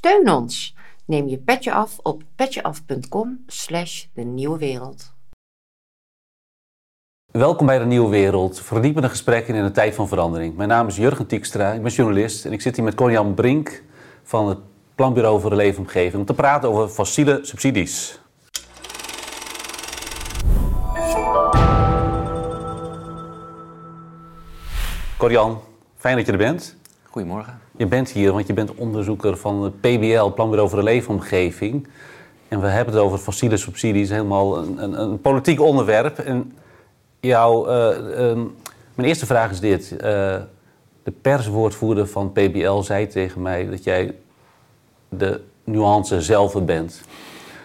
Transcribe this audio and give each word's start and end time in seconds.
Steun 0.00 0.30
ons. 0.30 0.74
Neem 1.04 1.28
je 1.28 1.38
petje 1.38 1.72
af 1.72 1.98
op 2.02 2.22
petjeaf.com 2.34 3.44
slash 3.46 4.04
de 4.14 4.22
nieuwe 4.22 4.58
wereld. 4.58 5.12
Welkom 7.32 7.66
bij 7.66 7.78
de 7.78 7.84
Nieuwe 7.84 8.08
Wereld, 8.08 8.60
verdiepende 8.60 9.08
gesprekken 9.08 9.54
in 9.54 9.64
een 9.64 9.72
tijd 9.72 9.94
van 9.94 10.08
verandering. 10.08 10.56
Mijn 10.56 10.68
naam 10.68 10.86
is 10.86 10.96
Jurgen 10.96 11.26
Tiekstra, 11.26 11.72
ik 11.72 11.82
ben 11.82 11.92
journalist 11.92 12.44
en 12.44 12.52
ik 12.52 12.60
zit 12.60 12.76
hier 12.76 12.84
met 12.84 12.94
Conjan 12.94 13.34
Brink 13.34 13.82
van 14.22 14.48
het 14.48 14.58
Planbureau 14.94 15.40
voor 15.40 15.50
de 15.50 15.56
Leefomgeving 15.56 16.20
om 16.20 16.24
te 16.24 16.34
praten 16.34 16.68
over 16.68 16.88
fossiele 16.88 17.38
subsidies. 17.42 18.20
Corian, 25.16 25.60
fijn 25.96 26.16
dat 26.16 26.26
je 26.26 26.32
er 26.32 26.38
bent. 26.38 26.76
Goedemorgen. 27.02 27.60
Je 27.80 27.86
bent 27.86 28.10
hier, 28.10 28.32
want 28.32 28.46
je 28.46 28.52
bent 28.52 28.74
onderzoeker 28.74 29.36
van 29.36 29.72
PBL, 29.80 30.26
Planbureau 30.26 30.68
voor 30.68 30.78
de 30.78 30.84
Leefomgeving. 30.84 31.88
En 32.48 32.60
we 32.60 32.66
hebben 32.66 32.94
het 32.94 33.02
over 33.02 33.18
fossiele 33.18 33.56
subsidies, 33.56 34.10
helemaal 34.10 34.58
een, 34.58 34.82
een, 34.82 35.00
een 35.00 35.20
politiek 35.20 35.60
onderwerp. 35.60 36.18
En 36.18 36.56
jouw, 37.20 37.60
uh, 37.60 38.34
mijn 38.94 39.08
eerste 39.08 39.26
vraag 39.26 39.50
is 39.50 39.60
dit. 39.60 39.90
Uh, 39.92 39.98
de 41.02 41.12
perswoordvoerder 41.20 42.06
van 42.06 42.32
PBL 42.32 42.80
zei 42.80 43.06
tegen 43.06 43.42
mij 43.42 43.70
dat 43.70 43.84
jij 43.84 44.14
de 45.08 45.40
nuance 45.64 46.22
zelf 46.22 46.64
bent. 46.64 47.00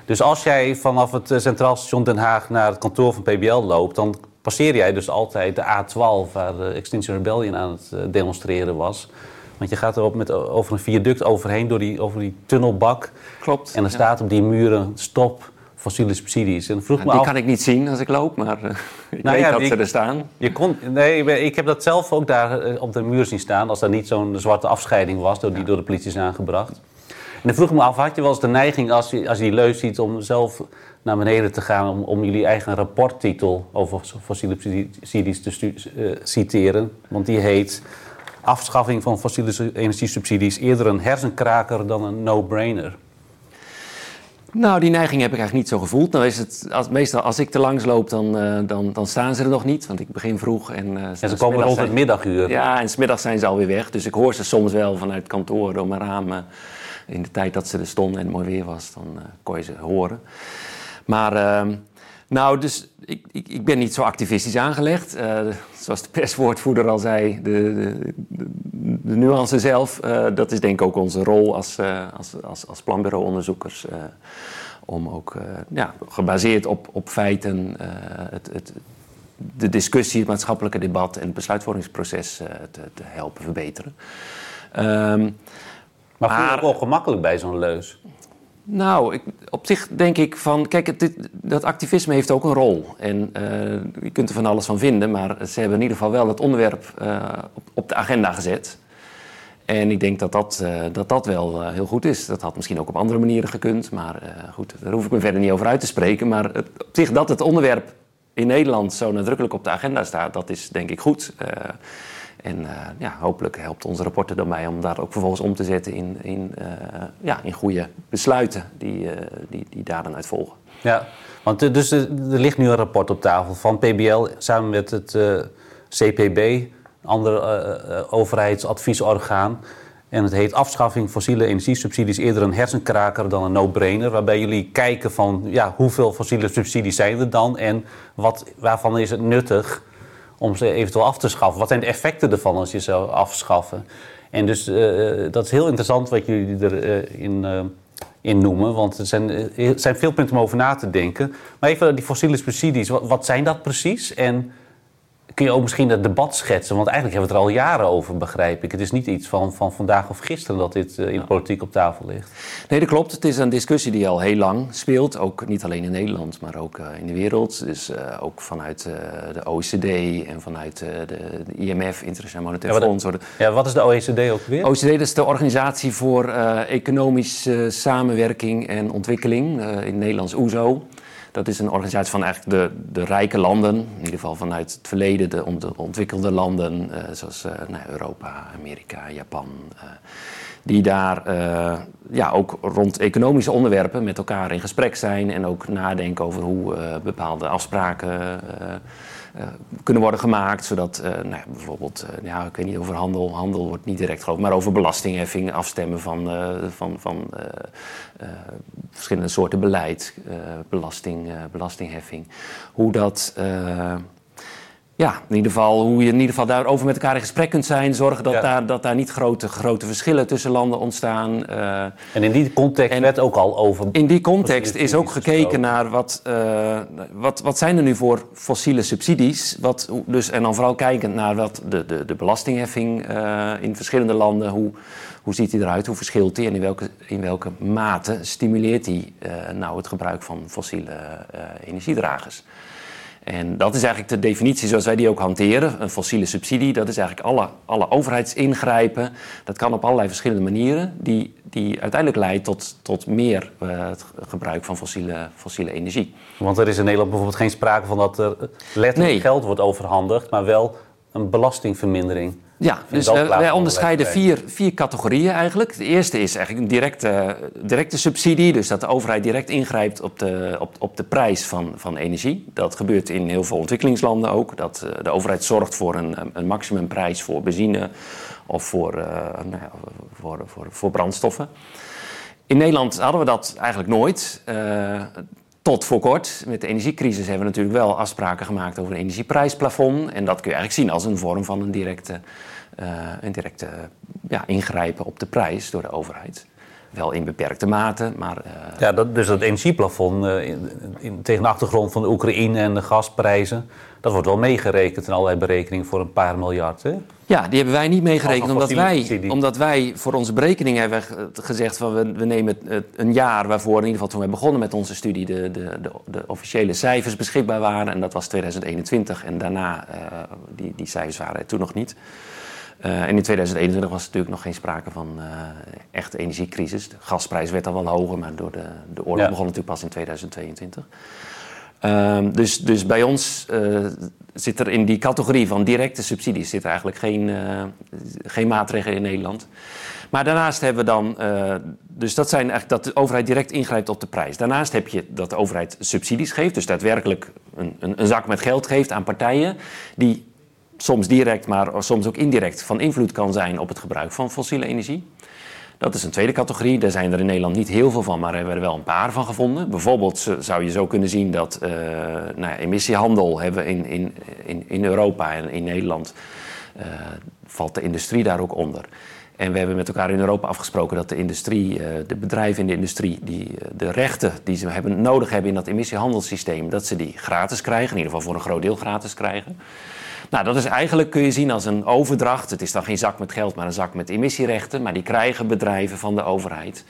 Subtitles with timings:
[0.06, 3.96] Dus als jij vanaf het Centraal Station Den Haag naar het kantoor van PBL loopt,
[3.96, 9.10] dan passeer jij dus altijd de A12 waar de Extinction Rebellion aan het demonstreren was.
[9.58, 13.12] Want je gaat erop met, over een viaduct overheen, door die, over die tunnelbak.
[13.40, 13.74] Klopt.
[13.76, 15.54] En er staat op die muren stop
[15.86, 16.70] fossiele subsidies.
[16.70, 18.70] En vroeg me die kan ik niet zien als ik loop, maar uh,
[19.10, 20.30] ik nou weet ja, dat ze er staan.
[20.38, 23.70] Je kon, nee, ik heb dat zelf ook daar eh, op de muur zien staan...
[23.70, 26.82] als er niet zo'n zwarte afscheiding was, door die door de politie is aangebracht.
[27.10, 29.44] En dan vroeg me af, had je wel eens de neiging als je, als je
[29.44, 30.00] die leus ziet...
[30.00, 30.62] om zelf
[31.02, 33.70] naar beneden te gaan om, om jullie eigen rapporttitel...
[33.72, 36.92] over fossiele subsidies te uh, citeren?
[37.08, 37.82] Want die heet
[38.46, 42.96] afschaffing van fossiele energiesubsidies eerder een hersenkraker dan een no-brainer?
[44.52, 46.12] Nou, die neiging heb ik eigenlijk niet zo gevoeld.
[46.12, 49.36] Nou is het, als, meestal als ik er langs loop, dan, uh, dan, dan staan
[49.36, 49.88] ze er nog niet.
[49.88, 50.72] Want ik begin vroeg.
[50.72, 52.50] En, uh, en ze komen rond het middaguur.
[52.50, 53.90] Ja, en smiddag zijn ze alweer weg.
[53.90, 56.32] Dus ik hoor ze soms wel vanuit kantoor door mijn raam.
[57.08, 59.58] in de tijd dat ze er stonden en het mooi weer was, dan uh, kon
[59.58, 60.22] je ze horen.
[61.06, 61.76] Maar ehm,
[62.28, 65.18] nou, dus ik, ik, ik, ben niet zo activistisch aangelegd.
[65.18, 65.40] Uh,
[65.80, 68.14] zoals de perswoordvoerder al zei, de, de,
[69.02, 72.68] de nuance zelf, uh, dat is denk ik ook onze rol als, uh, als, als,
[72.68, 73.86] als planbureauonderzoekers.
[74.86, 75.36] om ook
[75.68, 77.76] ja, gebaseerd op, op feiten
[78.32, 78.74] het, het,
[79.36, 82.36] de discussie, het maatschappelijke debat en het besluitvormingsproces
[82.72, 83.96] te, te, helpen verbeteren.
[84.80, 85.38] Um,
[86.18, 88.00] maar voel je wel gemakkelijk bij zo'n leus?
[88.68, 92.86] Nou, ik, op zich denk ik van, kijk, dat activisme heeft ook een rol.
[92.98, 96.12] En uh, je kunt er van alles van vinden, maar ze hebben in ieder geval
[96.12, 98.78] wel het onderwerp uh, op, op, de agenda gezet.
[99.66, 102.26] En ik denk dat dat, uh, dat, dat wel heel goed is.
[102.26, 104.22] Dat had misschien ook op andere manieren gekund, maar
[104.54, 106.28] goed, daar hoef ik me verder niet over uit te spreken.
[106.28, 107.94] Maar het, op zich dat het onderwerp
[108.34, 111.34] in Nederland zo nadrukkelijk op de agenda staat, dat is denk ik goed.
[112.46, 115.64] En uh, ja, hopelijk helpt onze rapporten dan bij om daar ook vervolgens om te
[115.64, 116.66] zetten in, in, uh,
[117.22, 119.12] ja, in goede besluiten die, uh,
[119.50, 120.54] die, die daar dan uit volgen.
[120.82, 121.08] Ja,
[121.44, 125.18] want dus er ligt nu een rapport op tafel van PBL samen met het
[125.90, 126.66] CPB,
[127.04, 127.42] ander
[128.12, 129.60] overheidsadviesorgaan.
[130.10, 134.10] En het heet afschaffing fossiele energiesubsidies eerder een hersenkraker dan een no-brainer.
[134.10, 137.86] Waarbij jullie kijken van ja, hoeveel fossiele subsidies zijn er dan en
[138.16, 139.84] wat, waarvan is het nuttig
[140.46, 141.60] om ze eventueel af te schaffen.
[141.60, 143.86] Wat zijn de effecten ervan als je ze afschaffen?
[144.30, 147.60] En dus uh, dat is heel interessant wat jullie erin uh,
[148.22, 148.74] in noemen.
[148.74, 151.34] Want er zijn, er zijn veel punten om over na te denken.
[151.60, 154.14] Maar even die fossiele subsidies, wat, wat zijn dat precies?
[154.14, 154.52] En
[155.36, 156.76] kun je ook misschien het debat schetsen?
[156.76, 158.72] Want eigenlijk hebben we het er al jaren over, begrijp ik.
[158.72, 161.62] Het is niet iets van, van vandaag of gisteren dat dit uh, in de politiek
[161.62, 162.32] op tafel ligt.
[162.70, 163.12] Nee, dat klopt.
[163.12, 165.18] Het is een discussie die al heel lang speelt.
[165.18, 167.66] Ook niet alleen in Nederland, maar ook uh, in de wereld.
[167.66, 168.90] Dus uh, ook vanuit
[169.34, 169.86] de OECD
[170.28, 173.06] en vanuit de, de, IMF, Internationaal Monetair ja, Fonds.
[173.38, 174.66] Ja, wat is de OECD ook weer?
[174.66, 176.30] OECD dat is de Organisatie voor
[176.68, 179.62] Economische Samenwerking en Ontwikkeling.
[179.62, 180.84] in het Nederlands OESO.
[181.36, 184.88] Dat is een organisatie van eigenlijk de, de rijke landen, in ieder geval vanuit het
[184.88, 189.48] verleden, de, de ontwikkelde landen, uh, zoals uh, nou, Europa, Amerika, Japan.
[189.76, 189.82] Uh,
[190.64, 191.36] die daar
[192.12, 196.76] ja, ook rond economische onderwerpen met elkaar in gesprek zijn en ook nadenken over hoe
[197.04, 198.40] bepaalde afspraken
[199.84, 200.66] kunnen worden gemaakt.
[200.66, 204.24] Zodat uh, nou, bijvoorbeeld, uh, ja, ik weet niet over handel, handel wordt niet direct
[204.24, 206.30] groot, maar over belastingheffing, afstemmen van,
[206.70, 207.30] van, van
[208.92, 210.18] verschillende soorten beleid,
[210.70, 212.28] belasting, belastingheffing.
[212.74, 213.34] Hoe dat
[214.98, 217.66] ja, in ieder geval hoe je in ieder geval daarover met elkaar in gesprek kunt
[217.66, 217.96] zijn.
[217.96, 221.44] Zorgen dat, daar, dat daar niet grote, grote verschillen tussen landen ontstaan.
[221.50, 221.84] Uh,
[222.14, 223.88] en in die context werd ook al over...
[223.92, 226.80] In die context is ook gekeken naar wat, uh,
[227.12, 229.58] wat, wat zijn er nu voor fossiele subsidies.
[229.60, 234.14] Wat, dus, en dan vooral kijkend naar wat de, de, de belastingheffing uh, in verschillende
[234.14, 234.50] landen...
[234.50, 234.72] Hoe,
[235.22, 239.16] hoe ziet die eruit, hoe verschilt die en in welke, in welke mate stimuleert die
[239.54, 240.92] nou het gebruik van fossiele
[241.64, 242.44] energiedragers.
[243.26, 245.82] En dat is eigenlijk de definitie zoals wij die ook hanteren.
[245.82, 249.14] Een fossiele subsidie, dat is eigenlijk alle, alle overheidsingrijpen.
[249.44, 254.06] Dat kan op allerlei verschillende manieren, die, die uiteindelijk leidt tot, tot meer uh, het
[254.28, 256.14] gebruik van fossiele, fossiele energie.
[256.38, 258.36] Want er is in Nederland bijvoorbeeld geen sprake van dat er
[258.74, 259.20] letterlijk Nee.
[259.22, 260.76] geld wordt overhandigd, maar wel
[261.12, 262.38] een belastingvermindering.
[262.58, 265.78] Ja, dus ook wij, onderscheiden vier, vier categorieën eigenlijk.
[265.78, 270.20] De eerste is eigenlijk een directe, directe subsidie, dus dat de overheid direct ingrijpt op
[270.20, 272.46] de, op, op de prijs van, van energie.
[272.54, 274.58] Dat gebeurt in heel veel ontwikkelingslanden ook.
[274.58, 277.90] Dat eh, de overheid zorgt voor een, een maximumprijs voor benzine
[278.46, 279.72] of voor, eh, nou ja,
[280.14, 281.50] voor, voor, voor brandstoffen.
[282.48, 284.42] In Nederland hadden we dat eigenlijk nooit.
[284.46, 285.02] eh,
[285.66, 286.44] tot voor kort.
[286.48, 290.12] Met de energiecrisis hebben we natuurlijk wel afspraken gemaakt over een energieprijsplafond.
[290.12, 292.20] En dat kun je eigenlijk zien als een vorm van een directe,
[292.76, 292.88] eh,
[293.22, 293.68] een directe
[294.30, 296.46] ja, ingrijpen op de prijs door de overheid.
[296.96, 300.70] Wel in beperkte mate, maar eh, Ja, dat, dus dat energieplafond eh, in,
[301.00, 303.70] in- tegen de achtergrond van de Oekraïne en de gasprijzen,
[304.00, 306.84] dat wordt wel meegerekend in allerlei berekeningen voor een paar miljard.
[306.84, 306.94] Hè?
[307.26, 311.30] Ja, die hebben wij niet meegerekend, omdat wij, omdat wij voor onze berekening hebben ge-
[311.34, 312.58] gezegd van we, we nemen
[312.96, 315.92] een jaar waarvoor in ieder geval toen we begonnen met onze studie de, de, de,
[316.06, 317.94] de officiële cijfers beschikbaar waren.
[317.94, 319.98] En dat was 2021 en daarna, eh,
[320.56, 321.96] die, die cijfers waren er toen nog niet.
[322.86, 325.26] Eh, en in 2021 was er natuurlijk nog geen sprake van eh,
[325.92, 326.90] echte energiecrisis.
[326.90, 329.30] De gasprijs werd al wel hoger, maar door de, de oorlog Ja.
[329.30, 330.88] begon natuurlijk pas in 2022.
[331.80, 333.86] Ehm, dus, dus bij ons eh,
[334.34, 337.64] zit er in die categorie van directe subsidies zit er eigenlijk geen, eh,
[338.26, 339.48] geen maatregelen in Nederland.
[340.10, 341.18] Maar daarnaast hebben we dan,
[341.88, 344.38] dus dat zijn eigenlijk dat de overheid direct ingrijpt op de prijs.
[344.38, 348.40] Daarnaast heb je dat de overheid subsidies geeft, dus daadwerkelijk een, een, een zak met
[348.40, 349.58] geld geeft aan partijen
[349.96, 350.26] die
[350.78, 354.66] soms direct, maar soms ook indirect van invloed kan zijn op het gebruik van fossiele
[354.66, 355.04] energie.
[355.78, 356.80] Dat is een tweede categorie.
[356.80, 358.84] Daar zijn er in Nederland niet heel veel van, maar hebben we er wel een
[358.84, 359.70] paar van gevonden.
[359.70, 361.72] Bijvoorbeeld zou je zo kunnen zien dat eh,
[362.36, 366.14] nou emissiehandel hebben in, in, in, in Europa en in Nederland.
[366.76, 366.86] eh,
[367.46, 368.86] valt de industrie daar ook onder.
[369.36, 372.68] En we hebben met elkaar in Europa afgesproken dat de industrie, eh, de bedrijven in
[372.68, 376.96] de industrie, die de rechten die ze hebben, nodig hebben in dat emissiehandelssysteem, dat ze
[376.96, 379.58] die gratis krijgen, in ieder geval voor een groot deel gratis krijgen.
[380.30, 382.50] Nou, dat is eigenlijk, kun je zien als een overdracht.
[382.50, 384.82] Het is dan geen zak met geld, maar een zak met emissierechten.
[384.82, 386.86] Maar die krijgen bedrijven van de overheid.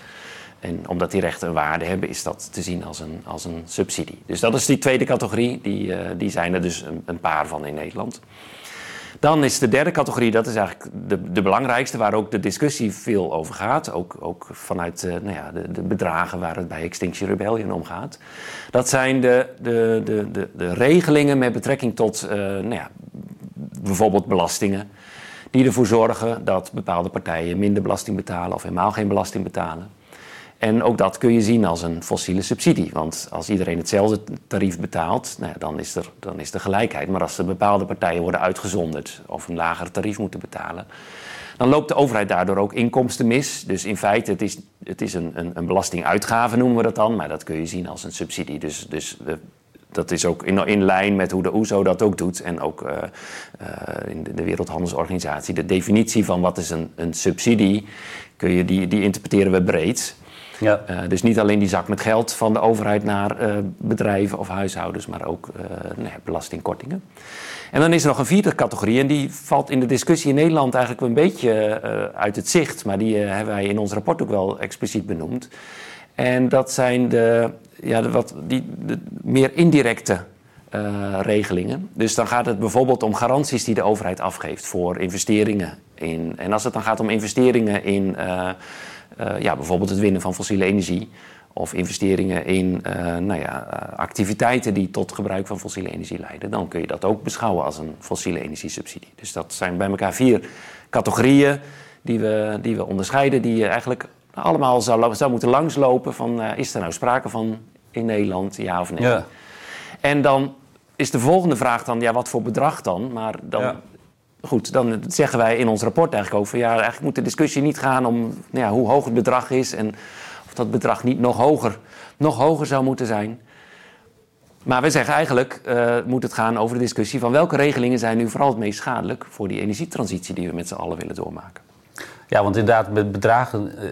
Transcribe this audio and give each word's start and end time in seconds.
En 0.60 0.84
omdat 0.88 1.12
die 1.12 1.22
rechten 1.22 1.48
een 1.48 1.54
waarde 1.54 1.86
hebben, 1.86 2.10
is 2.10 2.24
dat 2.24 2.50
te 2.54 2.62
zien 2.62 2.84
als 2.84 3.00
een, 3.00 3.22
als 3.26 3.46
een 3.46 3.62
subsidie. 3.66 4.22
Dus 4.26 4.40
dat 4.40 4.54
is 4.54 4.66
die 4.66 4.78
tweede 4.78 5.06
categorie. 5.06 5.60
Die, 5.62 5.96
eh, 5.96 6.10
die 6.18 6.30
zijn 6.30 6.54
er 6.54 6.62
dus 6.62 6.82
een, 6.82 7.04
een 7.06 7.20
paar 7.20 7.48
van 7.48 7.66
in 7.66 7.74
Nederland. 7.74 8.20
Dan 9.20 9.44
is 9.44 9.60
de 9.60 9.68
derde 9.68 9.92
categorie, 9.92 10.32
dat 10.32 10.48
is 10.48 10.56
eigenlijk 10.56 10.90
de, 11.08 11.32
de 11.32 11.42
belangrijkste, 11.42 11.98
waar 11.98 12.14
ook 12.14 12.32
de 12.32 12.40
discussie 12.40 12.94
veel 12.94 13.34
over 13.34 13.54
gaat. 13.54 13.92
Ook, 13.92 14.16
ook 14.20 14.48
vanuit 14.52 15.04
eh, 15.04 15.12
nou 15.12 15.36
ja, 15.36 15.52
de, 15.52 15.72
de 15.72 15.82
bedragen 15.82 16.40
waar 16.40 16.56
het 16.56 16.68
bij 16.68 16.82
Extinction 16.82 17.30
Rebellion 17.30 17.72
om 17.72 17.84
gaat. 17.84 18.20
Dat 18.70 18.90
zijn 18.90 19.22
de, 19.22 19.48
de, 19.62 20.02
de, 20.04 20.32
de, 20.32 20.50
de 20.54 20.74
regelingen 20.74 21.38
met 21.38 21.54
betrekking 21.54 21.96
tot 21.96 22.24
eh, 22.24 22.38
nou 22.38 22.74
ja, 22.74 22.90
bijvoorbeeld 23.82 24.26
belastingen. 24.26 24.90
Die 25.52 25.66
ervoor 25.66 25.88
zorgen 25.88 26.46
dat 26.46 26.72
bepaalde 26.74 27.10
partijen 27.10 27.60
minder 27.60 27.82
belasting 27.84 28.16
betalen 28.16 28.56
of 28.56 28.64
helemaal 28.64 28.92
geen 28.92 29.08
belasting 29.08 29.44
betalen. 29.44 29.90
En 30.58 30.84
ook 30.84 30.98
dat 30.98 31.18
kun 31.18 31.34
je 31.34 31.42
zien 31.42 31.66
als 31.66 31.82
een 31.82 32.04
fossiele 32.04 32.42
subsidie. 32.42 32.90
Want 32.94 33.28
als 33.32 33.50
iedereen 33.50 33.78
hetzelfde 33.78 34.20
tarief 34.48 34.80
betaalt, 34.80 35.36
nou 35.40 35.54
dan, 35.58 35.80
is 35.80 35.96
er, 35.96 36.10
dan 36.20 36.40
is 36.40 36.54
er 36.54 36.60
gelijkheid. 36.60 37.10
Maar 37.10 37.22
als 37.22 37.38
er 37.38 37.46
bepaalde 37.46 37.86
partijen 37.86 38.22
worden 38.22 38.40
uitgezonderd 38.40 39.22
of 39.26 39.48
een 39.48 39.56
lager 39.56 39.92
tarief 39.92 40.18
moeten 40.18 40.40
betalen, 40.40 40.86
dan 41.58 41.68
loopt 41.68 41.88
de 41.88 41.96
overheid 41.96 42.30
daardoor 42.30 42.58
ook 42.58 42.74
inkomsten 42.74 43.28
mis. 43.28 43.64
Dus 43.68 43.86
in 43.86 43.98
feite, 43.98 44.32
het 44.32 44.42
is, 44.42 44.58
het 44.84 45.02
is 45.02 45.14
een, 45.14 45.32
een, 45.34 45.52
een 45.54 45.66
belastinguitgave 45.66 46.58
noemen 46.58 46.78
we 46.78 46.84
dat 46.84 46.96
dan, 46.96 47.16
maar 47.16 47.30
dat 47.30 47.44
kun 47.44 47.56
je 47.56 47.66
zien 47.66 47.88
als 47.88 48.04
een 48.04 48.12
subsidie. 48.12 48.60
Dus, 48.60 48.88
dus 48.90 49.18
dat 49.96 50.12
is 50.12 50.26
ook 50.26 50.44
in, 50.44 50.68
in 50.68 50.84
lijn 50.84 51.16
met 51.16 51.32
hoe 51.32 51.44
de 51.44 51.56
OESO 51.56 51.84
dat 51.84 52.02
ook 52.02 52.18
doet. 52.18 52.42
En 52.42 52.60
ook 52.60 52.82
eh, 52.82 52.98
eh, 53.60 54.12
in 54.12 54.24
de, 54.24 54.34
de 54.34 54.44
Wereldhandelsorganisatie. 54.44 55.54
De 55.54 55.66
definitie 55.66 56.26
van 56.26 56.42
wat 56.42 56.58
is 56.58 56.70
een, 56.70 56.92
een 56.96 57.14
subsidie, 57.14 57.86
kun 58.36 58.52
je, 58.52 58.66
die, 58.66 58.88
die 58.88 59.02
interpreteren 59.02 59.52
we 59.52 59.64
breed. 59.64 60.16
Ja. 60.60 60.84
Eh, 60.86 60.98
dus 61.08 61.22
niet 61.22 61.40
alleen 61.40 61.60
die 61.60 61.68
zak 61.68 61.88
met 61.88 62.02
geld 62.02 62.34
van 62.34 62.54
de 62.54 62.60
overheid 62.60 63.04
naar 63.04 63.40
eh, 63.40 63.56
bedrijven 63.78 64.40
of 64.40 64.48
huishoudens, 64.48 65.06
maar 65.06 65.26
ook 65.26 65.50
eh, 65.56 65.98
nou 65.98 66.14
belastingkortingen. 66.24 67.04
En 67.72 67.80
dan 67.82 67.94
is 67.94 68.02
er 68.02 68.08
nog 68.08 68.20
een 68.20 68.26
vierde 68.26 68.56
categorie, 68.56 69.00
en 69.00 69.08
die 69.08 69.32
valt 69.32 69.70
in 69.70 69.80
de 69.80 69.86
discussie 69.86 70.30
in 70.30 70.36
Nederland 70.36 70.74
eigenlijk 70.74 71.06
een 71.06 71.14
beetje 71.14 71.82
uit 72.16 72.36
het 72.36 72.50
zicht, 72.50 72.86
maar 72.86 72.98
die 72.98 73.18
hebben 73.18 73.54
wij 73.54 73.66
in 73.66 73.78
ons 73.78 73.94
rapport 73.94 74.22
ook 74.22 74.30
wel 74.30 74.60
expliciet 74.60 75.06
benoemd. 75.06 75.50
En 76.16 76.50
dat 76.50 76.72
zijn 76.72 77.10
de, 77.10 77.50
ja, 77.82 78.10
wat, 78.10 78.36
die, 78.48 78.66
meer 79.22 79.52
indirecte 79.54 80.20
regelingen. 81.22 81.90
Dus 81.94 82.16
dan 82.16 82.28
gaat 82.28 82.46
het 82.46 82.60
bijvoorbeeld 82.60 83.04
om 83.04 83.14
garanties 83.14 83.64
die 83.64 83.76
de 83.76 83.84
overheid 83.84 84.20
afgeeft 84.20 84.66
voor 84.66 85.00
investeringen. 85.00 85.78
In, 85.94 86.34
en 86.38 86.54
als 86.54 86.64
het 86.64 86.74
dan 86.74 86.82
gaat 86.82 87.00
om 87.00 87.10
investeringen 87.10 87.84
in 87.84 88.16
ja, 89.40 89.56
bijvoorbeeld 89.56 89.90
het 89.90 90.00
winnen 90.00 90.22
van 90.22 90.34
fossiele 90.34 90.66
energie. 90.66 91.10
Of 91.58 91.74
investeringen 91.74 92.46
in 92.46 92.80
eh, 92.84 93.18
nou 93.18 93.40
ja, 93.40 93.68
eh, 93.70 93.98
activiteiten 93.98 94.74
die 94.74 94.92
tot 94.92 95.12
gebruik 95.12 95.48
van 95.48 95.60
fossiele 95.60 95.90
energie 95.90 96.20
leiden. 96.20 96.52
Dan 96.52 96.68
kun 96.68 96.82
je 96.82 96.88
dat 96.88 97.06
ook 97.06 97.24
beschouwen 97.24 97.66
als 97.66 97.78
een 97.78 97.96
fossiele 98.00 98.40
energiesubsidie. 98.40 99.10
Dus 99.16 99.32
dat 99.32 99.54
zijn 99.54 99.78
bij 99.78 99.90
elkaar 99.90 100.14
vier 100.14 100.50
categorieën 100.90 101.60
die 102.02 102.20
we, 102.20 102.58
die 102.62 102.76
we 102.76 102.86
onderscheiden. 102.86 103.42
Die 103.42 103.56
je 103.56 103.68
eigenlijk 103.68 104.08
allemaal 104.34 104.82
zou, 104.82 105.16
zou 105.16 105.32
moeten 105.32 105.50
langslopen 105.50 106.14
van 106.14 106.42
eh, 106.42 106.58
is 106.58 106.74
er 106.74 106.80
nou 106.80 106.92
sprake 106.92 107.30
van 107.30 107.58
in 107.92 108.06
Nederland, 108.06 108.56
ja 108.56 108.80
of 108.82 108.92
nee. 108.92 109.02
Ja. 109.02 109.26
En 110.02 110.22
dan 110.22 110.56
is 110.96 111.12
de 111.12 111.20
volgende 111.20 111.56
vraag 111.56 111.84
dan, 111.84 112.02
ja, 112.02 112.14
wat 112.14 112.30
voor 112.30 112.42
bedrag 112.42 112.82
dan? 112.82 113.14
Maar 113.14 113.36
dan, 113.42 113.62
Ja. 113.62 113.82
Goed, 114.48 114.72
dan 114.72 115.04
zeggen 115.08 115.38
wij 115.38 115.58
in 115.58 115.68
ons 115.68 115.82
rapport 115.82 116.14
eigenlijk 116.14 116.44
ook 116.44 116.50
van, 116.50 116.60
ja, 116.60 116.70
eigenlijk 116.70 117.02
moet 117.02 117.16
de 117.16 117.22
discussie 117.22 117.62
niet 117.62 117.80
gaan 117.80 118.06
om 118.06 118.20
nou 118.50 118.66
ja, 118.66 118.70
hoe 118.70 118.90
hoog 118.90 119.06
het 119.06 119.14
bedrag 119.14 119.50
is 119.50 119.74
en 119.74 119.96
of 120.46 120.54
dat 120.54 120.72
bedrag 120.72 121.04
niet 121.04 121.20
nog 121.20 121.38
hoger, 121.38 121.78
nog 122.18 122.38
hoger 122.38 122.66
zou 122.66 122.84
moeten 122.84 123.06
zijn. 123.06 123.40
Maar 124.64 124.82
we 124.82 124.90
zeggen 124.90 125.14
eigenlijk 125.14 125.62
eh, 125.66 125.96
moet 126.06 126.24
het 126.24 126.34
gaan 126.34 126.58
over 126.58 126.76
de 126.76 126.82
discussie 126.82 127.20
van 127.20 127.32
welke 127.32 127.56
regelingen 127.56 128.00
zijn 128.00 128.18
nu 128.18 128.30
vooral 128.30 128.50
het 128.50 128.58
meest 128.58 128.80
schadelijk 128.80 129.26
voor 129.30 129.48
die 129.48 129.62
energietransitie 129.62 130.36
die 130.36 130.50
we 130.50 130.56
met 130.56 130.68
z'n 130.68 130.74
allen 130.74 130.98
willen 130.98 131.16
doormaken. 131.16 131.64
Ja, 132.28 132.44
want 132.44 132.56
inderdaad, 132.56 132.92
met 132.92 133.12
bedragen 133.12 133.78
eh, 133.78 133.90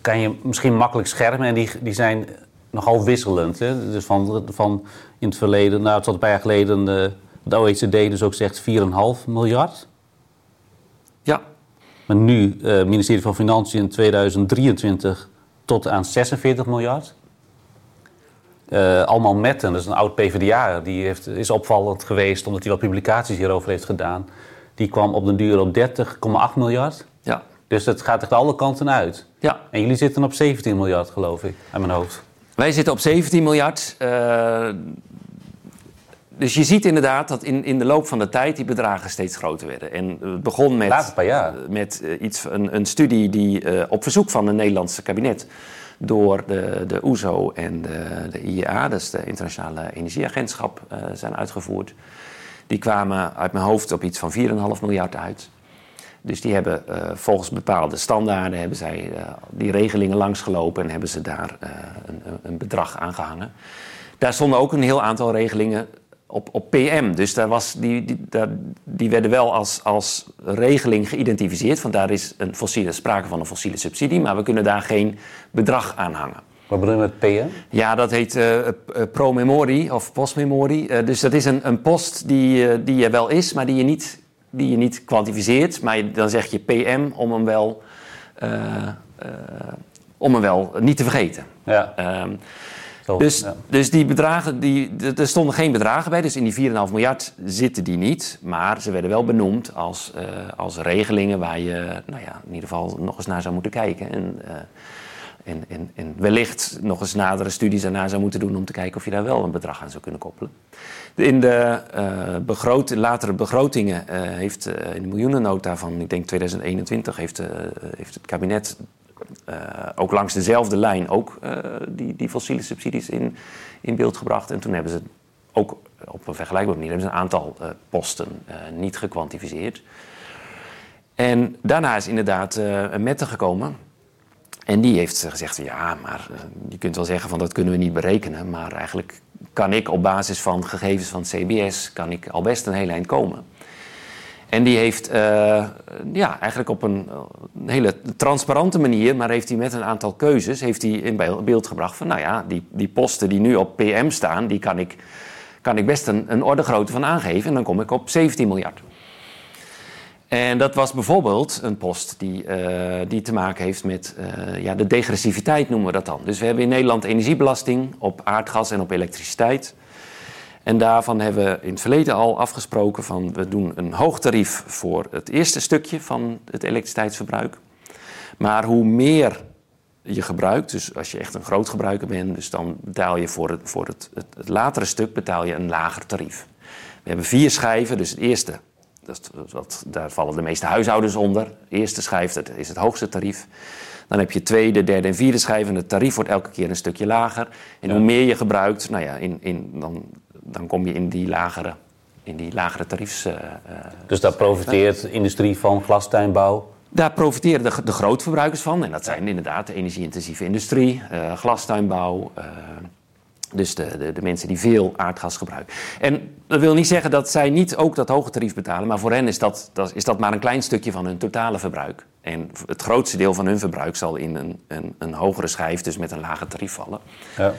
kan 0.00 0.18
je 0.18 0.34
misschien 0.42 0.76
makkelijk 0.76 1.08
schermen 1.08 1.46
en 1.46 1.54
die, 1.54 1.70
die 1.80 1.92
zijn 1.92 2.26
nogal 2.70 3.04
wisselend. 3.04 3.58
Hè? 3.58 3.90
Dus 3.90 4.04
van, 4.04 4.44
van 4.52 4.86
in 5.18 5.28
het 5.28 5.36
verleden, 5.38 5.82
nou, 5.82 6.02
tot 6.02 6.14
een 6.14 6.20
paar 6.20 6.30
jaar 6.30 6.40
geleden, 6.40 6.88
eh, 6.88 7.10
de 7.48 7.56
OECD 7.56 7.92
dus 7.92 8.22
ook 8.22 8.34
zegt 8.34 8.60
4,5 8.60 8.66
miljard. 9.26 9.88
Ja, 11.22 11.40
Maar 12.06 12.16
nu, 12.16 12.58
eh 12.62 12.84
ministerie 12.84 13.22
van 13.22 13.34
Financiën 13.34 13.80
in 13.80 13.88
2023 13.88 15.28
tot 15.64 15.88
aan 15.88 16.04
46 16.04 16.66
miljard. 16.66 17.14
Uh, 18.68 19.02
Alman 19.02 19.40
Metten, 19.40 19.72
dat 19.72 19.80
is 19.80 19.86
een 19.86 19.92
oud 19.92 20.14
PvdA, 20.14 20.80
die 20.80 21.04
heeft, 21.04 21.26
is 21.26 21.50
opvallend 21.50 22.04
geweest 22.04 22.46
omdat 22.46 22.62
hij 22.62 22.72
wat 22.72 22.80
publicaties 22.80 23.36
hierover 23.36 23.68
heeft 23.68 23.84
gedaan. 23.84 24.28
Die 24.74 24.88
kwam 24.88 25.14
op 25.14 25.26
den 25.26 25.36
duur 25.36 25.58
op 25.58 25.78
30,8 25.78 26.54
miljard. 26.54 27.06
Ja. 27.22 27.42
Dus 27.66 27.86
het 27.86 28.02
gaat 28.02 28.22
echt 28.22 28.32
alle 28.32 28.54
kanten 28.54 28.90
uit. 28.90 29.26
Ja. 29.38 29.60
En 29.70 29.80
jullie 29.80 29.96
zitten 29.96 30.24
op 30.24 30.32
17 30.32 30.76
miljard, 30.76 31.10
geloof 31.10 31.44
ik, 31.44 31.54
aan 31.70 31.80
mijn 31.80 31.92
hoofd. 31.92 32.22
Wij 32.54 32.72
zitten 32.72 32.92
op 32.92 32.98
17 32.98 33.42
miljard. 33.42 33.96
Uh, 34.02 34.68
dus 36.38 36.54
je 36.54 36.64
ziet 36.64 36.84
inderdaad 36.84 37.28
dat 37.28 37.42
in, 37.42 37.64
in 37.64 37.78
de 37.78 37.84
loop 37.84 38.06
van 38.06 38.18
de 38.18 38.28
tijd 38.28 38.56
die 38.56 38.64
bedragen 38.64 39.10
steeds 39.10 39.36
groter 39.36 39.66
werden. 39.66 39.92
En 39.92 40.18
het 40.20 40.42
begon 40.42 40.76
met, 40.76 41.14
met 41.68 42.00
uh, 42.02 42.20
iets, 42.20 42.44
een, 42.44 42.74
een 42.74 42.86
studie 42.86 43.28
die 43.28 43.64
uh, 43.64 43.82
op 43.88 44.02
verzoek 44.02 44.30
van 44.30 44.46
het 44.46 44.56
Nederlandse 44.56 45.02
kabinet 45.02 45.46
door 45.98 46.42
de, 46.46 46.84
de 46.86 47.04
OESO 47.04 47.52
e 47.54 47.62
en 47.62 47.82
de, 47.82 48.28
de 48.30 48.42
IEA, 48.42 48.88
dus 48.88 49.10
de 49.10 49.24
Internationale 49.24 49.90
Energieagentschap, 49.94 50.80
uh, 50.92 50.98
zijn 51.12 51.36
uitgevoerd. 51.36 51.94
Die 52.66 52.78
kwamen 52.78 53.36
uit 53.36 53.52
mijn 53.52 53.64
hoofd 53.64 53.92
op 53.92 54.02
iets 54.02 54.18
van 54.18 54.32
4,5 54.32 54.38
miljard 54.80 55.16
uit. 55.16 55.50
Dus 56.20 56.40
die 56.40 56.54
hebben 56.54 56.82
uh, 56.88 56.96
volgens 57.14 57.50
bepaalde 57.50 57.96
standaarden 57.96 58.58
hebben 58.58 58.76
zij, 58.76 59.12
die 59.50 59.70
regelingen 59.70 60.16
langsgelopen 60.16 60.82
en 60.82 60.90
hebben 60.90 61.08
ze 61.08 61.20
daar 61.20 61.56
een, 62.06 62.22
een 62.42 62.58
bedrag 62.58 62.98
aan 62.98 63.14
gehangen. 63.14 63.52
Daar 64.18 64.32
stonden 64.32 64.58
ook 64.58 64.72
een 64.72 64.82
heel 64.82 65.02
aantal 65.02 65.32
regelingen 65.32 65.88
op, 66.26 66.48
op 66.52 66.70
PM. 66.70 67.12
Dus 67.14 67.34
daar 67.34 67.48
was, 67.48 67.72
die, 67.72 68.04
die, 68.04 68.16
daar, 68.28 68.48
die 68.84 69.10
werden 69.10 69.30
wel 69.30 69.54
als, 69.54 69.80
als 69.84 70.26
regeling 70.44 71.08
geïdentificeerd. 71.08 71.82
Want 71.82 71.94
daar 71.94 72.10
is 72.10 72.34
een 72.38 72.54
fossiele, 72.54 72.92
sprake 72.92 73.28
van 73.28 73.40
een 73.40 73.46
fossiele 73.46 73.76
subsidie, 73.76 74.20
maar 74.20 74.36
we 74.36 74.42
kunnen 74.42 74.64
daar 74.64 74.82
geen 74.82 75.18
bedrag 75.50 75.96
aan 75.96 76.12
hangen. 76.12 76.40
Wat 76.66 76.80
bedoel 76.80 76.94
je 76.94 77.00
met 77.00 77.18
PM? 77.18 77.46
Ja, 77.70 77.94
dat 77.94 78.10
heet 78.10 78.36
uh, 78.36 78.58
pro-memorie 79.12 79.94
of 79.94 80.12
postmemorie. 80.12 80.88
Uh, 80.88 81.06
dus 81.06 81.20
dat 81.20 81.32
is 81.32 81.44
een, 81.44 81.60
een 81.62 81.80
post 81.80 82.28
die, 82.28 82.82
die 82.82 83.04
er 83.04 83.10
wel 83.10 83.28
is, 83.28 83.52
maar 83.52 83.66
die 83.66 83.76
je 83.76 83.82
niet, 83.82 84.20
die 84.50 84.70
je 84.70 84.76
niet 84.76 85.04
kwantificeert. 85.04 85.82
Maar 85.82 86.12
dan 86.12 86.30
zeg 86.30 86.46
je 86.46 86.58
PM 86.58 87.08
om 87.14 87.32
hem 87.32 87.44
wel, 87.44 87.82
om 90.16 90.32
hem 90.32 90.42
wel 90.42 90.74
niet 90.80 90.96
te 90.96 91.02
vergeten. 91.02 91.44
Ja. 91.64 91.94
Dus, 93.18 93.40
ja. 93.40 93.54
dus 93.68 93.90
die 93.90 94.04
bedragen, 94.04 94.60
die, 94.60 94.90
er 95.16 95.28
stonden 95.28 95.54
geen 95.54 95.72
bedragen 95.72 96.10
bij, 96.10 96.20
dus 96.20 96.36
in 96.36 96.44
die 96.44 96.70
4,5 96.70 96.72
miljard 96.72 97.32
zitten 97.44 97.84
die 97.84 97.96
niet. 97.96 98.38
Maar 98.42 98.80
ze 98.80 98.90
werden 98.90 99.10
wel 99.10 99.24
benoemd 99.24 99.74
als, 99.74 100.12
uh, 100.16 100.22
als 100.56 100.78
regelingen 100.78 101.38
waar 101.38 101.58
je 101.58 102.02
nou 102.06 102.22
ja, 102.22 102.40
in 102.46 102.54
ieder 102.54 102.68
geval 102.68 102.98
nog 103.00 103.16
eens 103.16 103.26
naar 103.26 103.42
zou 103.42 103.54
moeten 103.54 103.72
kijken. 103.72 104.12
En, 104.12 104.38
uh, 104.44 104.54
en, 105.44 105.64
en, 105.68 105.90
en, 105.94 106.14
wellicht 106.18 106.78
nog 106.82 107.00
eens 107.00 107.14
nadere 107.14 107.50
studies 107.50 107.82
daarna 107.82 108.08
zou 108.08 108.20
moeten 108.20 108.40
doen 108.40 108.56
om 108.56 108.64
te 108.64 108.72
kijken 108.72 108.96
of 108.96 109.04
je 109.04 109.10
daar 109.10 109.24
wel 109.24 109.44
een 109.44 109.50
bedrag 109.50 109.82
aan 109.82 109.90
zou 109.90 110.02
kunnen 110.02 110.20
koppelen. 110.20 110.50
In 111.14 111.40
de 111.40 111.80
uh, 111.96 112.36
begroot, 112.36 112.94
latere 112.94 113.32
begrotingen 113.32 114.04
heeft 114.12 114.66
in 114.94 115.02
de 115.02 115.08
miljoenennota 115.08 115.76
van, 115.76 116.00
ik 116.00 116.10
denk 116.10 116.26
2021, 116.26 117.16
heeft, 117.16 117.42
heeft 117.96 118.14
het 118.14 118.26
kabinet 118.26 118.76
ook 119.94 120.12
langs 120.12 120.34
dezelfde 120.34 120.76
lijn 120.76 121.08
ook 121.08 121.38
uh, 121.44 121.58
die, 121.88 122.16
die 122.16 122.28
fossiele 122.28 122.62
subsidies 122.62 123.08
in, 123.08 123.36
in 123.80 123.96
beeld 123.96 124.16
gebracht. 124.16 124.50
En 124.50 124.60
toen 124.60 124.72
hebben 124.72 124.92
ze 124.92 125.00
ook 125.52 125.76
op 126.04 126.26
een 126.26 126.34
vergelijkbare 126.34 126.78
manier 126.78 126.92
hebben 126.92 127.10
ze 127.10 127.14
een 127.14 127.20
aantal 127.20 127.56
uh, 127.60 127.68
posten 127.88 128.26
niet 128.74 128.96
gekwantificeerd. 128.96 129.82
En 131.14 131.56
daarna 131.62 131.96
is 131.96 132.08
inderdaad 132.08 132.54
een 132.54 133.02
Mette 133.02 133.26
gekomen. 133.26 133.76
En 134.66 134.80
die 134.80 134.98
heeft 134.98 135.26
gezegd, 135.28 135.56
ja, 135.56 135.96
maar 136.02 136.28
je 136.68 136.78
kunt 136.78 136.96
wel 136.96 137.04
zeggen 137.04 137.28
van 137.28 137.38
dat 137.38 137.52
kunnen 137.52 137.72
we 137.72 137.78
niet 137.78 137.92
berekenen. 137.92 138.50
Maar 138.50 138.72
eigenlijk 138.72 139.20
kan 139.52 139.72
ik 139.72 139.90
op 139.90 140.02
basis 140.02 140.40
van 140.40 140.64
gegevens 140.64 141.08
van 141.08 141.22
CBS 141.22 141.92
kan 141.92 142.12
ik 142.12 142.28
al 142.28 142.42
best 142.42 142.66
een 142.66 142.72
heel 142.72 142.88
eind 142.88 143.06
komen. 143.06 143.44
En 144.48 144.62
die 144.62 144.76
heeft 144.76 145.12
uh, 145.12 145.14
ja, 146.12 146.40
eigenlijk 146.40 146.70
op 146.70 146.82
een, 146.82 147.08
hele 147.66 147.94
transparante 148.16 148.78
manier, 148.78 149.16
maar 149.16 149.30
heeft 149.30 149.48
hij 149.48 149.58
met 149.58 149.72
een 149.72 149.84
aantal 149.84 150.12
keuzes 150.12 150.60
heeft 150.60 150.82
hij 150.82 150.90
in 150.90 151.16
beeld 151.44 151.66
gebracht 151.66 151.96
van, 151.96 152.06
nou 152.06 152.20
ja, 152.20 152.44
die, 152.48 152.62
die 152.70 152.88
posten 152.88 153.28
die 153.28 153.40
nu 153.40 153.54
op 153.54 153.76
PM 153.76 154.10
staan, 154.10 154.46
die 154.46 154.58
kan 154.58 154.78
ik, 154.78 154.96
kan 155.60 155.78
ik 155.78 155.86
best 155.86 156.06
een, 156.06 156.24
een 156.28 156.42
orde 156.42 156.62
grootte 156.62 156.92
van 156.92 157.04
aangeven 157.04 157.48
en 157.48 157.54
dan 157.54 157.64
kom 157.64 157.80
ik 157.80 157.90
op 157.90 158.08
17 158.08 158.48
miljard. 158.48 158.80
En 160.28 160.58
dat 160.58 160.74
was 160.74 160.92
bijvoorbeeld 160.92 161.60
een 161.62 161.76
post 161.76 162.14
die, 162.18 162.44
uh, 162.44 162.94
die 163.08 163.22
te 163.22 163.32
maken 163.32 163.64
heeft 163.64 163.84
met 163.84 164.16
uh, 164.18 164.62
ja, 164.62 164.74
de 164.74 164.86
degressiviteit, 164.86 165.68
noemen 165.68 165.86
we 165.86 165.92
dat 165.92 166.06
dan. 166.06 166.20
Dus 166.24 166.38
we 166.38 166.46
hebben 166.46 166.64
in 166.64 166.68
Nederland 166.68 167.04
energiebelasting 167.04 167.94
op 167.98 168.20
aardgas 168.24 168.70
en 168.70 168.80
op 168.80 168.90
elektriciteit. 168.90 169.74
En 170.66 170.78
daarvan 170.78 171.20
hebben 171.20 171.44
we 171.44 171.58
in 171.62 171.70
het 171.70 171.80
verleden 171.80 172.14
al 172.14 172.38
afgesproken 172.38 173.04
van 173.04 173.32
we 173.32 173.48
doen 173.48 173.72
een 173.74 173.92
hoog 173.92 174.18
tarief 174.18 174.62
voor 174.66 175.06
het 175.10 175.28
eerste 175.28 175.60
stukje 175.60 176.00
van 176.00 176.38
het 176.50 176.62
elektriciteitsverbruik. 176.62 177.58
Maar 178.38 178.64
hoe 178.64 178.84
meer 178.84 179.44
je 180.02 180.22
gebruikt, 180.22 180.70
dus 180.70 180.94
als 180.94 181.10
je 181.10 181.18
echt 181.18 181.34
een 181.34 181.44
groot 181.44 181.68
gebruiker 181.68 182.06
bent, 182.06 182.34
dus 182.34 182.50
dan 182.50 182.76
betaal 182.80 183.16
je 183.16 183.28
voor 183.28 183.50
het, 183.50 183.60
voor 183.64 183.86
het, 183.86 184.10
het, 184.14 184.26
het 184.36 184.48
latere 184.48 184.84
stuk 184.84 185.14
betaal 185.14 185.44
je 185.44 185.54
een 185.54 185.68
lager 185.68 186.06
tarief. 186.06 186.46
We 187.02 187.08
hebben 187.08 187.24
vier 187.24 187.50
schijven, 187.50 187.96
dus 187.96 188.10
het 188.10 188.18
eerste, 188.18 188.60
dat, 189.04 189.30
dat, 189.50 189.84
daar 189.86 190.10
vallen 190.10 190.36
de 190.36 190.42
meeste 190.42 190.66
huishoudens 190.66 191.16
onder. 191.16 191.44
De 191.44 191.76
eerste 191.76 192.02
schijf 192.02 192.32
dat 192.32 192.50
is 192.56 192.68
het 192.68 192.76
hoogste 192.76 193.08
tarief. 193.08 193.46
Dan 194.08 194.18
heb 194.18 194.30
je 194.30 194.42
tweede, 194.42 194.84
derde 194.84 195.08
en 195.08 195.14
vierde 195.14 195.38
schijf 195.38 195.68
en 195.68 195.74
het 195.74 195.88
tarief 195.88 196.14
wordt 196.14 196.30
elke 196.30 196.50
keer 196.50 196.68
een 196.68 196.76
stukje 196.76 197.06
lager. 197.06 197.48
En 197.80 197.88
ja. 197.88 197.94
hoe 197.94 198.04
meer 198.04 198.26
je 198.26 198.36
gebruikt, 198.36 198.90
nou 198.90 199.04
ja, 199.04 199.16
in, 199.16 199.38
in, 199.40 199.70
dan 199.80 200.04
dan 200.50 200.66
kom 200.66 200.86
je 200.86 200.92
in 200.92 201.08
die 201.08 201.28
lagere, 201.28 201.74
in 202.22 202.36
die 202.36 202.52
lagere 202.52 202.86
tariefs. 202.86 203.26
Uh, 203.26 203.34
dus 204.06 204.20
daar 204.20 204.32
profiteert 204.32 205.00
de 205.00 205.10
industrie 205.10 205.58
van, 205.58 205.82
glastuinbouw? 205.82 206.72
Daar 206.88 207.12
profiteren 207.12 207.62
de, 207.62 207.82
de 207.84 207.92
grootverbruikers 207.92 208.60
van. 208.60 208.84
En 208.84 208.90
dat 208.90 209.04
zijn 209.04 209.28
inderdaad 209.28 209.66
de 209.66 209.74
energie-intensieve 209.74 210.44
industrie, 210.44 211.02
uh, 211.12 211.32
glastuinbouw. 211.32 212.32
Dus 213.54 213.74
de, 213.74 213.96
de, 213.98 214.12
de, 214.12 214.22
mensen 214.22 214.48
die 214.48 214.58
veel 214.58 214.92
aardgas 214.96 215.36
gebruiken. 215.36 215.74
En 216.00 216.34
dat 216.46 216.60
wil 216.60 216.74
niet 216.74 216.86
zeggen 216.86 217.10
dat 217.10 217.30
zij 217.30 217.50
niet 217.50 217.76
ook 217.76 217.94
dat 217.94 218.08
hoge 218.08 218.30
tarief 218.30 218.54
betalen. 218.54 218.88
Maar 218.88 218.98
voor 218.98 219.12
hen 219.12 219.28
is 219.28 219.38
dat, 219.38 219.70
dat, 219.72 219.94
is 219.94 220.04
dat 220.04 220.18
maar 220.18 220.32
een 220.32 220.38
klein 220.38 220.62
stukje 220.62 220.92
van 220.92 221.06
hun 221.06 221.18
totale 221.18 221.58
verbruik. 221.58 222.06
En 222.20 222.50
het 222.66 222.82
grootste 222.82 223.16
deel 223.16 223.34
van 223.34 223.46
hun 223.46 223.58
verbruik 223.58 223.96
zal 223.96 224.16
in 224.16 224.36
een, 224.36 224.60
een, 224.68 224.94
een 224.98 225.14
hogere 225.14 225.46
schijf, 225.46 225.80
dus 225.80 225.96
met 225.96 226.10
een 226.10 226.20
lager 226.20 226.46
tarief 226.46 226.72
vallen. 226.72 227.00
Ja. 227.36 227.52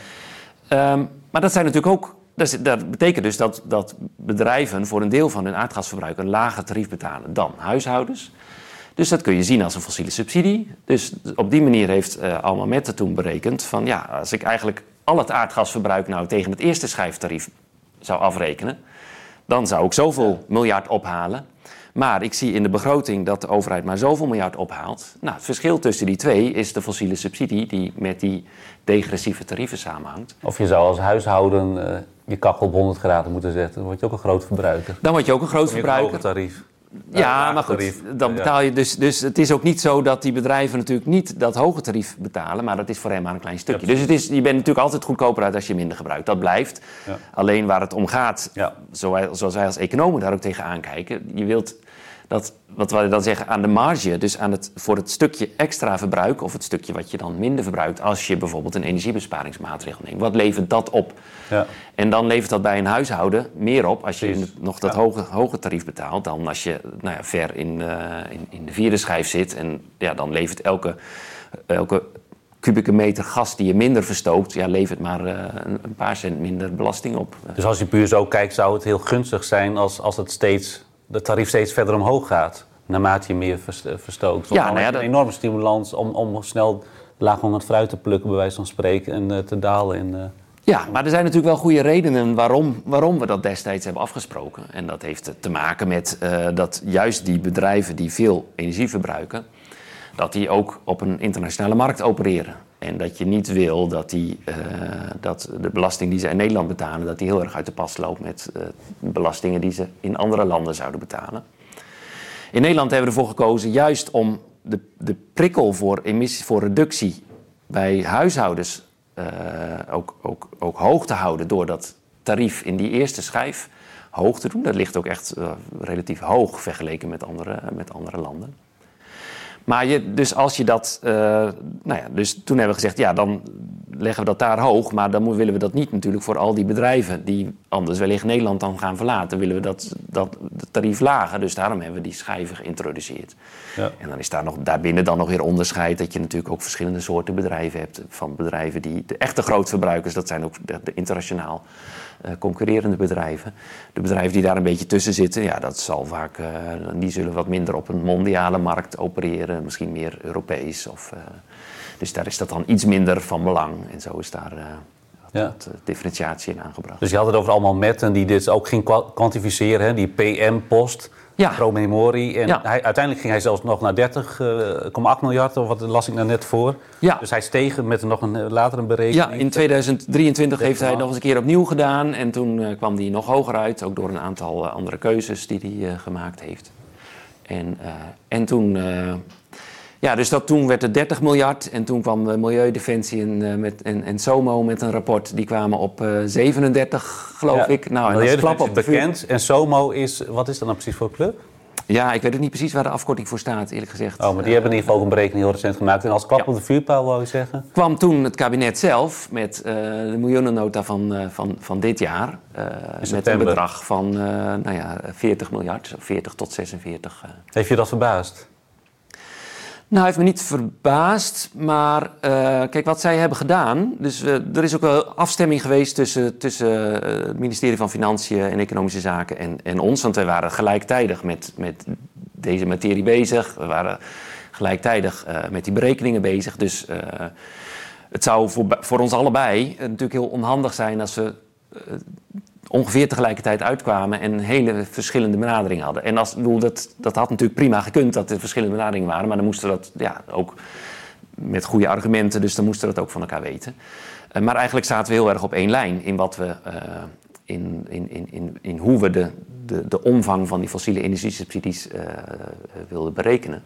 Um, 0.93 1.09
maar 1.31 1.41
dat 1.41 1.51
zijn 1.51 1.65
natuurlijk 1.65 1.93
ook 1.93 2.15
dat, 2.37 2.57
dat, 2.61 2.91
betekent 2.91 3.23
dus 3.23 3.37
dat, 3.37 3.61
dat 3.63 3.95
bedrijven 4.15 4.87
voor 4.87 5.01
een 5.01 5.09
deel 5.09 5.29
van 5.29 5.45
hun 5.45 5.55
aardgasverbruik 5.55 6.17
een 6.17 6.29
lager 6.29 6.63
tarief 6.63 6.89
betalen 6.89 7.33
dan 7.33 7.53
huishoudens. 7.57 8.31
Dus 8.93 9.09
dat 9.09 9.21
kun 9.21 9.35
je 9.35 9.43
zien 9.43 9.61
als 9.61 9.75
een 9.75 9.81
fossiele 9.81 10.11
subsidie. 10.11 10.71
Dus 10.85 11.13
op 11.35 11.51
die 11.51 11.61
manier 11.61 11.87
heeft 11.87 12.21
uh, 12.21 12.43
Alma 12.43 12.65
Mette 12.65 12.93
toen 12.93 13.13
berekend 13.13 13.63
van 13.63 13.85
ja, 13.85 13.99
als 13.99 14.33
ik 14.33 14.43
eigenlijk 14.43 14.83
al 15.03 15.17
het 15.17 15.31
aardgasverbruik 15.31 16.07
nou 16.07 16.27
tegen 16.27 16.51
het 16.51 16.59
eerste 16.59 16.87
schijftarief 16.87 17.49
zou 17.99 18.19
afrekenen, 18.19 18.79
dan 19.45 19.67
zou 19.67 19.85
ik 19.85 19.93
zoveel 19.93 20.45
miljard 20.47 20.87
ophalen. 20.87 21.45
Maar 21.97 22.23
ik 22.23 22.33
zie 22.33 22.53
in 22.53 22.63
de 22.63 22.69
begroting 22.69 23.25
dat 23.25 23.41
de 23.41 23.47
overheid 23.47 23.83
maar 23.83 23.97
zoveel 23.97 24.27
miljard 24.27 24.55
ophaalt. 24.55 25.15
Nou, 25.19 25.35
het 25.35 25.43
verschil 25.43 25.79
tussen 25.79 26.05
die 26.05 26.15
twee 26.15 26.51
is 26.51 26.73
de 26.73 26.81
fossiele 26.81 27.15
subsidie 27.15 27.65
die 27.65 27.93
met 27.95 28.19
die 28.19 28.45
degressieve 28.83 29.45
tarieven 29.45 29.77
samenhangt. 29.77 30.35
Of 30.43 30.57
je 30.57 30.67
zou 30.67 30.87
als 30.87 30.99
huishouden 30.99 31.75
uh, 31.75 31.97
je 32.25 32.35
kachel 32.35 32.67
op 32.67 32.73
100 32.73 32.99
graden 32.99 33.31
moeten 33.31 33.51
zetten. 33.51 33.73
Dan 33.73 33.83
word 33.83 33.99
je 33.99 34.05
ook 34.05 34.11
een 34.11 34.17
groot 34.17 34.45
verbruiker. 34.45 34.97
Dan 35.01 35.11
word 35.11 35.25
je 35.25 35.33
ook 35.33 35.41
een 35.41 35.47
groot 35.47 35.71
verbruiker. 35.71 36.13
Een 36.13 36.19
tarief. 36.19 36.63
Ja, 37.11 37.51
maar 37.51 37.63
goed, 37.63 37.93
dan 38.13 38.33
betaal 38.35 38.61
je 38.61 38.73
dus, 38.73 38.95
dus 38.95 39.19
het 39.19 39.37
is 39.37 39.51
ook 39.51 39.63
niet 39.63 39.81
zo 39.81 40.01
dat 40.01 40.21
die 40.21 40.31
bedrijven 40.31 40.77
natuurlijk 40.77 41.07
niet 41.07 41.39
dat 41.39 41.55
hoge 41.55 41.81
tarief 41.81 42.15
betalen, 42.17 42.63
maar 42.63 42.75
dat 42.75 42.89
is 42.89 42.97
voor 42.97 43.11
hen 43.11 43.23
maar 43.23 43.33
een 43.33 43.39
klein 43.39 43.59
stukje. 43.59 43.87
Ja, 43.87 43.93
dus 43.93 44.01
het 44.01 44.09
is, 44.09 44.27
je 44.27 44.41
bent 44.41 44.55
natuurlijk 44.55 44.85
altijd 44.85 45.03
goedkoper 45.03 45.43
uit 45.43 45.55
als 45.55 45.67
je 45.67 45.75
minder 45.75 45.97
gebruikt. 45.97 46.25
Dat 46.25 46.39
blijft. 46.39 46.81
Ja. 47.05 47.17
Alleen 47.33 47.65
waar 47.65 47.81
het 47.81 47.93
om 47.93 48.07
gaat, 48.07 48.51
zoals 48.91 49.55
wij 49.55 49.65
als 49.65 49.77
economen 49.77 50.19
daar 50.19 50.33
ook 50.33 50.41
tegen 50.41 50.63
aankijken, 50.63 51.31
je 51.33 51.45
wilt 51.45 51.75
dat, 52.27 52.53
wat 52.75 52.91
wij 52.91 53.07
dan 53.07 53.23
zeggen, 53.23 53.47
aan 53.47 53.61
de 53.61 53.67
marge, 53.67 54.17
dus 54.17 54.37
aan 54.37 54.51
het, 54.51 54.71
voor 54.75 54.95
het 54.95 55.09
stukje 55.09 55.49
extra 55.57 55.97
verbruik 55.97 56.41
of 56.41 56.53
het 56.53 56.63
stukje 56.63 56.93
wat 56.93 57.11
je 57.11 57.17
dan 57.17 57.39
minder 57.39 57.63
verbruikt 57.63 58.01
als 58.01 58.27
je 58.27 58.37
bijvoorbeeld 58.37 58.75
een 58.75 58.83
energiebesparingsmaatregel 58.83 60.01
neemt. 60.03 60.21
Wat 60.21 60.35
levert 60.35 60.69
dat 60.69 60.89
op? 60.89 61.13
Ja. 61.49 61.65
En 61.95 62.09
dan 62.09 62.27
levert 62.27 62.49
dat 62.49 62.61
bij 62.61 62.77
een 62.77 62.85
huishouden 62.85 63.47
meer 63.55 63.85
op 63.85 64.05
als 64.05 64.19
je 64.19 64.45
nog 64.59 64.79
dat 64.79 64.93
ja. 64.93 64.99
hoge, 64.99 65.19
hoge 65.19 65.59
tarief 65.59 65.85
betaalt 65.85 66.23
dan 66.23 66.47
als 66.47 66.63
je 66.63 66.79
nou 67.01 67.15
ja, 67.15 67.23
ver 67.23 67.55
in, 67.55 67.79
uh, 67.79 68.17
in, 68.29 68.47
in, 68.49 68.65
de 68.65 68.73
vierde 68.73 68.97
schijf 68.97 69.27
zit. 69.27 69.55
En 69.55 69.81
ja, 69.97 70.13
dan 70.13 70.31
levert 70.31 70.61
elke, 70.61 70.95
elke 71.65 72.03
kubieke 72.59 72.91
meter 72.91 73.23
gas 73.23 73.55
die 73.55 73.67
je 73.67 73.75
minder 73.75 74.03
verstookt, 74.03 74.53
ja, 74.53 74.67
levert 74.67 74.99
maar 74.99 75.25
uh, 75.25 75.31
een, 75.53 75.79
een 75.81 75.95
paar 75.95 76.15
cent 76.15 76.39
minder 76.39 76.75
belasting 76.75 77.15
op. 77.15 77.35
Dus 77.55 77.65
als 77.65 77.79
je 77.79 77.85
puur 77.85 78.07
zo 78.07 78.25
kijkt, 78.25 78.53
zou 78.53 78.73
het 78.73 78.83
heel 78.83 78.99
gunstig 78.99 79.43
zijn 79.43 79.77
als, 79.77 80.01
als 80.01 80.17
het 80.17 80.31
steeds 80.31 80.85
de 81.07 81.21
tarief 81.21 81.47
steeds 81.47 81.73
verder 81.73 81.95
omhoog 81.95 82.27
gaat. 82.27 82.65
Naarmate 82.85 83.27
je 83.27 83.35
meer 83.35 83.59
verstookt. 83.95 84.49
Ja, 84.49 84.65
nou 84.65 84.79
ja, 84.79 84.87
een 84.87 84.95
enorme 84.95 85.31
stimulans 85.31 85.93
om, 85.93 86.09
om 86.09 86.43
snel 86.43 86.83
laaghangend 87.17 87.63
fruit 87.63 87.89
te 87.89 87.97
plukken, 87.97 88.29
bij 88.29 88.37
wijze 88.37 88.55
van 88.55 88.65
spreken, 88.65 89.13
en 89.13 89.31
uh, 89.31 89.37
te 89.37 89.59
dalen 89.59 89.97
in. 89.97 90.13
Uh... 90.13 90.23
Ja, 90.63 90.85
maar 90.91 91.03
er 91.03 91.09
zijn 91.09 91.23
natuurlijk 91.23 91.53
wel 91.53 91.61
goede 91.61 91.81
redenen 91.81 92.35
waarom, 92.35 92.81
waarom 92.85 93.19
we 93.19 93.25
dat 93.25 93.43
destijds 93.43 93.85
hebben 93.85 94.03
afgesproken. 94.03 94.63
En 94.71 94.87
dat 94.87 95.01
heeft 95.01 95.31
te 95.39 95.49
maken 95.49 95.87
met 95.87 96.17
uh, 96.23 96.47
dat 96.53 96.81
juist 96.85 97.25
die 97.25 97.39
bedrijven 97.39 97.95
die 97.95 98.13
veel 98.13 98.47
energie 98.55 98.89
verbruiken, 98.89 99.45
dat 100.15 100.33
die 100.33 100.49
ook 100.49 100.79
op 100.83 101.01
een 101.01 101.19
internationale 101.19 101.75
markt 101.75 102.01
opereren. 102.01 102.55
En 102.79 102.97
dat 102.97 103.17
je 103.17 103.25
niet 103.25 103.47
wil 103.47 103.87
dat, 103.87 104.09
die, 104.09 104.39
uh, 104.45 104.55
dat 105.19 105.49
de 105.61 105.69
belasting 105.69 106.09
die 106.09 106.19
ze 106.19 106.29
in 106.29 106.37
Nederland 106.37 106.67
betalen, 106.67 107.05
dat 107.05 107.17
die 107.17 107.27
heel 107.27 107.43
erg 107.43 107.55
uit 107.55 107.65
de 107.65 107.71
pas 107.71 107.97
loopt 107.97 108.19
met 108.19 108.49
uh, 108.57 108.63
belastingen 108.99 109.61
die 109.61 109.71
ze 109.71 109.87
in 109.99 110.15
andere 110.15 110.45
landen 110.45 110.75
zouden 110.75 110.99
betalen. 110.99 111.43
In 112.51 112.61
Nederland 112.61 112.91
hebben 112.91 113.09
we 113.09 113.15
ervoor 113.15 113.29
gekozen 113.35 113.71
juist 113.71 114.11
om 114.11 114.39
de, 114.61 114.79
de 114.97 115.15
prikkel 115.33 115.73
voor, 115.73 115.99
emissie, 116.03 116.45
voor 116.45 116.61
reductie 116.61 117.23
bij 117.67 118.03
huishoudens 118.03 118.85
uh, 119.15 119.25
ook, 119.91 120.15
ook, 120.21 120.49
ook 120.59 120.77
hoog 120.77 121.05
te 121.05 121.13
houden 121.13 121.47
door 121.47 121.65
dat 121.65 121.95
tarief 122.23 122.61
in 122.61 122.77
die 122.77 122.89
eerste 122.89 123.21
schijf 123.21 123.69
hoog 124.09 124.39
te 124.39 124.49
doen. 124.49 124.63
Dat 124.63 124.75
ligt 124.75 124.97
ook 124.97 125.05
echt 125.05 125.33
relatief 125.79 126.19
hoog 126.19 126.61
vergeleken 126.61 127.09
met 127.09 127.23
andere, 127.23 127.59
met 127.73 127.93
andere 127.93 128.17
landen. 128.17 128.53
Maar 129.67 129.85
je, 129.85 130.13
dus 130.13 130.35
als 130.35 130.57
je 130.57 130.63
dat. 130.63 130.99
Uh, 131.03 131.11
nou 131.83 131.99
ja, 132.01 132.07
dus 132.11 132.43
toen 132.43 132.57
hebben 132.57 132.75
we 132.75 132.81
gezegd, 132.81 132.97
ja, 132.97 133.13
dan 133.13 133.41
leggen 133.89 134.23
we 134.23 134.29
dat 134.29 134.39
daar 134.39 134.59
hoog. 134.59 134.91
Maar 134.91 135.11
dan 135.11 135.35
willen 135.35 135.53
we 135.53 135.59
dat 135.59 135.73
niet 135.73 135.91
natuurlijk 135.91 136.23
voor 136.23 136.37
al 136.37 136.53
die 136.53 136.65
bedrijven 136.65 137.25
die 137.25 137.55
anders 137.69 137.99
wellicht 137.99 138.23
Nederland 138.23 138.59
dan 138.59 138.79
gaan 138.79 138.97
verlaten. 138.97 139.39
Willen 139.39 139.55
we 139.55 139.61
dat, 139.61 139.95
dat 140.05 140.37
tarief 140.71 140.99
lager. 140.99 141.39
Dus 141.39 141.55
daarom 141.55 141.81
hebben 141.81 141.97
we 141.97 142.07
die 142.07 142.17
schijven 142.17 142.55
geïntroduceerd. 142.55 143.35
Ja. 143.75 143.91
En 143.97 144.09
dan 144.09 144.19
is 144.19 144.29
daar 144.29 144.43
nog, 144.43 144.57
daarbinnen 144.59 145.03
dan 145.03 145.17
nog 145.17 145.29
weer 145.29 145.41
onderscheid 145.41 145.97
dat 145.97 146.13
je 146.13 146.19
natuurlijk 146.19 146.53
ook 146.53 146.61
verschillende 146.61 146.99
soorten 146.99 147.35
bedrijven 147.35 147.79
hebt. 147.79 148.01
Van 148.07 148.35
bedrijven 148.35 148.81
die 148.81 149.03
de 149.05 149.17
echte 149.17 149.41
grootverbruikers, 149.41 150.13
dat 150.13 150.27
zijn 150.27 150.43
ook 150.43 150.55
de, 150.65 150.79
de 150.83 150.93
internationaal 150.93 151.63
concurrerende 152.39 152.95
bedrijven. 152.95 153.53
De 153.93 154.01
bedrijven 154.01 154.31
die 154.33 154.41
daar 154.41 154.57
een 154.57 154.63
beetje 154.63 154.85
tussen 154.85 155.13
zitten, 155.13 155.43
ja, 155.43 155.59
dat 155.59 155.79
zal 155.79 156.05
vaak, 156.05 156.37
uh, 156.37 156.47
die 156.93 157.09
zullen 157.09 157.33
wat 157.33 157.47
minder 157.47 157.75
op 157.75 157.89
een 157.89 158.03
mondiale 158.03 158.57
markt 158.57 158.97
opereren, 158.97 159.63
misschien 159.63 159.91
meer 159.91 160.17
Europees. 160.21 160.87
Of, 160.87 161.11
uh, 161.13 161.19
dus 161.97 162.13
daar 162.13 162.27
is 162.27 162.37
dat 162.37 162.49
dan 162.49 162.63
iets 162.65 162.85
minder 162.85 163.21
van 163.21 163.43
belang. 163.43 163.73
En 163.91 164.01
zo 164.01 164.17
is 164.17 164.31
daar 164.31 164.53
ja. 165.31 165.43
wat 165.43 165.69
differentiatie 165.83 166.53
in 166.53 166.61
aangebracht. 166.61 166.99
Dus 166.99 167.09
je 167.09 167.17
had 167.17 167.25
het 167.25 167.35
over 167.35 167.51
allemaal 167.51 167.75
metten 167.75 168.13
die 168.13 168.25
dit 168.25 168.49
ook 168.49 168.67
ging 168.67 169.11
kwantificeren, 169.13 169.85
hè? 169.85 169.93
die 169.93 170.07
PM-post. 170.07 171.09
Ja. 171.37 171.49
Pro-memorie. 171.49 172.39
En 172.39 172.47
ja. 172.47 172.59
hij, 172.63 172.83
uiteindelijk 172.83 173.19
ging 173.19 173.33
hij 173.33 173.41
zelfs 173.41 173.63
nog 173.63 173.81
naar 173.81 173.93
30,8 173.95 175.21
miljard, 175.21 175.57
of 175.57 175.67
wat 175.67 175.81
las 175.81 176.07
ik 176.07 176.13
nou 176.13 176.27
net 176.27 176.45
voor. 176.45 176.75
Ja. 176.99 177.17
Dus 177.19 177.29
hij 177.29 177.41
steeg 177.41 177.81
met 177.81 178.03
nog 178.03 178.21
een 178.21 178.51
latere 178.51 178.81
berekening. 178.81 179.31
Ja, 179.31 179.37
in 179.37 179.49
2023 179.49 180.59
heeft 180.59 180.79
hij 180.79 180.95
nog 180.95 181.07
eens 181.07 181.15
een 181.15 181.21
keer 181.21 181.37
opnieuw 181.37 181.63
gedaan. 181.63 182.13
En 182.13 182.31
toen 182.31 182.57
uh, 182.57 182.77
kwam 182.77 182.95
hij 182.95 183.09
nog 183.09 183.25
hoger 183.25 183.55
uit, 183.55 183.83
ook 183.83 183.95
door 183.95 184.09
een 184.09 184.19
aantal 184.19 184.67
andere 184.67 184.97
keuzes 184.97 185.47
die 185.47 185.77
hij 185.81 185.97
gemaakt 185.97 186.41
heeft. 186.41 186.71
En, 187.41 187.77
en 188.27 188.45
toen 188.45 188.77
ja, 189.99 190.15
dus 190.15 190.29
dat, 190.29 190.47
toen 190.47 190.67
werd 190.67 190.81
het 190.81 190.93
30 190.93 191.21
miljard 191.21 191.69
en 191.69 191.83
toen 191.83 192.01
kwam 192.01 192.25
de 192.25 192.37
Milieudefensie 192.37 193.21
en, 193.21 193.59
met, 193.59 193.81
en, 193.81 194.03
en 194.03 194.19
SOMO 194.19 194.63
met 194.63 194.81
een 194.81 194.91
rapport. 194.91 195.35
Die 195.35 195.45
kwamen 195.45 195.79
op 195.79 196.01
uh, 196.01 196.19
37, 196.25 197.33
geloof 197.37 197.57
ja, 197.57 197.67
ik. 197.67 197.89
Nou, 197.89 198.13
en 198.13 198.19
dat 198.19 198.23
is 198.23 198.35
klap 198.35 198.59
op 198.59 198.75
de 198.75 198.83
bekend. 198.85 199.25
En 199.25 199.39
SOMO 199.39 199.89
is, 199.89 200.23
wat 200.27 200.47
is 200.47 200.57
dat 200.57 200.67
nou 200.67 200.79
precies 200.79 200.95
voor 200.95 201.11
club? 201.11 201.39
Ja, 201.85 202.13
ik 202.13 202.21
weet 202.21 202.33
ook 202.33 202.39
niet 202.39 202.49
precies 202.49 202.73
waar 202.73 202.83
de 202.83 202.89
afkorting 202.89 203.27
voor 203.27 203.39
staat, 203.39 203.71
eerlijk 203.71 203.91
gezegd. 203.91 204.19
Oh, 204.19 204.33
maar 204.33 204.43
die 204.43 204.53
hebben 204.53 204.71
in 204.71 204.77
ieder 204.77 204.79
geval 204.79 204.95
ook 204.95 205.03
een 205.03 205.09
berekening 205.09 205.43
heel 205.43 205.53
recent 205.53 205.75
gemaakt. 205.75 206.03
En 206.03 206.11
als 206.11 206.25
klap 206.25 206.39
ja. 206.39 206.45
op 206.45 206.55
de 206.55 206.61
vuurpijl, 206.61 207.03
wou 207.03 207.19
je 207.19 207.25
zeggen? 207.25 207.65
Kwam 207.71 207.97
toen 207.97 208.23
het 208.23 208.35
kabinet 208.35 208.77
zelf 208.77 209.31
met 209.31 209.61
uh, 209.65 209.73
de 209.73 210.15
miljoenennota 210.17 210.83
van, 210.83 211.13
uh, 211.13 211.25
van, 211.29 211.55
van 211.59 211.79
dit 211.79 211.99
jaar. 211.99 212.39
Uh, 212.57 212.65
met 213.11 213.27
een 213.27 213.37
bedrag 213.37 213.85
van 213.85 214.09
nou 214.09 214.71
ja, 214.71 214.97
40 215.11 215.51
miljard, 215.51 215.95
40 215.97 216.33
tot 216.33 216.51
46. 216.51 217.25
Heeft 217.45 217.69
je 217.69 217.75
dat 217.75 217.87
verbaasd? 217.87 218.47
Nou, 219.89 220.05
heeft 220.05 220.17
me 220.17 220.23
niet 220.23 220.41
verbaasd, 220.41 221.49
maar 221.53 222.03
uh, 222.03 222.09
kijk 222.69 222.85
wat 222.85 223.01
zij 223.01 223.17
hebben 223.17 223.37
gedaan. 223.37 223.93
Dus 223.97 224.21
er 224.21 224.63
is 224.63 224.75
ook 224.75 224.81
wel 224.81 225.05
afstemming 225.05 225.61
geweest 225.61 225.95
tussen, 225.95 226.37
tussen 226.37 226.93
uh, 226.93 227.27
het 227.27 227.39
ministerie 227.39 227.77
van 227.77 227.89
Financiën 227.89 228.41
en 228.41 228.59
Economische 228.59 228.99
Zaken 228.99 229.37
en, 229.37 229.57
en 229.63 229.79
ons. 229.79 230.01
Want 230.01 230.15
wij 230.15 230.25
waren 230.25 230.51
gelijktijdig 230.51 231.23
met, 231.23 231.53
met 231.57 231.85
deze 232.31 232.65
materie 232.65 233.03
bezig. 233.03 233.55
We 233.55 233.65
waren 233.65 233.99
gelijktijdig 234.51 235.25
met 235.51 235.63
die 235.63 235.73
berekeningen 235.73 236.21
bezig. 236.21 236.57
Dus 236.57 236.85
het 238.09 238.23
zou 238.23 238.49
voor, 238.49 238.65
voor 238.79 238.99
ons 238.99 239.13
allebei 239.13 239.75
natuurlijk 239.79 240.11
heel 240.11 240.27
onhandig 240.27 240.73
zijn 240.73 241.01
als 241.01 241.15
we 241.15 241.33
ongeveer 242.67 243.07
tegelijkertijd 243.07 243.61
uitkwamen 243.61 244.19
en 244.19 244.39
hele 244.39 244.85
verschillende 244.85 245.37
benaderingen 245.37 245.85
hadden. 245.85 246.03
En 246.03 246.17
als, 246.17 246.35
bedoel, 246.35 246.59
dat, 246.59 246.95
dat 246.97 247.15
had 247.15 247.29
natuurlijk 247.29 247.59
prima 247.59 247.81
gekund 247.81 248.13
dat 248.13 248.31
er 248.31 248.39
verschillende 248.39 248.75
benaderingen 248.75 249.07
waren, 249.07 249.27
maar 249.27 249.37
dan 249.37 249.45
moesten 249.45 249.69
we 249.69 249.75
dat 249.75 249.91
ja, 249.97 250.21
ook 250.31 250.53
met 251.35 251.65
goede 251.65 251.87
argumenten, 251.87 252.41
dus 252.41 252.55
dan 252.55 252.65
moesten 252.65 252.87
we 252.87 252.93
dat 252.93 253.03
ook 253.03 253.09
van 253.09 253.21
elkaar 253.21 253.41
weten. 253.41 253.75
Uh, 254.33 254.41
maar 254.41 254.55
eigenlijk 254.55 254.85
zaten 254.85 255.13
we 255.13 255.19
heel 255.19 255.29
erg 255.29 255.43
op 255.43 255.53
één 255.53 255.69
lijn 255.69 256.03
in 256.03 256.15
wat 256.15 256.35
we. 256.35 256.45
Uh, 256.45 256.73
in, 257.45 257.85
in, 257.89 258.09
in, 258.09 258.27
in, 258.31 258.57
in 258.61 258.77
hoe 258.77 258.99
we 258.99 259.09
de, 259.09 259.31
de, 259.65 259.87
de 259.87 260.03
omvang 260.03 260.47
van 260.47 260.59
die 260.59 260.69
fossiele 260.69 261.01
energiesubsidies 261.01 261.87
uh, 261.87 262.01
wilden 262.87 263.13
berekenen. 263.13 263.63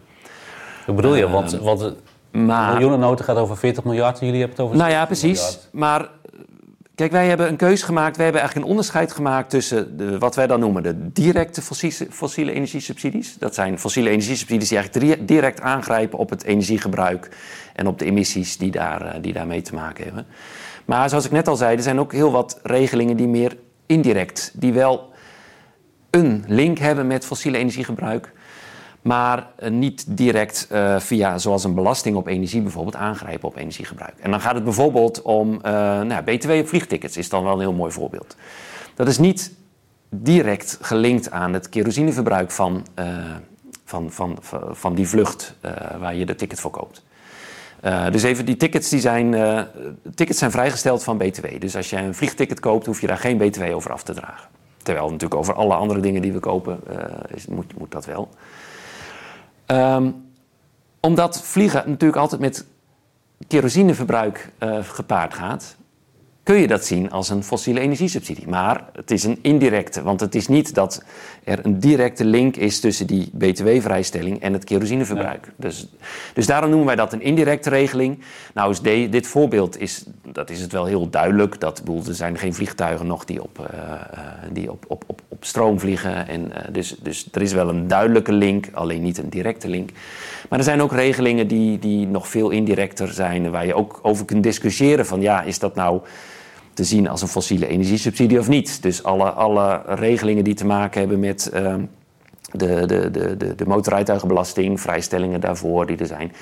Hoe 0.86 0.94
bedoel 0.94 1.14
je? 1.14 1.28
Want, 1.28 1.52
want 1.52 1.80
de 1.80 1.94
maar, 2.30 2.72
miljoenennota 2.72 3.24
gaat 3.24 3.36
over 3.36 3.56
40 3.56 3.84
miljard 3.84 4.18
en 4.18 4.26
jullie 4.26 4.40
hebben 4.40 4.58
het 4.58 4.66
over. 4.66 4.78
Nou 4.78 4.90
ja, 4.90 5.06
precies. 5.06 5.40
Miljard. 5.40 5.68
Maar 5.70 6.10
Kijk, 7.02 7.14
wij 7.14 7.28
hebben 7.28 7.48
een 7.48 7.56
keuze 7.56 7.84
gemaakt. 7.84 8.16
Wij 8.16 8.24
hebben 8.24 8.42
eigenlijk 8.42 8.70
een 8.70 8.76
onderscheid 8.76 9.12
gemaakt 9.12 9.50
tussen 9.50 9.96
de, 9.96 10.18
wat 10.18 10.34
wij 10.34 10.46
dan 10.46 10.60
noemen 10.60 10.82
de 10.82 11.12
directe 11.12 11.62
fossiele, 11.62 12.06
fossiele 12.10 12.52
energiesubsidies. 12.52 13.38
Dat 13.38 13.54
zijn 13.54 13.78
fossiele 13.78 14.10
energiesubsidies 14.10 14.68
die 14.68 14.78
eigenlijk 14.78 15.28
direct 15.28 15.60
aangrijpen 15.60 16.18
op 16.18 16.30
het 16.30 16.42
energiegebruik 16.42 17.28
en 17.74 17.86
op 17.86 17.98
de 17.98 18.04
emissies 18.04 18.56
die, 18.56 18.70
daar, 18.70 19.06
eh, 19.06 19.22
die 19.22 19.32
daarmee 19.32 19.62
te 19.62 19.74
maken 19.74 20.04
hebben. 20.04 20.26
Maar 20.84 21.08
zoals 21.08 21.24
ik 21.24 21.30
net 21.30 21.48
al 21.48 21.56
zei, 21.56 21.76
er 21.76 21.82
zijn 21.82 22.00
ook 22.00 22.12
heel 22.12 22.30
wat 22.30 22.60
regelingen 22.62 23.16
die 23.16 23.28
meer 23.28 23.56
indirect, 23.86 24.52
die 24.54 24.72
wel 24.72 25.12
een 26.10 26.44
link 26.46 26.78
hebben 26.78 27.06
met 27.06 27.26
fossiele 27.26 27.58
energiegebruik, 27.58 28.32
maar 29.02 29.46
eh, 29.56 29.70
niet 29.70 30.04
direct 30.16 30.68
uh, 30.72 30.98
via, 30.98 31.38
zoals 31.38 31.64
een 31.64 31.74
belasting 31.74 32.16
op 32.16 32.26
energie 32.26 32.62
bijvoorbeeld, 32.62 32.96
aangrijpen 32.96 33.48
op 33.48 33.56
energiegebruik. 33.56 34.14
En 34.20 34.30
dan 34.30 34.40
gaat 34.40 34.54
het 34.54 34.64
bijvoorbeeld 34.64 35.22
om 35.22 35.52
uh, 35.52 35.60
nou, 36.00 36.22
BTW 36.22 36.50
op 36.50 36.68
vliegtickets, 36.68 37.16
is 37.16 37.28
dan 37.28 37.44
wel 37.44 37.52
een 37.52 37.60
heel 37.60 37.72
mooi 37.72 37.92
voorbeeld. 37.92 38.36
Dat 38.94 39.08
is 39.08 39.18
niet 39.18 39.52
direct 40.08 40.78
gelinkt 40.80 41.30
aan 41.30 41.52
het 41.52 41.68
kerosineverbruik 41.68 42.50
van, 42.50 42.86
uh, 42.98 43.06
van, 43.84 44.10
van, 44.10 44.38
van 44.70 44.94
die 44.94 45.08
vlucht 45.08 45.54
waar 45.98 46.14
je 46.14 46.26
de 46.26 46.34
ticket 46.34 46.60
voor 46.60 46.70
koopt. 46.70 47.02
dus 48.10 48.22
even, 48.22 48.44
die 48.44 48.56
tickets, 48.56 48.88
die 48.88 49.00
zijn, 49.00 49.34
tickets 50.14 50.38
zijn 50.38 50.50
vrijgesteld 50.50 51.04
van 51.04 51.18
BTW. 51.18 51.46
Dus 51.58 51.76
als 51.76 51.90
je 51.90 51.96
een 51.96 52.14
vliegticket 52.14 52.60
koopt, 52.60 52.86
hoef 52.86 53.00
je 53.00 53.06
daar 53.06 53.18
geen 53.18 53.36
BTW 53.36 53.62
over 53.62 53.92
af 53.92 54.02
te 54.02 54.14
dragen. 54.14 54.48
Terwijl 54.82 55.06
natuurlijk 55.10 55.40
over 55.40 55.54
alle 55.54 55.74
andere 55.74 56.00
dingen 56.00 56.22
die 56.22 56.32
we 56.32 56.40
kopen, 56.40 56.80
moet, 57.48 57.78
moet 57.78 57.90
dat 57.90 58.04
wel. 58.04 58.28
Um, 59.72 60.30
omdat 61.00 61.42
vliegen 61.42 61.82
natuurlijk 61.86 62.20
altijd 62.20 62.40
met 62.40 62.66
kerosineverbruik 63.48 64.52
uh, 64.58 64.78
gepaard 64.82 65.34
gaat, 65.34 65.76
kun 66.42 66.56
je 66.56 66.66
dat 66.66 66.84
zien 66.84 67.10
als 67.10 67.28
een 67.28 67.44
fossiele 67.44 67.80
energiesubsidie. 67.80 68.48
Maar 68.48 68.84
het 68.92 69.10
is 69.10 69.24
een 69.24 69.38
indirecte, 69.42 70.02
want 70.02 70.20
het 70.20 70.34
is 70.34 70.48
niet 70.48 70.74
dat 70.74 71.04
er 71.44 71.58
een 71.62 71.80
directe 71.80 72.24
link 72.24 72.56
is 72.56 72.80
tussen 72.80 73.06
die 73.06 73.30
btw-vrijstelling 73.38 74.40
en 74.40 74.52
het 74.52 74.64
kerosineverbruik. 74.64 75.44
Ja. 75.46 75.52
Dus, 75.56 75.88
dus 76.34 76.46
daarom 76.46 76.68
noemen 76.68 76.86
wij 76.86 76.96
dat 76.96 77.12
een 77.12 77.22
indirecte 77.22 77.68
regeling. 77.68 78.18
Nou, 78.54 78.70
is 78.70 78.80
de, 78.80 79.08
dit 79.08 79.26
voorbeeld 79.26 79.80
is, 79.80 80.04
dat 80.32 80.50
is 80.50 80.60
het 80.60 80.72
wel 80.72 80.84
heel 80.84 81.10
duidelijk. 81.10 81.60
Dat, 81.60 81.80
bedoel, 81.84 82.02
er 82.06 82.14
zijn 82.14 82.38
geen 82.38 82.54
vliegtuigen 82.54 83.06
nog 83.06 83.24
die 83.24 83.42
op, 83.42 83.68
uh, 83.74 83.92
die 84.52 84.70
op, 84.70 84.84
op, 84.88 85.04
op, 85.06 85.20
op 85.28 85.44
stroom 85.44 85.80
vliegen. 85.80 86.28
En, 86.28 86.40
uh, 86.40 86.56
dus, 86.72 86.96
dus 87.02 87.28
er 87.32 87.42
is 87.42 87.52
wel 87.52 87.68
een 87.68 87.88
duidelijke 87.88 88.32
link, 88.32 88.66
alleen 88.72 89.02
niet 89.02 89.18
een 89.18 89.28
directe 89.28 89.68
link. 89.68 89.90
Maar 90.48 90.58
er 90.58 90.64
zijn 90.64 90.82
ook 90.82 90.92
regelingen 90.92 91.48
die, 91.48 91.78
die 91.78 92.06
nog 92.06 92.28
veel 92.28 92.50
indirecter 92.50 93.12
zijn, 93.12 93.50
waar 93.50 93.66
je 93.66 93.74
ook 93.74 93.98
over 94.02 94.24
kunt 94.24 94.42
discussiëren 94.42 95.06
van 95.06 95.20
ja, 95.20 95.42
is 95.42 95.58
dat 95.58 95.74
nou 95.74 96.00
te 96.74 96.84
zien 96.84 97.08
als 97.08 97.22
een 97.22 97.28
fossiele 97.28 97.66
energiesubsidie 97.66 98.38
of 98.38 98.48
niet. 98.48 98.82
Dus 98.82 99.02
alle, 99.02 99.30
alle 99.30 99.82
regelingen 99.86 100.44
die 100.44 100.54
te 100.54 100.66
maken 100.66 101.00
hebben 101.00 101.20
met 101.20 101.50
uh, 101.54 101.74
de, 102.52 102.86
de, 102.86 103.10
de, 103.10 103.54
de, 103.54 103.66
motorrijtuigenbelasting, 103.66 104.80
vrijstellingen 104.80 105.40
daarvoor 105.40 105.86
die 105.86 105.96
er 105.96 106.06
zijn, 106.06 106.32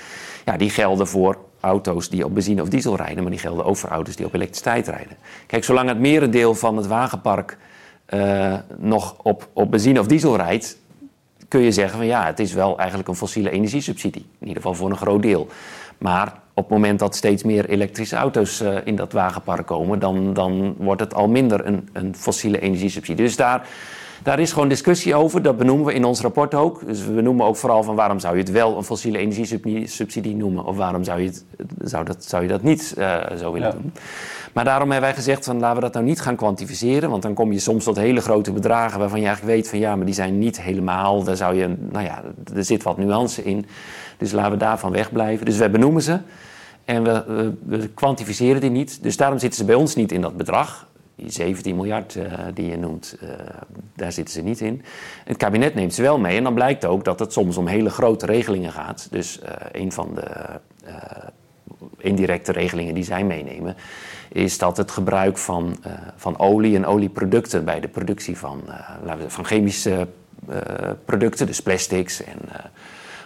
ja, 0.45 0.57
die 0.57 0.71
gelden 0.71 1.07
voor 1.07 1.39
auto's 1.61 2.09
die 2.09 2.25
op 2.25 2.35
benzine 2.35 2.63
of 2.63 2.69
diesel 2.69 2.97
rijden, 2.97 3.23
maar 3.23 3.31
die 3.33 3.41
gelden 3.41 3.65
ook 3.65 3.77
voor 3.77 3.91
auto's 3.91 4.17
die 4.17 4.27
op 4.27 4.35
elektriciteit 4.35 4.89
rijden. 4.89 5.17
Kijk, 5.47 5.65
zolang 5.65 5.89
het 5.89 5.99
merendeel 5.99 6.55
van 6.55 6.77
het 6.77 6.87
wagenpark 6.87 7.59
uh, 8.15 8.55
nog 8.79 9.17
op, 9.23 9.49
op 9.53 9.71
benzine 9.71 10.01
of 10.01 10.07
diesel 10.07 10.37
rijdt, 10.37 10.79
kun 11.49 11.61
je 11.61 11.73
zeggen 11.73 11.97
van 11.97 12.07
ja, 12.07 12.27
het 12.27 12.39
is 12.39 12.53
wel 12.53 12.79
eigenlijk 12.79 13.09
een 13.09 13.15
fossiele 13.15 13.51
energiesubsidie. 13.51 14.27
In 14.39 14.47
ieder 14.47 14.63
geval 14.63 14.75
voor 14.75 14.91
een 14.91 14.97
groot 14.97 15.23
deel. 15.23 15.49
Maar 15.99 16.33
op 16.61 16.69
het 16.69 16.79
moment 16.79 16.99
dat 16.99 17.17
steeds 17.17 17.43
meer 17.43 17.69
elektrische 17.69 18.17
auto's 18.17 18.61
uh, 18.61 18.77
in 18.85 18.97
dat 18.97 19.13
wagenpark 19.13 19.67
komen, 19.67 19.99
dan, 19.99 20.33
dan 20.33 20.75
wordt 20.79 21.01
het 21.01 21.15
al 21.15 21.29
minder 21.29 21.67
een, 21.67 21.89
een 21.93 22.15
fossiele 22.15 22.61
energiesubsidie. 22.61 23.25
Dus 23.25 23.37
daar, 23.37 23.67
daar 24.23 24.39
is 24.39 24.53
gewoon 24.53 24.69
discussie 24.69 25.15
over. 25.15 25.43
Dat 25.43 25.57
benoemen 25.57 25.87
we 25.87 25.95
in 25.95 26.05
ons 26.05 26.21
rapport 26.21 26.55
ook. 26.55 26.87
Dus 26.87 27.05
we 27.05 27.13
benoemen 27.13 27.47
ook 27.47 27.57
vooral 27.57 27.83
van 27.83 27.95
waarom 27.95 28.19
zou 28.19 28.35
je 28.35 28.41
het 28.43 28.51
wel 28.51 28.77
een 28.77 28.85
fossiele 28.85 29.19
energiesubsidie 29.19 30.37
noemen, 30.37 30.65
of 30.65 30.77
waarom 30.77 31.05
zou 31.05 31.21
je, 31.21 31.27
het, 31.27 31.45
zou 31.83 32.05
dat, 32.05 32.25
zou 32.25 32.43
je 32.43 32.49
dat 32.49 32.63
niet 32.63 32.95
uh, 32.99 33.17
zo 33.39 33.53
willen 33.53 33.69
ja. 33.69 33.75
doen. 33.75 33.93
Maar 34.53 34.65
daarom 34.65 34.91
hebben 34.91 35.09
wij 35.09 35.19
gezegd 35.19 35.45
van 35.45 35.59
laten 35.59 35.77
we 35.77 35.83
dat 35.83 35.93
nou 35.93 36.05
niet 36.05 36.21
gaan 36.21 36.37
kwantificeren. 36.37 37.11
Want 37.11 37.23
dan 37.23 37.35
kom 37.35 37.53
je 37.53 37.59
soms 37.59 37.85
tot 37.85 37.97
hele 37.97 38.21
grote 38.21 38.53
bedragen 38.53 38.99
waarvan 38.99 39.21
je 39.21 39.27
eigenlijk 39.27 39.57
weet 39.57 39.69
van 39.69 39.79
ja, 39.79 39.97
maar 39.97 40.07
die 40.07 40.15
zijn 40.15 40.39
niet 40.39 40.61
helemaal. 40.61 41.23
Daar 41.23 41.37
zou 41.37 41.55
je, 41.55 41.77
nou 41.91 42.05
ja, 42.05 42.23
er 42.55 42.65
zit 42.65 42.83
wat 42.83 42.99
nuance 42.99 43.43
in. 43.43 43.67
Dus 44.19 44.33
laten 44.33 44.53
we 44.53 44.57
daarvan 44.57 44.93
wegblijven. 44.93 45.47
Dus 45.47 45.57
we 45.57 45.71
benoemen 45.71 46.03
ze. 46.03 46.19
En 46.91 47.03
we, 47.03 47.53
we, 47.65 47.89
kwantificeren 47.89 48.61
die 48.61 48.71
niet. 48.71 49.03
Dus 49.03 49.17
daarom 49.17 49.39
zitten 49.39 49.59
ze 49.59 49.65
bij 49.65 49.75
ons 49.75 49.95
niet 49.95 50.13
in 50.13 50.21
dat 50.21 50.37
bedrag. 50.37 50.89
Die 51.15 51.31
17 51.31 51.77
miljard 51.77 52.15
uh, 52.15 52.33
die 52.55 52.71
je 52.71 52.77
noemt, 52.77 53.17
uh, 53.23 53.29
daar 53.97 54.13
zitten 54.13 54.35
ze 54.35 54.41
niet 54.41 54.61
in. 54.61 54.83
Het 55.25 55.37
kabinet 55.37 55.75
neemt 55.75 55.95
ze 55.95 56.03
wel 56.03 56.19
mee. 56.19 56.37
En 56.37 56.43
dan 56.43 56.55
blijkt 56.55 56.85
ook 56.85 57.05
dat 57.05 57.19
het 57.19 57.33
soms 57.33 57.57
om 57.57 57.67
hele 57.67 57.91
grote 57.91 58.27
regelingen 58.27 58.73
gaat. 58.73 59.09
Dus 59.11 59.41
uh, 59.43 59.49
een 59.73 59.93
van 59.93 60.15
de 60.15 60.25
indirecte 61.99 62.53
regelingen 62.53 62.95
die 62.95 63.05
zij 63.05 63.25
meenemen 63.25 63.77
is 64.29 64.59
dat 64.59 64.77
het 64.77 64.91
gebruik 64.91 65.39
van, 65.39 65.77
van 66.17 66.39
olie 66.39 66.77
en 66.77 66.87
olieproducten 66.87 67.65
bij 67.65 67.81
de 67.81 67.89
productie 67.89 68.39
van, 68.39 68.63
van 69.27 69.45
chemische 69.45 70.07
producten, 71.05 71.47
dus 71.47 71.63
plastics 71.63 72.25
en 72.25 72.39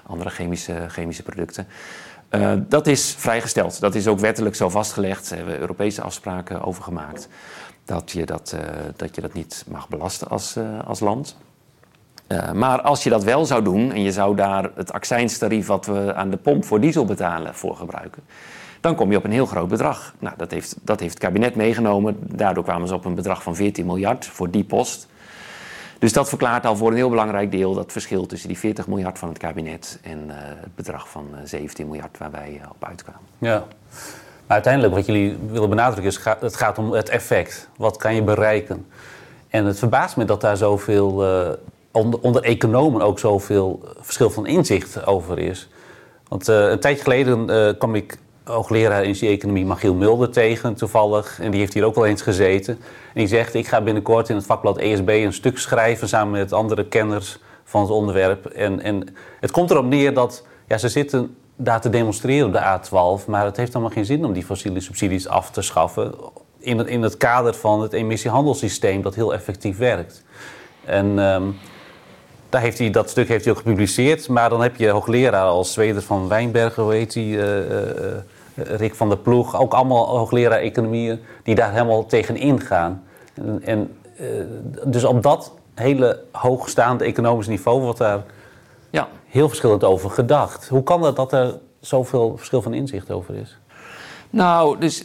andere 0.07 0.31
chemische, 0.31 0.87
chemische 0.89 1.23
producten, 1.23 1.67
dat 2.69 2.87
is 2.87 3.15
vrijgesteld. 3.19 3.81
Dat 3.81 3.95
is 3.95 4.07
ook 4.07 4.19
wettelijk 4.19 4.55
zo 4.55 4.69
vastgelegd. 4.69 5.29
Daar 5.29 5.39
hebben 5.39 5.55
we 5.55 5.61
Europese 5.61 6.03
afspraken 6.03 6.63
over 6.63 6.83
gemaakt. 6.83 7.29
Dat 7.85 8.11
je 8.11 8.27
dat, 8.27 8.57
dat, 8.97 9.15
je 9.15 9.21
dat 9.21 9.33
niet 9.33 9.65
mag 9.69 9.89
belasten 9.89 10.29
als, 10.29 10.57
als 10.85 11.01
land. 11.01 11.37
maar 12.55 12.81
als 12.81 13.03
je 13.03 13.11
dat 13.11 13.25
wel 13.25 13.47
zou 13.47 13.63
doen 13.63 13.93
en 13.93 14.03
je 14.03 14.13
zou 14.13 14.37
daar 14.37 14.71
het 14.75 14.93
accijnstarief 14.93 15.67
wat 15.67 15.87
we 15.87 16.15
aan 16.15 16.31
de 16.31 16.37
pomp 16.37 16.65
voor 16.65 16.81
diesel 16.81 17.05
betalen 17.05 17.55
voor 17.55 17.77
gebruiken, 17.77 18.23
dan 18.85 18.95
kom 18.95 19.11
je 19.11 19.17
op 19.17 19.25
een 19.25 19.33
heel 19.33 19.47
groot 19.47 19.69
bedrag. 19.69 20.15
Nou, 20.19 20.35
dat 20.37 20.51
heeft, 20.51 20.77
dat 20.83 21.01
heeft 21.01 21.15
het 21.15 21.23
kabinet 21.23 21.55
meegenomen. 21.55 22.17
Daardoor 22.21 22.65
kwamen 22.65 22.89
ze 22.89 22.95
op 22.95 23.05
een 23.05 23.15
bedrag 23.15 23.43
van 23.43 23.57
14 23.57 23.87
miljard 23.87 24.27
voor 24.27 24.51
die 24.51 24.65
post. 24.65 25.09
Dus 25.99 26.13
dat 26.13 26.29
verklaart 26.29 26.67
al 26.67 26.77
voor 26.77 26.91
een 26.91 26.97
heel 26.97 27.09
belangrijk 27.09 27.51
deel 27.51 27.75
dat 27.75 27.93
verschil 27.93 28.27
tussen 28.27 28.49
die 28.49 28.59
40 28.59 28.87
miljard 28.87 29.19
van 29.19 29.29
het 29.29 29.39
kabinet 29.39 29.99
en 30.03 30.19
uh, 30.27 30.35
het 30.37 30.75
bedrag 30.75 31.09
van 31.09 31.29
uh, 31.33 31.39
17 31.45 31.87
miljard 31.87 32.19
waar 32.19 32.31
wij 32.31 32.61
uh, 32.63 32.71
op 32.71 32.85
uitkwamen. 32.85 33.23
Ja. 33.39 33.65
Maar 34.47 34.57
uiteindelijk 34.57 34.95
wat 34.95 35.07
jullie 35.07 35.37
willen 35.51 35.69
benadrukken 35.69 36.11
is, 36.11 36.21
het 36.41 36.57
gaat 36.57 36.79
om 36.79 36.93
het 36.93 37.09
effect. 37.09 37.69
Wat 37.77 37.97
kan 37.97 38.15
je 38.15 38.23
bereiken? 38.23 38.87
En 39.49 39.65
het 39.65 39.79
verbaast 39.79 40.17
me 40.17 40.25
dat 40.25 40.41
daar 40.41 40.57
zoveel, 40.57 41.25
uh, 41.25 41.49
onder, 41.91 42.21
onder 42.21 42.43
economen 42.43 43.03
ook 43.03 43.19
zoveel 43.19 43.89
verschil 44.01 44.31
van 44.31 44.47
inzicht 44.47 45.07
over 45.07 45.39
is. 45.39 45.69
Want 46.29 46.47
een 46.47 46.81
tijdje 46.81 47.03
geleden 47.03 47.79
kwam 47.79 47.95
ik 47.95 48.19
hoogleraar 48.45 49.03
energie-economie 49.03 49.65
Magiel 49.65 49.95
Mulder 49.95 50.31
tegen, 50.31 50.75
toevallig. 50.75 51.41
En 51.41 51.51
die 51.51 51.61
heeft 51.61 51.75
hier 51.75 51.85
ook 51.85 51.95
wel 51.95 52.07
eens 52.07 52.23
gezeten. 52.23 52.75
En 52.75 53.21
die 53.21 53.27
zegt, 53.27 53.55
ik 53.55 53.67
ga 53.67 53.81
binnenkort 53.81 54.29
in 54.29 54.37
het 54.37 54.47
vakblad 54.47 54.79
ESB 54.79 55.09
een 55.09 55.33
stuk 55.33 55.59
schrijven... 55.59 56.09
samen 56.09 56.33
met 56.33 56.53
andere 56.53 56.85
kenners 56.87 57.39
van 57.65 57.81
het 57.81 57.91
onderwerp. 57.91 58.47
En, 58.47 58.81
en 58.81 59.15
het 59.41 59.51
komt 59.51 59.71
erop 59.71 59.85
neer 59.85 60.15
dat 60.15 60.47
ja, 60.69 60.79
ze 60.79 60.89
zitten 60.89 61.37
daar 61.57 61.81
te 61.81 61.91
demonstreren 61.91 62.47
op 62.47 62.53
de 62.53 62.79
A12... 62.79 63.27
maar 63.27 63.45
het 63.45 63.57
heeft 63.57 63.75
allemaal 63.75 63.93
geen 63.93 64.05
zin 64.05 64.25
om 64.25 64.33
die 64.33 64.45
fossiele 64.45 64.81
subsidies 64.81 65.29
af 65.29 65.51
te 65.51 65.63
schaffen... 65.63 66.15
in 66.59 66.79
het, 66.79 66.87
in 66.87 67.03
het 67.03 67.17
kader 67.17 67.55
van 67.55 67.83
het 67.83 67.93
emissiehandelssysteem 67.93 69.03
dat 69.03 69.15
heel 69.15 69.35
effectief 69.35 69.79
werkt. 69.79 70.25
En... 70.85 71.19
Um, 71.19 71.57
daar 72.49 72.63
heeft 72.63 72.79
hij, 72.79 72.91
dat 72.91 73.11
stuk 73.11 73.29
heeft 73.29 73.45
hij 73.45 73.53
ook 73.53 73.59
gepubliceerd. 73.59 74.29
Maar 74.29 74.49
dan 74.49 74.63
heb 74.63 74.77
je 74.77 74.89
hoogleraar 74.89 75.45
als 75.45 75.73
Zweder 75.73 76.03
van 76.03 76.29
Wijnbergen, 76.29 76.83
hoe 76.83 76.93
heet 76.93 77.15
hij? 77.15 77.25
Uh, 77.25 77.57
uh, 77.59 77.77
Rick 78.55 78.95
van 78.95 79.09
der 79.09 79.19
Ploeg, 79.19 79.59
ook 79.61 79.75
allemaal 79.75 80.07
hoogleraar 80.07 80.59
economieën, 80.59 81.21
die 81.43 81.55
daar 81.55 81.73
helemaal 81.73 82.07
tegen 82.07 82.37
ingaan. 82.37 83.03
En, 83.35 83.63
en 83.65 83.97
uh, 84.21 84.29
dus 84.85 85.05
op 85.05 85.23
dat 85.23 85.53
hele 85.75 86.21
hoogstaande 86.33 87.05
economisch 87.05 87.47
niveau 87.47 87.81
wordt 87.81 87.99
daar 87.99 88.23
ja. 88.91 89.09
heel 89.27 89.49
verschillend 89.49 89.85
over 89.85 90.11
gedacht. 90.11 90.69
Hoe 90.69 90.83
kan 90.83 91.03
dat 91.03 91.17
dat 91.17 91.33
er 91.33 91.59
zoveel 91.81 92.37
verschil 92.37 92.63
van 92.63 92.75
inzicht 92.75 93.11
over 93.11 93.35
is? 93.35 93.59
Nou, 94.31 94.79
dus 94.79 95.05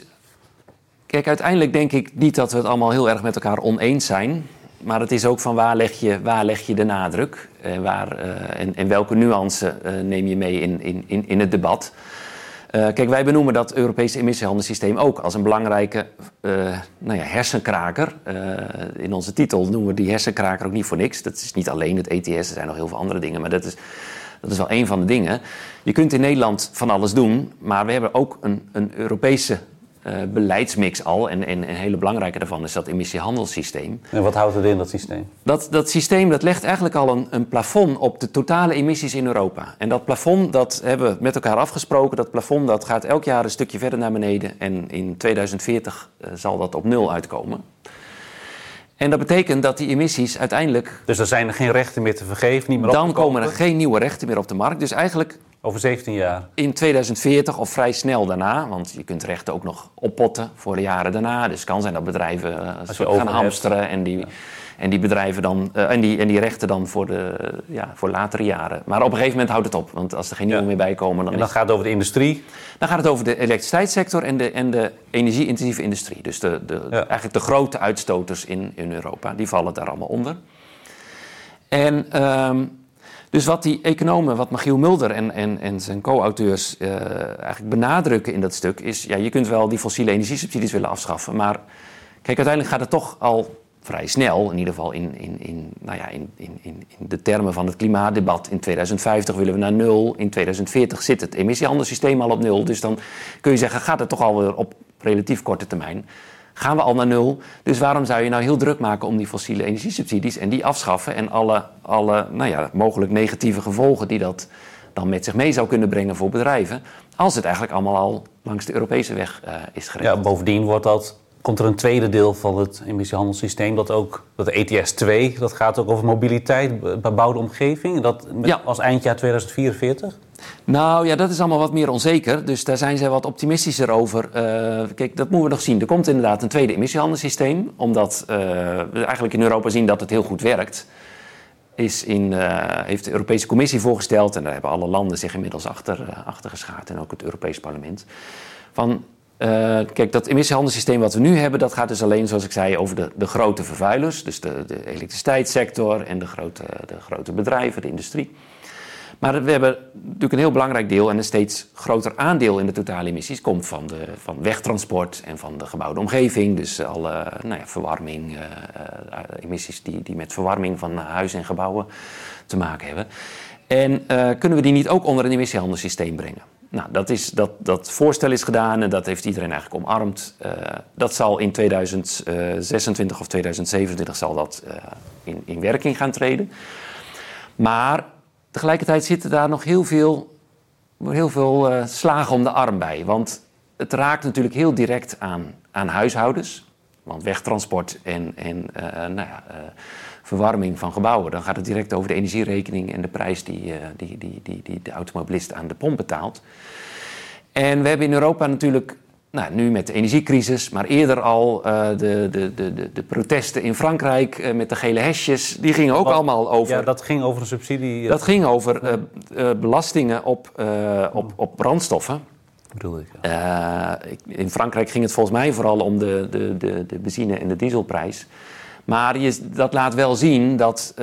kijk, 1.05 1.27
uiteindelijk 1.27 1.73
denk 1.73 1.91
ik 1.91 2.11
niet 2.15 2.35
dat 2.35 2.51
we 2.51 2.57
het 2.57 2.67
allemaal 2.67 2.91
heel 2.91 3.09
erg 3.09 3.21
met 3.21 3.35
elkaar 3.35 3.57
oneens 3.57 4.05
zijn. 4.05 4.45
Maar 4.77 4.99
het 4.99 5.11
is 5.11 5.25
ook 5.25 5.39
van 5.39 5.55
waar 5.55 5.75
leg 5.75 5.91
je, 5.91 6.21
waar 6.21 6.45
leg 6.45 6.59
je 6.59 6.73
de 6.73 6.83
nadruk 6.83 7.49
en, 7.61 7.83
waar, 7.83 8.25
uh, 8.25 8.59
en, 8.59 8.75
en 8.75 8.87
welke 8.87 9.15
nuance 9.15 9.75
uh, 9.85 10.01
neem 10.01 10.27
je 10.27 10.37
mee 10.37 10.59
in, 10.59 10.81
in, 11.07 11.27
in 11.27 11.39
het 11.39 11.51
debat. 11.51 11.93
Uh, 12.71 12.87
kijk, 12.93 13.09
wij 13.09 13.25
benoemen 13.25 13.53
dat 13.53 13.73
Europese 13.73 14.19
emissiehandelssysteem 14.19 14.97
ook 14.97 15.19
als 15.19 15.33
een 15.33 15.43
belangrijke 15.43 16.07
uh, 16.41 16.77
nou 16.97 17.17
ja, 17.17 17.23
hersenkraker. 17.23 18.15
Uh, 18.27 18.53
in 18.97 19.13
onze 19.13 19.33
titel 19.33 19.63
noemen 19.65 19.87
we 19.87 19.93
die 19.93 20.09
hersenkraker 20.09 20.65
ook 20.65 20.71
niet 20.71 20.85
voor 20.85 20.97
niks. 20.97 21.21
Dat 21.21 21.33
is 21.33 21.53
niet 21.53 21.69
alleen 21.69 21.95
het 21.97 22.07
ETS, 22.07 22.27
er 22.27 22.43
zijn 22.43 22.67
nog 22.67 22.75
heel 22.75 22.87
veel 22.87 22.97
andere 22.97 23.19
dingen, 23.19 23.41
maar 23.41 23.49
dat 23.49 23.65
is, 23.65 23.75
dat 24.41 24.51
is 24.51 24.57
wel 24.57 24.71
een 24.71 24.87
van 24.87 24.99
de 24.99 25.05
dingen. 25.05 25.41
Je 25.83 25.91
kunt 25.91 26.13
in 26.13 26.21
Nederland 26.21 26.69
van 26.73 26.89
alles 26.89 27.13
doen, 27.13 27.51
maar 27.59 27.85
we 27.85 27.91
hebben 27.91 28.13
ook 28.13 28.37
een, 28.41 28.69
een 28.71 28.91
Europese 28.95 29.59
uh, 30.07 30.13
beleidsmix 30.33 31.03
al. 31.03 31.29
En, 31.29 31.45
en 31.45 31.69
een 31.69 31.75
hele 31.75 31.97
belangrijke 31.97 32.39
daarvan 32.39 32.63
is 32.63 32.73
dat 32.73 32.87
emissiehandelssysteem. 32.87 34.01
En 34.09 34.23
wat 34.23 34.33
houdt 34.33 34.55
het 34.55 34.65
in, 34.65 34.77
dat 34.77 34.89
systeem? 34.89 35.27
Dat, 35.43 35.67
dat 35.71 35.89
systeem 35.89 36.29
dat 36.29 36.43
legt 36.43 36.63
eigenlijk 36.63 36.95
al 36.95 37.09
een, 37.09 37.27
een 37.29 37.47
plafond 37.47 37.97
op 37.97 38.19
de 38.19 38.31
totale 38.31 38.73
emissies 38.73 39.15
in 39.15 39.25
Europa. 39.25 39.75
En 39.77 39.89
dat 39.89 40.05
plafond 40.05 40.53
dat 40.53 40.81
hebben 40.83 41.11
we 41.11 41.23
met 41.23 41.35
elkaar 41.35 41.55
afgesproken. 41.55 42.17
Dat 42.17 42.31
plafond 42.31 42.67
dat 42.67 42.85
gaat 42.85 43.03
elk 43.03 43.23
jaar 43.23 43.43
een 43.43 43.49
stukje 43.49 43.79
verder 43.79 43.99
naar 43.99 44.11
beneden. 44.11 44.59
En 44.59 44.89
in 44.89 45.17
2040 45.17 46.09
uh, 46.21 46.29
zal 46.33 46.57
dat 46.57 46.75
op 46.75 46.83
nul 46.83 47.11
uitkomen. 47.11 47.63
En 48.95 49.09
dat 49.09 49.19
betekent 49.19 49.63
dat 49.63 49.77
die 49.77 49.89
emissies 49.89 50.37
uiteindelijk. 50.37 51.01
Dus 51.05 51.19
er 51.19 51.25
zijn 51.25 51.47
er 51.47 51.53
geen 51.53 51.71
rechten 51.71 52.01
meer 52.01 52.15
te 52.15 52.25
vergeven, 52.25 52.71
niet 52.71 52.79
meer 52.79 52.91
Dan 52.91 53.13
komen 53.13 53.41
er 53.41 53.49
geen 53.49 53.77
nieuwe 53.77 53.99
rechten 53.99 54.27
meer 54.27 54.37
op 54.37 54.47
de 54.47 54.53
markt. 54.53 54.79
Dus 54.79 54.91
eigenlijk 54.91 55.37
over 55.61 55.79
17 55.79 56.13
jaar? 56.13 56.47
In 56.53 56.73
2040 56.73 57.57
of 57.57 57.69
vrij 57.69 57.91
snel 57.91 58.25
daarna. 58.25 58.67
Want 58.67 58.91
je 58.91 59.03
kunt 59.03 59.23
rechten 59.23 59.53
ook 59.53 59.63
nog 59.63 59.91
oppotten 59.93 60.51
voor 60.55 60.75
de 60.75 60.81
jaren 60.81 61.11
daarna. 61.11 61.47
Dus 61.47 61.59
het 61.59 61.69
kan 61.69 61.81
zijn 61.81 61.93
dat 61.93 62.03
bedrijven 62.03 62.77
uh, 62.99 63.17
gaan 63.17 63.27
hamsteren 63.27 63.89
en 63.89 64.03
die, 64.03 64.17
ja. 64.17 64.25
en 64.77 64.89
die 64.89 64.99
bedrijven 64.99 65.41
dan 65.41 65.71
uh, 65.75 65.91
en, 65.91 65.99
die, 66.01 66.17
en 66.17 66.27
die 66.27 66.39
rechten 66.39 66.67
dan 66.67 66.87
voor, 66.87 67.05
de, 67.05 67.35
ja, 67.65 67.91
voor 67.93 68.09
latere 68.09 68.43
jaren. 68.43 68.81
Maar 68.85 69.01
op 69.01 69.11
een 69.11 69.17
gegeven 69.17 69.31
moment 69.31 69.49
houdt 69.49 69.65
het 69.65 69.75
op. 69.75 69.89
Want 69.91 70.15
als 70.15 70.29
er 70.29 70.35
geen 70.35 70.47
nieuwe 70.47 70.61
ja. 70.61 70.67
meer 70.67 70.77
bij 70.77 70.95
komen. 70.95 71.23
Dan 71.23 71.33
en 71.33 71.39
dan 71.39 71.47
is... 71.47 71.53
gaat 71.53 71.63
het 71.63 71.71
over 71.71 71.85
de 71.85 71.91
industrie? 71.91 72.43
Dan 72.77 72.87
gaat 72.87 72.97
het 72.97 73.07
over 73.07 73.25
de 73.25 73.37
elektriciteitssector 73.37 74.23
en 74.23 74.37
de, 74.37 74.51
en 74.51 74.71
de 74.71 74.91
energie-intensieve 75.09 75.81
industrie. 75.81 76.21
Dus 76.21 76.39
de, 76.39 76.59
de, 76.65 76.79
eigenlijk 76.89 77.33
de 77.33 77.39
grote 77.39 77.79
uitstoters 77.79 78.45
in, 78.45 78.71
in 78.75 78.91
Europa. 78.91 79.33
Die 79.33 79.47
vallen 79.47 79.73
daar 79.73 79.89
allemaal 79.89 80.07
onder. 80.07 80.35
En. 81.69 82.23
Um, 82.23 82.78
dus 83.29 83.45
wat 83.45 83.63
die 83.63 83.79
economen, 83.81 84.35
wat 84.35 84.51
Michiel 84.51 84.77
Mulder 84.77 85.11
en, 85.11 85.31
en, 85.31 85.59
en 85.59 85.81
zijn 85.81 86.01
co-auteurs 86.01 86.75
uh, 86.79 86.89
eigenlijk 87.39 87.69
benadrukken 87.69 88.33
in 88.33 88.41
dat 88.41 88.53
stuk, 88.53 88.79
is: 88.79 89.03
ja, 89.03 89.15
je 89.15 89.29
kunt 89.29 89.47
wel 89.47 89.69
die 89.69 89.79
fossiele 89.79 90.11
energiesubsidies 90.11 90.71
willen 90.71 90.89
afschaffen, 90.89 91.35
maar 91.35 91.59
kijk, 92.21 92.37
uiteindelijk 92.37 92.69
gaat 92.69 92.79
het 92.79 92.89
toch 92.89 93.15
al 93.19 93.57
vrij 93.81 94.07
snel, 94.07 94.51
in 94.51 94.57
ieder 94.57 94.73
geval 94.73 94.91
in, 94.91 95.17
in, 95.17 95.39
in, 95.39 95.71
nou 95.79 95.97
ja, 95.97 96.07
in, 96.07 96.29
in, 96.35 96.59
in 96.61 96.85
de 96.97 97.21
termen 97.21 97.53
van 97.53 97.65
het 97.65 97.75
klimaatdebat. 97.75 98.47
In 98.51 98.59
2050 98.59 99.35
willen 99.35 99.53
we 99.53 99.59
naar 99.59 99.71
nul, 99.71 100.15
in 100.17 100.29
2040 100.29 101.01
zit 101.01 101.21
het 101.21 101.33
emissiehandelssysteem 101.33 102.21
al 102.21 102.29
op 102.29 102.39
nul. 102.41 102.63
Dus 102.63 102.81
dan 102.81 102.99
kun 103.41 103.51
je 103.51 103.57
zeggen, 103.57 103.81
gaat 103.81 103.99
het 103.99 104.09
toch 104.09 104.21
alweer 104.21 104.55
op 104.55 104.73
relatief 104.99 105.41
korte 105.41 105.67
termijn 105.67 106.05
gaan 106.59 106.75
we 106.75 106.81
al 106.81 106.95
naar 106.95 107.07
nul. 107.07 107.37
Dus 107.63 107.79
waarom 107.79 108.05
zou 108.05 108.21
je 108.21 108.29
nou 108.29 108.43
heel 108.43 108.57
druk 108.57 108.79
maken 108.79 109.07
om 109.07 109.17
die 109.17 109.27
fossiele 109.27 109.63
energiesubsidies 109.63 110.37
en 110.37 110.49
die 110.49 110.65
afschaffen 110.65 111.15
en 111.15 111.29
alle, 111.29 111.63
alle 111.81 112.27
nou 112.31 112.49
ja, 112.49 112.69
mogelijk 112.73 113.11
negatieve 113.11 113.61
gevolgen 113.61 114.07
die 114.07 114.19
dat 114.19 114.47
dan 114.93 115.09
met 115.09 115.25
zich 115.25 115.33
mee 115.33 115.51
zou 115.51 115.67
kunnen 115.67 115.89
brengen 115.89 116.15
voor 116.15 116.29
bedrijven, 116.29 116.81
als 117.15 117.35
het 117.35 117.43
eigenlijk 117.43 117.73
allemaal 117.73 117.97
al 117.97 118.23
langs 118.43 118.65
de 118.65 118.73
Europese 118.73 119.13
weg 119.13 119.41
uh, 119.45 119.53
is 119.73 119.87
geregeld. 119.87 120.17
Ja, 120.17 120.23
bovendien 120.23 120.63
wordt 120.63 120.83
dat 120.83 121.17
komt 121.41 121.59
er 121.59 121.65
een 121.65 121.75
tweede 121.75 122.09
deel 122.09 122.33
van 122.33 122.57
het 122.57 122.81
emissiehandelssysteem, 122.87 123.75
dat 123.75 123.91
ook, 123.91 124.25
dat 124.35 124.47
ETS 124.47 124.91
2, 124.91 125.35
dat 125.39 125.53
gaat 125.53 125.77
ook 125.77 125.89
over 125.89 126.05
mobiliteit, 126.05 127.01
bebouwde 127.01 127.39
omgeving, 127.39 128.01
dat 128.01 128.27
ja. 128.41 128.61
als 128.65 128.79
eindjaar 128.79 129.15
2044? 129.15 130.17
Nou 130.63 131.07
ja, 131.07 131.15
dat 131.15 131.29
is 131.29 131.39
allemaal 131.39 131.59
wat 131.59 131.73
meer 131.73 131.89
onzeker. 131.89 132.45
Dus 132.45 132.63
daar 132.63 132.77
zijn 132.77 132.97
ze 132.97 133.09
wat 133.09 133.25
optimistischer 133.25 133.91
over. 133.91 134.25
Uh, 134.25 134.87
kijk, 134.95 135.15
dat 135.15 135.29
moeten 135.29 135.49
we 135.49 135.49
nog 135.49 135.61
zien. 135.61 135.79
Er 135.79 135.85
komt 135.85 136.07
inderdaad 136.07 136.41
een 136.43 136.49
tweede 136.49 136.73
emissiehandelssysteem. 136.75 137.71
Omdat 137.75 138.25
uh, 138.29 138.35
we 138.91 139.03
eigenlijk 139.03 139.33
in 139.33 139.41
Europa 139.41 139.69
zien 139.69 139.85
dat 139.85 139.99
het 139.99 140.09
heel 140.09 140.23
goed 140.23 140.41
werkt. 140.41 140.87
is 141.75 142.03
in, 142.03 142.33
heeft 142.85 143.05
de 143.05 143.11
Europese 143.11 143.47
Commissie 143.47 143.79
voorgesteld, 143.79 144.35
en 144.35 144.43
daar 144.43 144.53
hebben 144.53 144.71
alle 144.71 144.87
landen 144.87 145.17
zich 145.17 145.33
inmiddels 145.33 145.67
achter, 145.67 146.23
achter 146.25 146.49
geschaard, 146.49 146.89
en 146.89 146.99
ook 146.99 147.11
het 147.11 147.23
Europees 147.23 147.59
Parlement. 147.59 148.05
Van 148.71 149.03
kijk, 149.93 150.11
dat 150.11 150.27
emissiehandelssysteem 150.27 150.99
wat 150.99 151.13
we 151.13 151.19
nu 151.19 151.37
hebben, 151.37 151.59
dat 151.59 151.73
gaat 151.73 151.87
dus 151.87 152.03
alleen, 152.03 152.27
zoals 152.27 152.43
ik 152.43 152.51
zei, 152.51 152.77
over 152.77 152.95
de, 152.95 153.11
de 153.15 153.27
grote 153.27 153.63
vervuilers. 153.63 154.23
Dus 154.23 154.39
de, 154.39 154.63
de 154.67 154.85
elektriciteitssector 154.85 156.01
en 156.01 156.19
de 156.19 156.27
grote, 156.27 156.63
de 156.85 156.99
grote 156.99 157.31
bedrijven, 157.31 157.81
de 157.81 157.87
industrie. 157.87 158.31
Maar 159.19 159.43
we 159.43 159.51
hebben 159.51 159.77
natuurlijk 159.91 160.33
een 160.33 160.39
heel 160.39 160.51
belangrijk 160.51 160.89
deel 160.89 161.09
en 161.09 161.17
een 161.17 161.23
steeds 161.23 161.67
groter 161.73 162.13
aandeel 162.15 162.59
in 162.59 162.65
de 162.65 162.71
totale 162.71 163.09
emissies 163.09 163.41
komt 163.41 163.67
van, 163.67 163.87
de, 163.87 164.05
van 164.17 164.41
wegtransport 164.41 165.21
en 165.25 165.37
van 165.37 165.57
de 165.57 165.65
gebouwde 165.65 165.99
omgeving. 165.99 166.57
Dus 166.57 166.81
alle 166.81 167.31
nou 167.43 167.59
ja, 167.59 167.67
verwarming, 167.67 168.31
uh, 168.31 168.41
emissies 169.39 169.83
die, 169.83 170.03
die 170.03 170.15
met 170.15 170.33
verwarming 170.33 170.79
van 170.79 170.97
huizen 170.97 171.39
en 171.39 171.45
gebouwen 171.45 171.85
te 172.45 172.57
maken 172.57 172.87
hebben. 172.87 173.07
En 173.67 173.91
uh, 173.91 174.29
kunnen 174.39 174.57
we 174.57 174.63
die 174.63 174.71
niet 174.71 174.89
ook 174.89 175.05
onder 175.05 175.25
een 175.25 175.31
emissiehandelssysteem 175.31 176.15
brengen? 176.15 176.41
Nou, 176.69 176.87
dat, 176.91 177.09
is, 177.09 177.29
dat, 177.29 177.51
dat 177.57 177.91
voorstel 177.91 178.31
is 178.31 178.43
gedaan 178.43 178.81
en 178.81 178.89
dat 178.89 179.05
heeft 179.05 179.25
iedereen 179.25 179.51
eigenlijk 179.51 179.85
omarmd. 179.85 180.35
Dat 180.93 181.13
zal 181.13 181.39
in 181.39 181.51
2026 181.51 183.19
of 183.19 183.27
2027 183.27 184.15
zal 184.15 184.33
dat, 184.33 184.63
in, 185.23 185.41
in 185.45 185.59
werking 185.59 185.97
gaan 185.97 186.11
treden. 186.11 186.51
Maar 187.55 188.05
tegelijkertijd 188.51 189.05
zitten 189.05 189.29
daar 189.29 189.49
nog 189.49 189.63
heel 189.63 189.83
veel, 189.83 190.35
heel 191.03 191.29
veel 191.29 191.71
uh, 191.71 191.85
slagen 191.85 192.35
om 192.35 192.43
de 192.43 192.51
arm 192.51 192.79
bij. 192.79 193.05
Want 193.05 193.45
het 193.77 193.93
raakt 193.93 194.23
natuurlijk 194.23 194.55
heel 194.55 194.73
direct 194.73 195.15
aan, 195.19 195.53
aan 195.71 195.87
huishoudens. 195.87 196.67
Want 197.03 197.23
wegtransport 197.23 197.99
en, 198.03 198.31
en 198.35 198.65
nou 199.13 199.15
ja, 199.15 199.43
verwarming 200.23 200.79
van 200.79 200.93
gebouwen, 200.93 201.31
dan 201.31 201.43
gaat 201.43 201.55
het 201.55 201.65
direct 201.65 201.93
over 201.93 202.07
de 202.07 202.13
energierekening 202.13 202.93
en 202.93 203.01
de 203.01 203.07
prijs 203.07 203.43
die, 203.43 203.73
die, 203.95 204.17
die, 204.17 204.39
die, 204.43 204.61
die 204.63 204.79
de 204.81 204.91
automobilist 204.91 205.53
aan 205.53 205.67
de 205.67 205.75
pomp 205.75 205.97
betaalt. 205.97 206.41
En 207.51 207.81
we 207.81 207.87
hebben 207.87 208.07
in 208.07 208.13
Europa 208.13 208.47
natuurlijk 208.47 208.95
nou, 209.31 209.53
nu 209.53 209.71
met 209.71 209.87
de 209.87 209.93
energiecrisis, 209.93 210.69
maar 210.69 210.85
eerder 210.85 211.21
al 211.21 211.61
uh, 211.65 211.87
de, 211.97 212.27
de, 212.31 212.53
de, 212.53 212.91
de, 212.93 213.03
protesten 213.03 213.61
in 213.61 213.75
Frankrijk 213.75 214.37
uh, 214.37 214.53
met 214.53 214.69
de 214.69 214.75
gele 214.75 214.99
hesjes, 214.99 215.57
die 215.59 215.73
gingen 215.73 215.95
ook 215.95 216.05
Wat, 216.05 216.13
allemaal 216.13 216.51
over. 216.51 216.75
Ja, 216.75 216.81
dat 216.81 217.01
ging 217.01 217.23
over 217.23 217.41
een 217.41 217.47
subsidie. 217.47 218.07
Dat 218.07 218.21
ging 218.21 218.45
over 218.45 218.81
uh, 218.83 219.49
belastingen 219.59 220.25
op, 220.25 220.63
op, 221.13 221.33
op 221.35 221.55
brandstoffen. 221.55 222.21
Bedoel 222.73 222.99
ik. 222.99 223.07
Ja. 223.21 223.99
in 224.25 224.49
Frankrijk 224.49 224.89
ging 224.89 225.03
het 225.03 225.13
volgens 225.13 225.35
mij 225.35 225.53
vooral 225.53 225.79
om 225.79 225.99
de, 225.99 226.27
de, 226.29 226.57
de, 226.57 226.85
de 226.85 226.99
benzine- 226.99 227.37
en 227.37 227.47
de 227.47 227.55
dieselprijs. 227.55 228.27
Maar 228.85 229.17
je, 229.17 229.39
dat 229.53 229.73
laat 229.73 229.93
wel 229.93 230.15
zien 230.15 230.57
dat, 230.57 230.93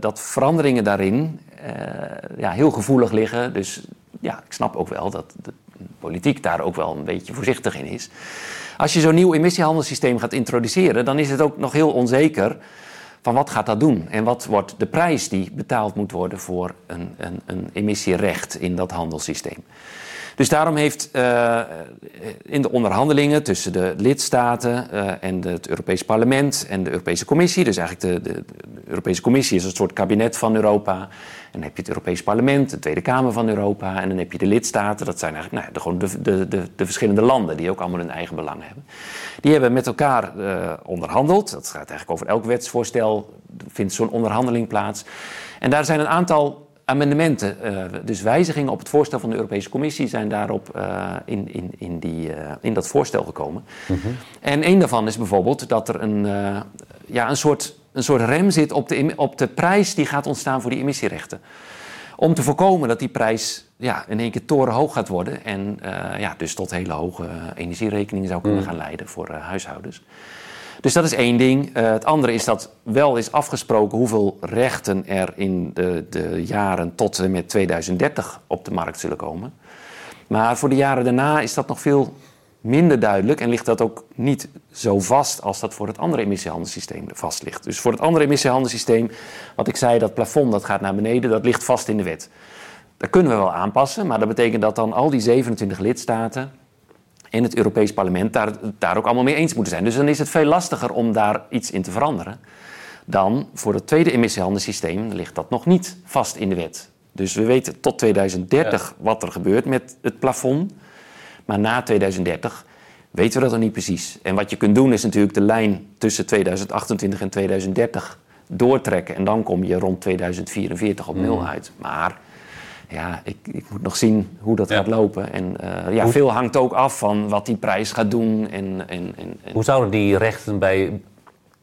dat 0.00 0.20
veranderingen 0.20 0.84
daarin 0.84 1.40
ja, 2.36 2.50
heel 2.50 2.70
gevoelig 2.70 3.10
liggen. 3.10 3.52
Dus 3.52 3.82
ja, 4.20 4.42
ik 4.46 4.52
snap 4.52 4.76
ook 4.76 4.88
wel 4.88 5.10
dat 5.10 5.34
de 5.42 5.52
politiek 5.98 6.42
daar 6.42 6.60
ook 6.60 6.76
wel 6.76 6.96
een 6.96 7.04
beetje 7.04 7.34
voorzichtig 7.34 7.76
in 7.76 7.86
is. 7.86 8.08
Als 8.76 8.92
je 8.92 9.00
zo'n 9.00 9.14
nieuw 9.14 9.34
emissiehandelssysteem 9.34 10.18
gaat 10.18 10.32
introduceren, 10.32 11.04
dan 11.04 11.18
is 11.18 11.30
het 11.30 11.40
ook 11.40 11.58
nog 11.58 11.72
heel 11.72 11.90
onzeker 11.90 12.56
van 13.22 13.34
wat 13.34 13.50
gaat 13.50 13.66
dat 13.66 13.80
doen 13.80 14.08
en 14.08 14.24
wat 14.24 14.44
wordt 14.44 14.74
de 14.78 14.86
prijs 14.86 15.28
die 15.28 15.50
betaald 15.52 15.94
moet 15.94 16.12
worden 16.12 16.38
voor 16.38 16.74
een, 16.86 17.14
een, 17.16 17.40
een 17.46 17.70
emissierecht 17.72 18.60
in 18.60 18.76
dat 18.76 18.90
handelssysteem. 18.90 19.64
Dus 20.38 20.48
daarom 20.48 20.76
heeft 20.76 21.08
uh, 21.12 21.60
in 22.42 22.62
de 22.62 22.70
onderhandelingen 22.70 23.42
tussen 23.42 23.72
de 23.72 23.94
lidstaten 23.96 24.88
uh, 24.92 25.10
en 25.20 25.44
het 25.44 25.68
Europees 25.68 26.04
Parlement 26.04 26.66
en 26.68 26.82
de 26.82 26.90
Europese 26.90 27.24
Commissie, 27.24 27.64
dus 27.64 27.76
eigenlijk 27.76 28.24
de, 28.24 28.32
de, 28.32 28.44
Europese 28.86 29.20
Commissie 29.20 29.56
is 29.56 29.64
een 29.64 29.70
soort 29.70 29.92
kabinet 29.92 30.36
van 30.36 30.54
Europa, 30.54 31.00
en 31.00 31.08
dan 31.52 31.62
heb 31.62 31.70
je 31.72 31.78
het 31.78 31.88
Europees 31.88 32.22
Parlement, 32.22 32.70
de 32.70 32.78
Tweede 32.78 33.00
Kamer 33.00 33.32
van 33.32 33.48
Europa, 33.48 34.00
en 34.02 34.08
dan 34.08 34.18
heb 34.18 34.32
je 34.32 34.38
de 34.38 34.46
lidstaten, 34.46 35.06
dat 35.06 35.18
zijn 35.18 35.34
eigenlijk 35.34 35.64
nou, 35.64 35.74
de, 35.74 35.80
gewoon 35.80 35.98
de, 35.98 36.22
de, 36.22 36.48
de, 36.48 36.62
de 36.76 36.84
verschillende 36.84 37.22
landen 37.22 37.56
die 37.56 37.70
ook 37.70 37.80
allemaal 37.80 38.00
hun 38.00 38.10
eigen 38.10 38.36
belang 38.36 38.62
hebben. 38.64 38.84
Die 39.40 39.52
hebben 39.52 39.72
met 39.72 39.86
elkaar 39.86 40.32
uh, 40.36 40.72
onderhandeld, 40.84 41.50
dat 41.50 41.66
gaat 41.66 41.90
eigenlijk 41.90 42.10
over 42.10 42.26
elk 42.26 42.44
wetsvoorstel, 42.44 43.34
vindt 43.68 43.92
zo'n 43.92 44.10
onderhandeling 44.10 44.68
plaats. 44.68 45.04
En 45.58 45.70
daar 45.70 45.84
zijn 45.84 46.00
een 46.00 46.08
aantal 46.08 46.67
amendementen, 46.88 47.56
uh, 47.64 47.84
dus 48.04 48.22
wijzigingen 48.22 48.72
op 48.72 48.78
het 48.78 48.88
voorstel 48.88 49.18
van 49.18 49.30
de 49.30 49.36
Europese 49.36 49.68
Commissie, 49.68 50.08
zijn 50.08 50.28
daarop 50.28 50.72
uh, 50.76 51.14
in, 51.24 51.54
in, 51.54 51.70
in, 51.78 51.98
die, 51.98 52.28
uh, 52.28 52.52
in 52.60 52.74
dat 52.74 52.88
voorstel 52.88 53.24
gekomen. 53.24 53.64
Mm 53.88 53.98
-hmm. 54.02 54.16
En 54.40 54.66
een 54.66 54.78
daarvan 54.78 55.06
is 55.06 55.16
bijvoorbeeld 55.16 55.68
dat 55.68 55.88
er 55.88 56.02
een, 56.02 56.24
ja, 57.06 57.28
een, 57.28 57.36
soort, 57.36 57.74
een 57.92 58.02
soort 58.02 58.22
rem 58.22 58.50
zit 58.50 58.72
op 58.72 58.88
de, 58.88 59.12
op 59.16 59.38
de 59.38 59.46
prijs 59.46 59.94
die 59.94 60.06
gaat 60.06 60.26
ontstaan 60.26 60.60
voor 60.60 60.70
die 60.70 60.80
emissierechten. 60.80 61.40
Om 62.16 62.34
te 62.34 62.42
voorkomen 62.42 62.88
dat 62.88 62.98
die 62.98 63.08
prijs 63.08 63.64
ja, 63.76 64.04
in 64.08 64.20
één 64.20 64.30
keer 64.30 64.44
torenhoog 64.44 64.92
gaat 64.92 65.08
worden 65.08 65.44
en 65.44 65.78
ja, 66.18 66.34
dus 66.36 66.54
tot 66.54 66.70
hele 66.70 66.92
hoge 66.92 67.28
energierekeningen 67.54 68.28
zou 68.28 68.40
kunnen 68.40 68.60
mm. 68.60 68.66
gaan 68.66 68.76
leiden 68.76 69.08
voor 69.08 69.30
huishoudens. 69.32 70.02
Dus 70.80 70.92
dat 70.92 71.04
is 71.04 71.14
één 71.14 71.36
ding. 71.36 71.76
Uh, 71.76 71.90
het 71.90 72.04
andere 72.04 72.32
is 72.32 72.44
dat 72.44 72.70
wel 72.82 73.16
is 73.16 73.32
afgesproken 73.32 73.98
hoeveel 73.98 74.38
rechten 74.40 75.06
er 75.06 75.32
in 75.36 75.70
de, 75.74 76.06
de, 76.10 76.44
jaren 76.46 76.94
tot 76.94 77.18
en 77.18 77.30
met 77.30 77.48
2030 77.48 78.40
op 78.46 78.64
de 78.64 78.70
markt 78.70 79.00
zullen 79.00 79.16
komen. 79.16 79.54
Maar 80.26 80.56
voor 80.56 80.68
de 80.68 80.76
jaren 80.76 81.04
daarna 81.04 81.40
is 81.40 81.54
dat 81.54 81.68
nog 81.68 81.80
veel 81.80 82.14
minder 82.60 83.00
duidelijk 83.00 83.40
en 83.40 83.48
ligt 83.48 83.66
dat 83.66 83.80
ook 83.80 84.04
niet 84.14 84.48
zo 84.72 85.00
vast 85.00 85.42
als 85.42 85.60
dat 85.60 85.74
voor 85.74 85.86
het 85.86 85.98
andere 85.98 86.22
emissiehandelssysteem 86.22 87.04
vast 87.12 87.42
ligt. 87.42 87.64
Dus 87.64 87.80
voor 87.80 87.92
het 87.92 88.00
andere 88.00 88.24
emissiehandelssysteem, 88.24 89.10
wat 89.56 89.68
ik 89.68 89.76
zei, 89.76 89.98
dat 89.98 90.14
plafond 90.14 90.52
dat 90.52 90.64
gaat 90.64 90.80
naar 90.80 90.94
beneden, 90.94 91.30
dat 91.30 91.44
ligt 91.44 91.64
vast 91.64 91.88
in 91.88 91.96
de 91.96 92.02
wet. 92.02 92.30
Dat 92.96 93.10
kunnen 93.10 93.32
we 93.32 93.38
wel 93.38 93.52
aanpassen, 93.52 94.06
maar 94.06 94.18
dat 94.18 94.28
betekent 94.28 94.62
dat 94.62 94.76
dan 94.76 94.92
al 94.92 95.10
die 95.10 95.20
27 95.20 95.78
lidstaten 95.78 96.52
en 97.30 97.42
het 97.42 97.56
Europees 97.56 97.92
Parlement 97.92 98.32
daar, 98.32 98.52
daar 98.78 98.96
ook 98.96 99.04
allemaal 99.04 99.22
mee 99.22 99.34
eens 99.34 99.54
moeten 99.54 99.72
zijn. 99.72 99.84
Dus 99.84 99.96
dan 99.96 100.08
is 100.08 100.18
het 100.18 100.28
veel 100.28 100.44
lastiger 100.44 100.92
om 100.92 101.12
daar 101.12 101.42
iets 101.50 101.70
in 101.70 101.82
te 101.82 101.90
veranderen. 101.90 102.40
Dan 103.04 103.48
voor 103.54 103.74
het 103.74 103.86
tweede 103.86 104.12
emissiehandelssysteem 104.12 105.12
ligt 105.12 105.34
dat 105.34 105.50
nog 105.50 105.66
niet 105.66 105.96
vast 106.04 106.36
in 106.36 106.48
de 106.48 106.54
wet. 106.54 106.90
Dus 107.12 107.34
we 107.34 107.44
weten 107.44 107.80
tot 107.80 107.98
2030 107.98 108.82
ja. 108.82 109.04
wat 109.04 109.22
er 109.22 109.32
gebeurt 109.32 109.64
met 109.64 109.96
het 110.02 110.18
plafond. 110.18 110.72
Maar 111.44 111.58
na 111.58 111.82
2030 111.82 112.66
weten 113.10 113.34
we 113.34 113.40
dat 113.40 113.50
nog 113.50 113.60
niet 113.60 113.72
precies. 113.72 114.18
En 114.22 114.34
wat 114.34 114.50
je 114.50 114.56
kunt 114.56 114.74
doen 114.74 114.92
is 114.92 115.02
natuurlijk 115.02 115.34
de 115.34 115.40
lijn 115.40 115.86
tussen 115.98 116.26
2028 116.26 117.20
en 117.20 117.28
2030 117.28 118.18
doortrekken. 118.48 119.16
En 119.16 119.24
dan 119.24 119.42
kom 119.42 119.64
je 119.64 119.78
rond 119.78 120.00
2044 120.00 121.08
op 121.08 121.16
nul 121.16 121.36
mm. 121.36 121.46
uit. 121.46 121.72
Maar 121.76 122.18
ja, 122.88 123.20
ik, 123.24 123.36
ik, 123.44 123.70
moet 123.70 123.82
nog 123.82 123.96
zien 123.96 124.28
hoe 124.40 124.56
dat 124.56 124.68
ja. 124.68 124.76
gaat 124.76 124.86
lopen. 124.86 125.32
En 125.32 125.56
uh, 125.60 125.94
ja, 125.94 126.02
hoe... 126.02 126.12
veel 126.12 126.32
hangt 126.32 126.56
ook 126.56 126.72
af 126.72 126.98
van 126.98 127.28
wat 127.28 127.46
die 127.46 127.56
prijs 127.56 127.92
gaat 127.92 128.10
doen. 128.10 128.48
En, 128.50 128.88
en, 128.88 129.12
en, 129.16 129.36
Hoe 129.52 129.64
zouden 129.64 129.90
die 129.90 130.16
rechten 130.16 130.58
bij 130.58 131.00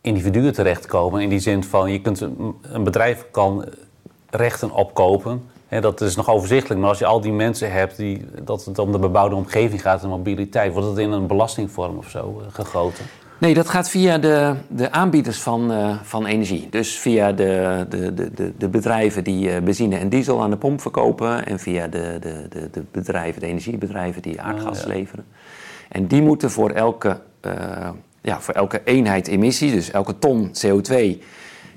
individuen 0.02 0.54
terechtkomen? 0.54 1.22
In 1.22 1.30
die 1.30 1.40
zin 1.40 1.64
van, 1.64 1.92
je 1.92 2.02
kunt, 2.02 2.22
een 2.62 2.84
bedrijf 2.84 3.26
kan 3.32 3.66
rechten 4.30 4.72
opkopen. 4.72 5.44
Hè, 5.68 5.82
dat 5.82 6.02
is 6.02 6.16
nog 6.16 6.30
overzichtelijk. 6.30 6.80
Maar 6.80 6.90
als 6.90 7.00
je 7.00 7.06
al 7.06 7.22
die 7.22 7.32
mensen 7.32 7.72
hebt, 7.72 7.98
die, 7.98 8.26
dat 8.44 8.66
het 8.66 8.80
om 8.80 8.92
de 8.92 9.00
bebouwde 9.00 9.36
omgeving 9.36 9.82
gaat 9.82 10.04
en 10.04 10.10
mobiliteit... 10.10 10.74
wordt 10.74 10.88
het 10.88 10.98
in 10.98 11.12
een 11.12 11.28
belastingvorm 11.28 11.98
of 11.98 12.10
zo 12.10 12.42
uh, 12.42 12.48
gegoten? 12.54 13.06
Nee, 13.38 13.54
dat 13.54 13.70
gaat 13.70 13.90
via 13.90 14.18
de, 14.18 14.54
de 14.68 14.92
aanbieders 14.92 15.42
van, 15.42 15.72
uh, 15.72 15.96
van 16.04 16.26
energie. 16.26 16.68
Dus 16.70 17.00
via 17.00 17.32
de, 17.32 17.86
de, 17.90 18.14
de, 18.14 18.54
de 18.58 18.70
bedrijven 18.70 19.24
die 19.24 19.50
uh, 19.50 19.60
benzine 19.60 19.98
en 19.98 20.10
diesel 20.10 20.42
aan 20.42 20.50
de 20.50 20.58
pomp 20.58 20.82
verkopen. 20.82 21.46
En 21.46 21.60
via 21.60 21.88
de, 21.88 22.18
de, 22.20 22.48
de, 22.50 22.70
de 22.72 22.84
bedrijven, 22.92 23.42
de 23.42 23.48
energiebedrijven 23.48 24.22
die 24.22 24.42
aardgas 24.42 24.82
ja. 24.82 24.88
leveren. 24.88 25.26
En 25.90 26.08
die 26.08 26.22
moeten 26.22 26.52
voor 26.52 26.70
elke, 26.70 27.20
uh, 27.42 27.52
ja, 28.22 28.40
voor 28.42 28.54
elke 28.54 28.82
eenheid 28.84 29.28
emissie, 29.28 29.72
dus 29.72 29.92
elke 29.92 30.20
ton 30.20 30.52
CO2 30.66 31.22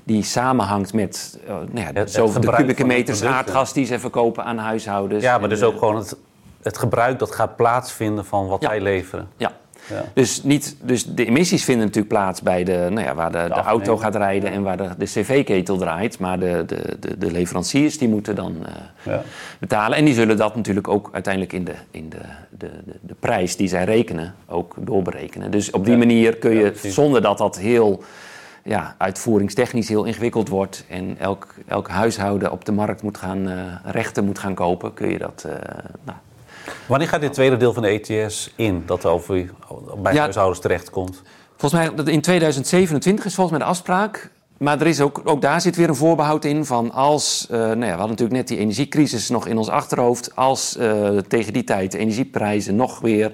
die 0.03 0.23
samenhangt 0.23 0.93
met 0.93 1.39
uh, 1.43 1.49
nou 1.49 1.69
ja, 1.73 1.89
het, 1.93 2.11
zoveel 2.11 2.41
de 2.41 2.55
kubieke 2.55 2.85
meters 2.85 3.23
aardgas 3.23 3.73
die 3.73 3.85
ze 3.85 3.99
verkopen 3.99 4.43
aan 4.43 4.57
huishoudens. 4.57 5.23
Ja, 5.23 5.37
maar 5.37 5.49
dus 5.49 5.63
ook 5.63 5.77
gewoon 5.77 5.95
het, 5.95 6.15
het 6.61 6.77
gebruik 6.77 7.19
dat 7.19 7.31
gaat 7.31 7.55
plaatsvinden 7.55 8.25
van 8.25 8.47
wat 8.47 8.61
ja. 8.61 8.69
wij 8.69 8.81
leveren. 8.81 9.27
Ja. 9.37 9.51
Dus, 10.13 10.43
niet, 10.43 10.75
dus 10.81 11.05
de 11.05 11.25
emissies 11.25 11.63
vinden 11.63 11.85
natuurlijk 11.85 12.13
plaats 12.13 12.41
bij 12.41 12.63
de, 12.63 12.87
nou 12.89 13.05
ja, 13.05 13.15
waar 13.15 13.31
de, 13.31 13.37
de, 13.37 13.53
de 13.53 13.59
auto 13.59 13.97
gaat 13.97 14.15
rijden 14.15 14.51
en 14.51 14.61
waar 14.61 14.77
de, 14.77 14.89
de 14.97 15.05
cv-ketel 15.05 15.77
draait. 15.77 16.19
Maar 16.19 16.39
de, 16.39 16.63
de, 16.65 16.97
de, 16.99 17.17
de, 17.17 17.31
leveranciers 17.31 17.97
die 17.97 18.09
moeten 18.09 18.35
dan 18.35 18.55
uh, 18.61 18.67
ja. 19.03 19.21
betalen. 19.59 19.97
En 19.97 20.05
die 20.05 20.13
zullen 20.13 20.37
dat 20.37 20.55
natuurlijk 20.55 20.87
ook 20.87 21.09
uiteindelijk 21.11 21.53
in 21.53 21.63
de, 21.63 21.73
in 21.91 22.09
de, 22.09 22.21
de, 22.49 22.69
de, 23.01 23.15
prijs 23.19 23.55
die 23.55 23.67
zij 23.67 23.83
rekenen 23.83 24.35
ook 24.47 24.75
doorberekenen. 24.79 25.51
Dus 25.51 25.71
op 25.71 25.85
die 25.85 25.97
manier 25.97 26.37
kun 26.37 26.51
je, 26.51 26.73
zonder 26.83 27.21
dat 27.21 27.37
dat 27.37 27.57
heel 27.57 28.03
ja, 28.63 28.95
uitvoeringstechnisch 28.97 29.87
heel 29.87 30.03
ingewikkeld 30.03 30.49
wordt 30.49 30.85
en 30.89 31.15
elk, 31.19 31.55
elk 31.67 31.89
huishouden 31.89 32.51
op 32.51 32.65
de 32.65 32.71
markt 32.71 33.01
moet 33.01 33.17
gaan 33.17 33.47
uh, 33.47 33.61
rechten 33.83 34.25
moet 34.25 34.39
gaan 34.39 34.53
kopen, 34.53 34.93
kun 34.93 35.09
je 35.09 35.17
dat 35.17 35.43
uh, 35.47 35.53
nou, 36.03 36.17
Wanneer 36.85 37.07
gaat 37.07 37.21
dit 37.21 37.33
tweede 37.33 37.57
deel 37.57 37.73
van 37.73 37.83
de 37.83 38.01
ETS 38.01 38.51
in, 38.55 38.83
dat 38.85 39.05
over 39.05 39.51
bij 39.97 40.13
ja, 40.13 40.19
huishoudens 40.19 40.59
terechtkomt? 40.59 41.21
Volgens 41.57 41.81
mij 41.81 42.13
in 42.13 42.21
2027 42.21 43.25
is 43.25 43.35
volgens 43.35 43.57
mij 43.57 43.65
de 43.65 43.71
afspraak. 43.71 44.31
maar 44.57 44.81
er 44.81 44.87
is 44.87 45.01
ook, 45.01 45.21
ook 45.23 45.41
daar 45.41 45.61
zit 45.61 45.75
weer 45.75 45.89
een 45.89 45.95
voorbehoud 45.95 46.45
in 46.45 46.65
van 46.65 46.91
als, 46.91 47.47
uh, 47.51 47.57
nou 47.57 47.69
ja, 47.69 47.75
we 47.77 47.87
hadden 47.87 48.09
natuurlijk 48.09 48.37
net 48.37 48.47
die 48.47 48.57
energiecrisis 48.57 49.29
nog 49.29 49.47
in 49.47 49.57
ons 49.57 49.69
achterhoofd, 49.69 50.35
als 50.35 50.77
uh, 50.77 51.17
tegen 51.17 51.53
die 51.53 51.63
tijd 51.63 51.91
de 51.91 51.97
energieprijzen 51.97 52.75
nog 52.75 52.99
weer 52.99 53.31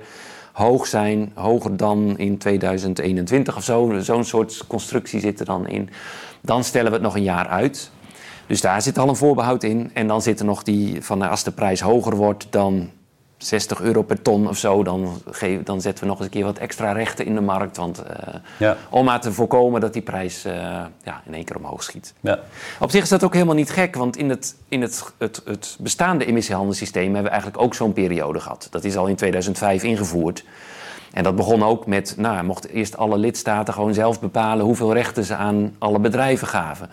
hoog 0.54 0.88
zijn, 0.88 1.32
hoger 1.34 1.78
dan 1.78 2.18
in 2.18 2.38
2021 2.38 3.56
of 3.56 3.64
zo, 3.64 4.00
zo'n 4.00 4.24
soort 4.24 4.68
constructie 4.68 5.20
zit 5.20 5.40
er 5.40 5.46
dan 5.46 5.68
in, 5.68 5.90
dan 6.42 6.64
stellen 6.64 6.88
we 6.88 6.94
het 6.94 7.06
nog 7.06 7.16
een 7.16 7.24
jaar 7.24 7.48
uit. 7.48 7.92
Dus 8.48 8.62
daar 8.62 8.82
zit 8.82 8.98
al 8.98 9.10
een 9.10 9.16
voorbehoud 9.16 9.64
in. 9.64 9.92
En 9.94 10.08
dan 10.08 10.22
zit 10.22 10.40
er 10.40 10.46
nog 10.46 10.64
die 10.64 11.04
van 11.04 11.22
als 11.22 11.44
de 11.44 11.52
prijs 11.52 11.82
hoger 11.82 12.16
wordt 12.16 12.48
dan 12.50 12.90
60 13.46 13.82
euro 13.82 14.02
per 14.02 14.22
ton 14.22 14.48
of 14.48 14.58
zo, 14.58 14.84
dan, 14.84 15.22
geef, 15.32 15.64
dan 15.64 15.82
zetten 15.82 16.04
we 16.04 16.10
nog 16.10 16.18
eens 16.18 16.26
een 16.26 16.34
keer 16.34 16.44
wat 16.44 16.58
extra 16.58 16.92
rechten 16.92 17.26
in 17.26 17.36
de 17.36 17.42
markt. 17.42 17.78
Want, 17.78 18.04
uh, 18.04 18.34
ja. 18.58 18.78
Om 18.90 19.06
maar 19.06 19.22
te 19.22 19.32
voorkomen 19.32 19.82
dat 19.82 19.94
die 19.94 20.02
prijs 20.02 20.46
uh, 20.46 20.54
ja, 21.04 21.22
in 21.26 21.34
één 21.34 21.44
keer 21.44 21.56
omhoog 21.56 21.84
schiet. 21.84 22.14
Ja. 22.20 22.40
Op 22.80 22.92
zich 22.92 23.04
is 23.04 23.10
dat 23.10 23.24
ook 23.24 23.34
helemaal 23.34 23.56
niet 23.56 23.70
gek, 23.70 23.96
want 23.96 24.18
in 24.18 24.30
het, 24.30 24.56
in 24.70 24.82
het, 24.82 25.14
het, 25.18 25.42
het 25.46 25.78
bestaande 25.80 26.26
emissiehandelssysteem 26.26 27.06
hebben 27.06 27.24
we 27.24 27.30
eigenlijk 27.30 27.62
ook 27.62 27.74
zo'n 27.74 27.94
periode 27.94 28.40
gehad. 28.40 28.68
Dat 28.72 28.84
is 28.84 28.98
al 28.98 29.08
in 29.08 29.16
2005 29.16 29.84
ingevoerd. 29.84 30.44
En 31.14 31.24
dat 31.24 31.36
begon 31.36 31.64
ook 31.64 31.86
met, 31.86 32.14
nou, 32.18 32.44
mochten 32.44 32.70
eerst 32.70 32.98
alle 32.98 33.18
lidstaten 33.18 33.74
gewoon 33.74 33.94
zelf 33.94 34.20
bepalen 34.20 34.66
hoeveel 34.66 34.94
rechten 34.94 35.24
ze 35.24 35.36
aan 35.36 35.76
alle 35.78 36.00
bedrijven 36.00 36.48
gaven. 36.48 36.90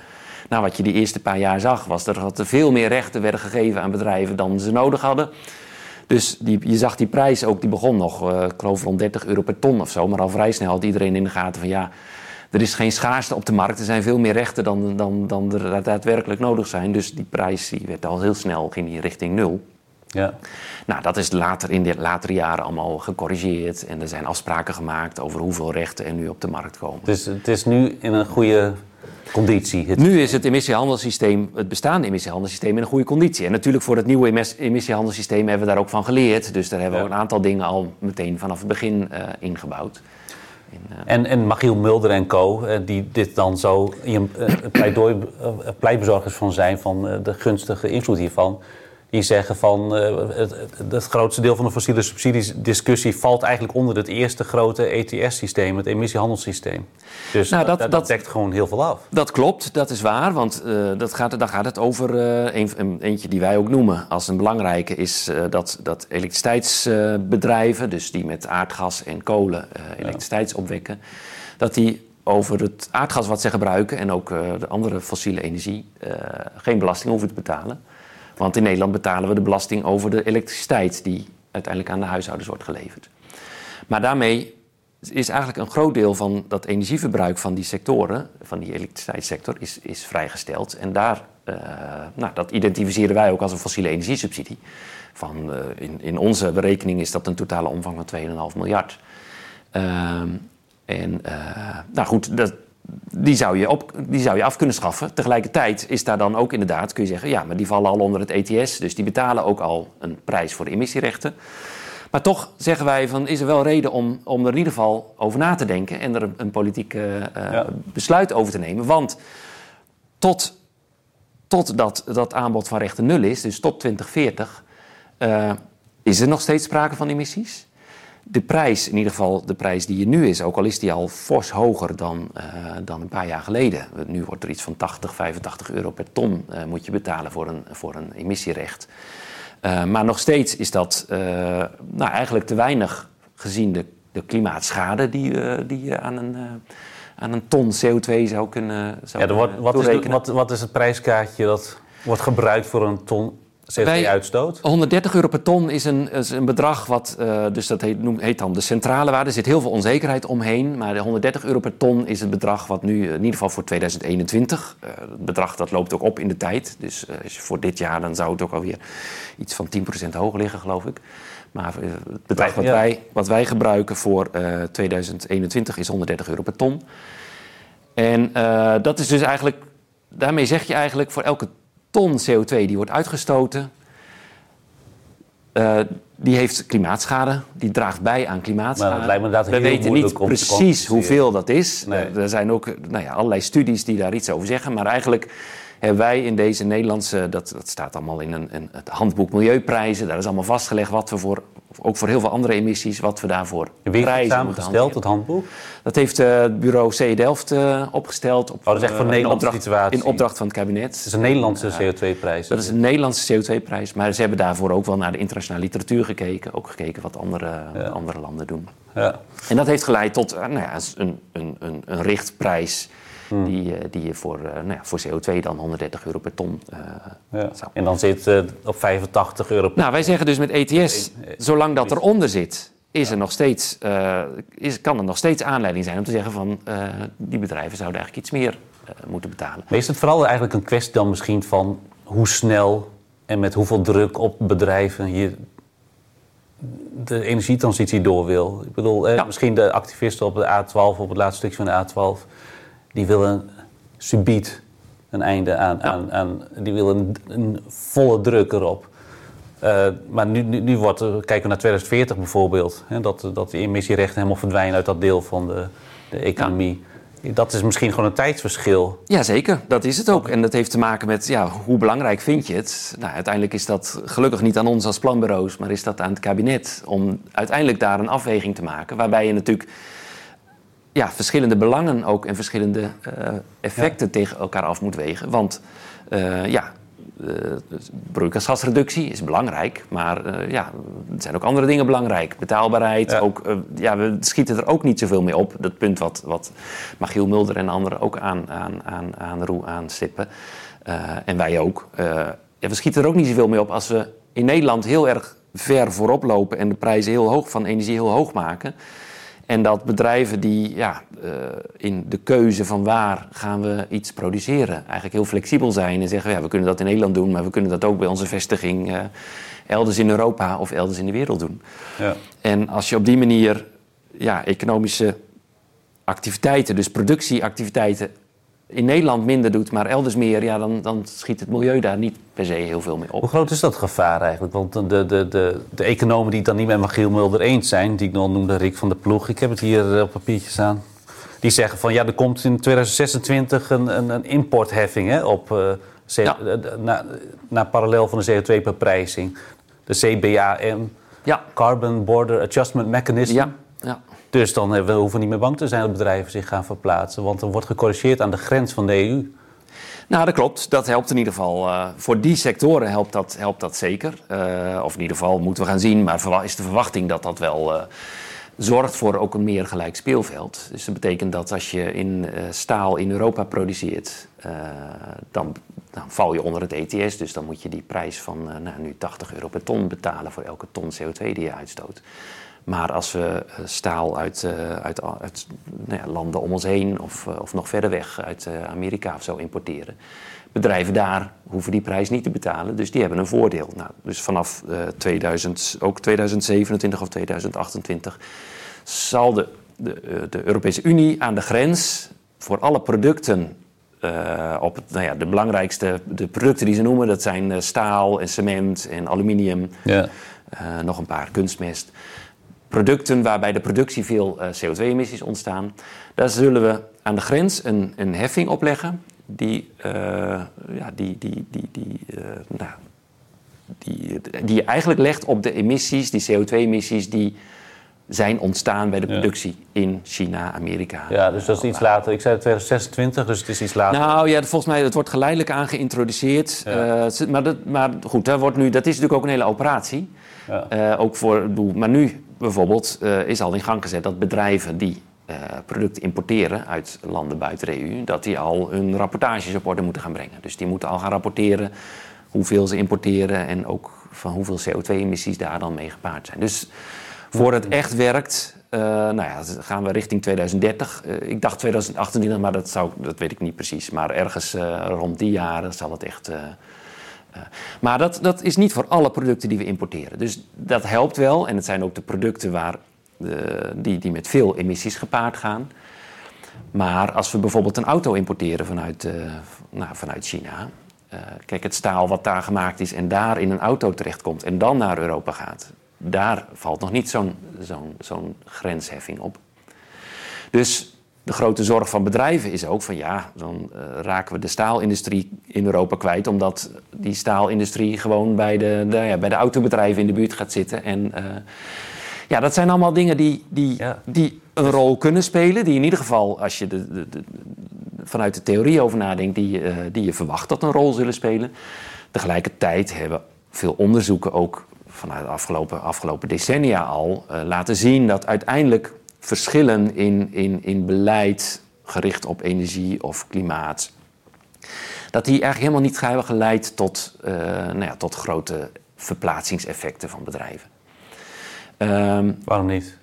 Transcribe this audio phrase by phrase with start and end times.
[0.49, 3.41] Nou, wat je die eerste paar jaar zag, was dat er veel meer rechten werden
[3.41, 5.31] gegeven aan bedrijven dan ze nodig hadden.
[6.13, 9.27] Dus die, je zag die prijs ook, die begon nog, uh, ik geloof rond 30
[9.27, 10.09] euro per ton of zo.
[10.09, 11.91] Maar al vrij snel had iedereen in de gaten van ja,
[12.51, 13.79] er is geen schaarste op de markt.
[13.79, 16.93] Er zijn veel meer rechten dan, dan, dan er daadwerkelijk nodig zijn.
[16.93, 19.61] Dus die prijs die werd al heel snel, ging die richting nul.
[20.07, 20.35] Ja.
[20.87, 23.87] Nou, dat is later in de latere jaren allemaal gecorrigeerd.
[23.87, 27.01] En er zijn afspraken gemaakt over hoeveel rechten er nu op de markt komen.
[27.05, 28.73] Dus het is nu in een goede
[29.33, 29.87] conditie.
[29.97, 33.47] Nu is het emissiehandelssysteem, het bestaande emissiehandelssysteem, in een goede conditie.
[33.47, 36.55] En natuurlijk voor het nieuwe emissiehandelssysteem hebben we daar ook van geleerd.
[36.55, 40.03] Dus daar hebben we een aantal dingen al meteen vanaf het begin uh, ingebouwd.
[40.73, 40.79] uh...
[41.05, 44.31] En, en Magiel Mulder en co, uh, die dit dan zo in
[44.73, 45.17] pleidooi,
[45.79, 48.61] pleitbezorgers van zijn van de gunstige invloed hiervan
[49.13, 50.55] die zeggen van uh, het,
[50.91, 55.87] het, grootste deel van de fossiele subsidiesdiscussie valt eigenlijk onder het eerste grote ETS-systeem, het
[55.87, 56.87] emissiehandelssysteem.
[57.33, 59.01] Dus nou, dat, dat, dat, dekt gewoon heel veel af.
[59.11, 62.99] Dat klopt, dat is waar, want uh, dat gaat, dan gaat het over uh, een,
[63.01, 68.47] eentje die wij ook noemen als een belangrijke, is dat, dat elektriciteitsbedrijven, dus die met
[68.47, 71.01] aardgas en kolen elektriciteit opwekken,
[71.57, 75.85] dat die over het aardgas wat ze gebruiken en ook de andere fossiele energie
[76.57, 77.81] geen belasting hoeven te betalen.
[78.37, 82.49] Want in Nederland betalen we de belasting over de elektriciteit die uiteindelijk aan de huishoudens
[82.49, 83.09] wordt geleverd.
[83.87, 84.55] Maar daarmee
[85.11, 89.79] is eigenlijk een groot deel van dat energieverbruik van die sectoren, van die elektriciteitssector, is,
[89.79, 90.77] is vrijgesteld.
[90.77, 91.57] En daar, uh,
[92.15, 94.59] nou, dat identificeren wij ook als een fossiele energiesubsidie.
[95.13, 98.99] Van, uh, in, in onze berekening is dat een totale omvang van 2,5 miljard.
[99.73, 100.23] Uh,
[100.85, 102.55] en uh, nou goed, dat,
[103.11, 105.15] die zou, je op, die zou je af kunnen schaffen.
[105.15, 108.21] Tegelijkertijd is daar dan ook inderdaad, kun je zeggen, ja, maar die vallen al onder
[108.21, 111.35] het ETS, dus die betalen ook al een prijs voor de emissierechten.
[112.11, 115.15] Maar toch zeggen wij van is er wel reden om, om er in ieder geval
[115.17, 117.67] over na te denken en er een, politiek uh, ja.
[117.85, 118.87] besluit over te nemen.
[118.87, 119.17] Want
[120.19, 120.59] tot,
[121.47, 124.65] tot dat, dat aanbod van rechten nul is, dus tot 2040,
[125.19, 125.53] uh,
[126.03, 127.67] is er nog steeds sprake van emissies
[128.23, 130.93] de prijs, in ieder geval de prijs die er nu is, ook al is die
[130.93, 133.87] al fors hoger dan, uh, dan een paar jaar geleden.
[134.07, 137.49] Nu wordt er iets van 80, 85 euro per ton uh, moet je betalen voor
[137.49, 138.89] een, voor een emissierecht.
[139.63, 145.67] Uh, maar nog steeds is dat nou, eigenlijk te weinig gezien de, de klimaatschade die,
[145.67, 146.37] die je aan een,
[147.17, 150.73] aan een ton CO2 zou kunnen zou ja, wordt, wat, is wat, wat is het
[150.73, 153.39] prijskaartje dat wordt gebruikt voor een ton
[153.81, 154.59] CO2-uitstoot?
[154.63, 158.19] 130 euro per ton is een, is een bedrag wat, uh, dus dat heet, noem,
[158.19, 159.27] heet, dan de centrale waarde.
[159.27, 162.67] Er zit heel veel onzekerheid omheen, maar de 130 euro per ton is het bedrag
[162.67, 166.29] wat nu, in ieder geval voor 2021, uh, het bedrag dat loopt ook op in
[166.29, 166.77] de tijd.
[166.79, 168.79] Dus uh, voor dit jaar dan zou het ook alweer
[169.39, 169.69] iets van
[170.07, 171.01] 10% hoger liggen, geloof ik.
[171.53, 171.75] Maar
[172.11, 174.31] het bedrag wat, wij, wat wij gebruiken voor
[174.73, 176.83] 2021 is 130 euro per ton.
[177.95, 178.33] En
[178.83, 179.57] dat is dus eigenlijk,
[180.09, 181.49] daarmee zeg je eigenlijk voor elke
[181.93, 183.71] ton CO2 die wordt uitgestoten,
[185.53, 185.81] uh,
[186.17, 189.21] die heeft klimaatschade, die draagt bij aan klimaatschade.
[189.21, 191.87] Maar dat We weten niet precies hoeveel dat is.
[191.87, 192.05] Nee.
[192.05, 195.33] Er zijn ook nou ja, allerlei studies die daar iets over zeggen, maar eigenlijk
[195.79, 200.07] hebben wij in deze Nederlandse, dat, dat staat allemaal in een, een, het handboek Milieuprijzen,
[200.07, 201.43] daar is allemaal vastgelegd wat we voor
[201.81, 205.47] ook voor heel veel andere emissies, wat we daarvoor Wie het samengesteld, het handboek?
[205.83, 208.51] Dat heeft uh, het bureau C Delft uh, opgesteld.
[208.51, 209.99] Op, oh, dat is echt voor uh, Nederlandse opdracht, situatie?
[209.99, 210.97] In opdracht van het kabinet.
[210.97, 212.49] Het is een Nederlandse CO2-prijs?
[212.49, 213.93] Dat is een Nederlandse CO2-prijs.
[213.93, 216.55] Maar ze hebben daarvoor ook wel naar de internationale literatuur gekeken.
[216.55, 217.83] Ook gekeken wat andere, ja.
[217.83, 218.69] andere landen doen.
[218.95, 219.21] Ja.
[219.49, 222.89] En dat heeft geleid tot nou ja, een, een, een, een richtprijs...
[223.33, 223.45] Hmm.
[223.45, 226.79] Die, die je voor, nou ja, voor CO2 dan 130 euro per ton uh,
[227.31, 227.49] ja.
[227.55, 227.71] zou.
[227.73, 231.77] En dan zit uh, op 85 euro per Nou, wij zeggen dus met ETS, zolang
[231.77, 233.79] dat eronder zit, is er nog steeds,
[234.55, 236.61] is, kan er nog steeds aanleiding zijn om te zeggen van
[237.17, 238.59] die bedrijven zouden eigenlijk iets meer
[239.07, 239.65] moeten betalen.
[239.69, 242.91] Maar is het vooral eigenlijk een kwestie dan misschien van hoe snel
[243.27, 245.33] en met hoeveel druk op bedrijven je
[247.05, 248.63] de energietransitie door wil?
[248.67, 249.25] Ik bedoel, ja.
[249.25, 252.27] misschien de activisten op de A12, op het laatste stukje van de A12
[252.93, 253.51] die willen
[253.97, 254.63] subiet
[255.11, 255.83] een einde aan.
[255.83, 258.91] aan, aan die wil een, een volle druk erop.
[259.65, 263.61] Uh, maar nu, nu, nu wordt, kijken we naar 2040 bijvoorbeeld, hè, dat, dat die
[263.61, 265.67] emissierechten helemaal verdwijnen uit dat deel van de,
[266.11, 266.83] de economie.
[267.21, 269.03] Dat is misschien gewoon een tijdsverschil.
[269.07, 270.29] Jazeker, dat is het ook.
[270.29, 272.97] En dat heeft te maken met ja, hoe belangrijk vind je het?
[272.99, 276.21] Nou, uiteindelijk is dat gelukkig niet aan ons als planbureaus, maar is dat aan het
[276.21, 278.97] kabinet om uiteindelijk daar een afweging te maken.
[278.97, 279.69] Waarbij je natuurlijk
[280.93, 283.29] ja, verschillende belangen ook en verschillende uh,
[283.61, 285.31] effecten tegen elkaar af moet wegen.
[285.31, 285.61] Want
[286.09, 286.73] uh, ja,
[287.21, 287.31] uh,
[288.13, 290.71] broeikasgasreductie is belangrijk, maar ja,
[291.17, 292.39] er zijn ook andere dingen belangrijk.
[292.39, 293.19] Betaalbaarheid, ja.
[293.19, 295.55] ook, ja, we schieten er ook niet zoveel mee op.
[295.59, 296.53] Dat punt wat, wat
[296.99, 300.29] Magiel Mulder en anderen ook aan, aan, aan, aan roe aanstippen.
[301.25, 301.89] en wij ook.
[302.59, 305.37] ja, we schieten er ook niet zoveel mee op als we in Nederland heel erg
[305.55, 308.75] ver voorop lopen en de prijzen heel hoog van energie heel hoog maken.
[309.53, 311.31] En dat bedrijven die ja, uh,
[311.77, 316.31] in de keuze van waar gaan we iets produceren, eigenlijk heel flexibel zijn en zeggen:
[316.31, 318.91] ja, we kunnen dat in Nederland doen, maar we kunnen dat ook bij onze vestiging
[318.91, 319.01] uh,
[319.67, 321.63] elders in Europa of elders in de wereld doen.
[321.99, 322.17] Ja.
[322.41, 323.67] En als je op die manier
[324.19, 325.17] ja, economische
[326.05, 328.11] activiteiten, dus productieactiviteiten,
[328.73, 332.17] in Nederland minder doet, maar elders meer, ja, dan, dan schiet het milieu daar niet
[332.35, 333.21] per se heel veel mee op.
[333.21, 334.53] Hoe groot is dat gevaar eigenlijk?
[334.53, 337.97] Want de, de, de, de economen die het dan niet met Magiel Mulder eens zijn,
[337.97, 340.61] die ik nog noemde Rick van der Ploeg, ik heb het hier eh, op papiertjes
[340.61, 340.83] aan,
[341.41, 345.71] die zeggen van ja, er komt in 2026 een, een, een importheffing hè, op, uh,
[346.07, 346.37] ja.
[346.79, 347.05] na,
[347.49, 349.39] na parallel van de CO2-beprijzing.
[349.85, 350.91] De CBAM,
[351.25, 351.43] ja.
[351.55, 353.35] Carbon Border Adjustment Mechanism.
[353.35, 353.53] Ja.
[353.83, 354.01] Ja.
[354.31, 357.23] Dus dan we hoeven we niet meer bang te zijn dat bedrijven zich gaan verplaatsen.
[357.23, 359.33] Want er wordt gecorrigeerd aan de grens van de EU.
[360.09, 360.71] Nou, dat klopt.
[360.71, 361.69] Dat helpt in ieder geval.
[361.69, 364.15] Uh, voor die sectoren helpt dat, helpt dat zeker.
[364.31, 366.03] Uh, of in ieder geval moeten we gaan zien.
[366.03, 367.83] Maar is de verwachting dat dat wel uh,
[368.57, 370.69] zorgt voor ook een meer gelijk speelveld.
[370.71, 374.29] Dus dat betekent dat als je in staal in Europa produceert,
[375.31, 375.55] dan,
[375.91, 377.17] dan, val je onder het ETS.
[377.17, 380.43] Dus dan moet je die prijs van nou, nu 80 euro per ton betalen voor
[380.43, 382.03] elke ton CO2 die je uitstoot.
[382.65, 385.47] Maar als we staal uit, uh, uit, uit
[385.87, 389.23] nou ja, landen om ons heen of, uh, of nog verder weg uit Amerika of
[389.23, 389.97] zo importeren,
[390.53, 393.69] bedrijven daar hoeven die prijs niet te betalen, dus die hebben een voordeel.
[393.77, 394.65] Nou, dus vanaf
[394.97, 398.21] 2000, ook 2027 of 2028
[398.83, 403.57] zal de, de, de Europese Unie aan de grens voor alle producten
[404.61, 408.89] op nou ja, de belangrijkste de producten die ze noemen, dat zijn staal en cement
[408.89, 410.09] en aluminium, ja.
[410.83, 411.91] nog een paar kunstmest
[412.73, 415.75] producten waarbij de productie veel uh, CO2-emissies ontstaan.
[416.15, 419.93] Daar zullen we aan de grens een, een heffing opleggen die, uh,
[420.73, 422.71] ja, die, die, die, die, uh, nou,
[423.79, 427.37] die, die je eigenlijk legt op de emissies, die CO2-emissies die
[428.09, 429.81] zijn ontstaan bij de productie ja.
[429.81, 431.07] in China, Amerika.
[431.11, 432.13] Ja, dus dat is iets later.
[432.13, 434.01] Ik zei 2026, dus het is iets later.
[434.01, 436.63] Nou ja, volgens mij het wordt geleidelijk aan geïntroduceerd.
[436.65, 437.09] Ja.
[437.29, 440.11] maar, dat, maar goed, dat, wordt nu, dat is natuurlijk ook een hele operatie.
[440.71, 440.97] Ja.
[440.97, 445.37] ook voor, maar nu bijvoorbeeld uh, is al in gang gezet dat bedrijven die uh,
[445.67, 450.03] producten importeren uit landen buiten de EU, dat die al hun rapportages op orde moeten
[450.03, 450.39] gaan brengen.
[450.41, 451.73] Dus die moeten al gaan rapporteren
[452.31, 456.41] hoeveel ze importeren en ook van hoeveel CO2-emissies daar dan mee gepaard zijn.
[456.41, 456.69] Dus
[457.31, 461.05] voor het echt werkt, uh, nou ja, gaan we richting 2030.
[461.05, 463.91] ik dacht 2028, maar dat, zou, dat weet ik niet precies.
[463.91, 464.55] Maar ergens
[464.87, 466.31] rond die jaren zal het echt
[467.81, 470.19] maar dat, dat is niet voor alle producten die we importeren.
[470.19, 471.49] Dus dat helpt wel.
[471.49, 472.77] En het zijn ook de producten waar,
[473.19, 473.35] uh,
[473.75, 475.71] die, die met veel emissies gepaard gaan.
[476.71, 479.13] Maar als we bijvoorbeeld een auto importeren vanuit, uh,
[479.71, 480.69] nou, vanuit China.
[481.47, 484.77] kijk, het staal wat daar gemaakt is en daar in een auto terechtkomt en dan
[484.77, 485.73] naar Europa gaat.
[485.97, 487.37] Daar valt nog niet zo'n
[487.99, 489.39] zo'n grensheffing op.
[490.51, 490.92] Dus
[491.23, 495.31] de grote zorg van bedrijven is ook van ja, dan uh, raken we de staalindustrie
[495.47, 500.07] in Europa kwijt, omdat die staalindustrie gewoon bij de, de ja, bij de autobedrijven in
[500.07, 500.85] de buurt gaat zitten.
[500.85, 501.25] En uh,
[502.29, 504.03] ja, dat zijn allemaal dingen die, die, ja.
[504.05, 507.23] die een rol kunnen spelen, die in ieder geval, als je de, de, de,
[508.05, 511.53] vanuit de theorie over nadenkt, die, uh, die je verwacht dat een rol zullen spelen.
[512.11, 513.21] Tegelijkertijd hebben
[513.51, 518.93] veel onderzoeken ook vanuit de afgelopen, afgelopen decennia al laten zien dat uiteindelijk
[519.25, 523.93] verschillen in, in, in beleid gericht op energie of klimaat.
[525.11, 527.33] Dat die eigenlijk helemaal niet hebben geleid tot, uh,
[527.67, 530.71] nou ja, tot grote verplaatsingseffecten van bedrijven.
[531.79, 532.97] Um, Waarom niet?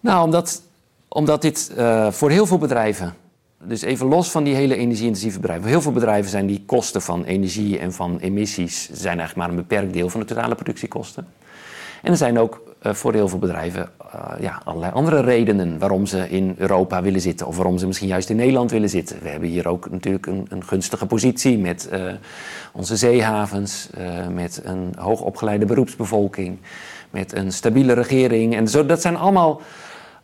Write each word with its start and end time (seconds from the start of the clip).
Nou, 0.00 0.24
omdat, 0.24 0.62
omdat 1.08 1.42
dit 1.42 1.72
uh, 1.76 2.10
voor 2.10 2.30
heel 2.30 2.46
veel 2.46 2.58
bedrijven, 2.58 3.14
dus 3.62 3.82
even 3.82 4.06
los 4.06 4.30
van 4.30 4.44
die 4.44 4.54
hele 4.54 4.76
energie-intensieve 4.76 5.40
bedrijven, 5.40 5.68
heel 5.68 5.82
veel 5.82 5.92
bedrijven 5.92 6.30
zijn 6.30 6.46
die 6.46 6.62
kosten 6.66 7.02
van 7.02 7.24
energie 7.24 7.78
en 7.78 7.92
van 7.92 8.18
emissies 8.18 8.88
zijn 8.92 9.18
eigenlijk 9.18 9.36
maar 9.36 9.48
een 9.48 9.66
beperkt 9.68 9.92
deel 9.92 10.08
van 10.08 10.20
de 10.20 10.26
totale 10.26 10.54
productiekosten. 10.54 11.26
En 12.02 12.10
er 12.10 12.16
zijn 12.16 12.38
ook 12.38 12.62
eh, 12.65 12.65
voor 12.80 13.12
heel 13.12 13.28
veel 13.28 13.38
bedrijven 13.38 13.88
uh, 14.14 14.40
ja, 14.40 14.60
allerlei 14.64 14.92
andere 14.92 15.20
redenen 15.20 15.78
waarom 15.78 16.06
ze 16.06 16.28
in 16.30 16.54
Europa 16.58 17.02
willen 17.02 17.20
zitten. 17.20 17.46
Of 17.46 17.56
waarom 17.56 17.78
ze 17.78 17.86
misschien 17.86 18.08
juist 18.08 18.30
in 18.30 18.36
Nederland 18.36 18.70
willen 18.70 18.88
zitten. 18.88 19.18
We 19.22 19.28
hebben 19.28 19.48
hier 19.48 19.68
ook 19.68 19.90
natuurlijk 19.90 20.26
een, 20.26 20.46
een 20.48 20.64
gunstige 20.64 21.06
positie 21.06 21.58
met 21.58 21.88
uh, 21.92 22.12
onze 22.72 22.96
zeehavens, 22.96 23.88
met 24.30 24.60
een 24.64 24.94
hoogopgeleide 24.98 25.64
beroepsbevolking, 25.64 26.58
met 27.10 27.36
een 27.36 27.52
stabiele 27.52 27.92
regering. 27.92 28.54
En 28.56 28.68
zo, 28.68 28.86
dat 28.86 29.00
zijn 29.00 29.16
allemaal, 29.16 29.60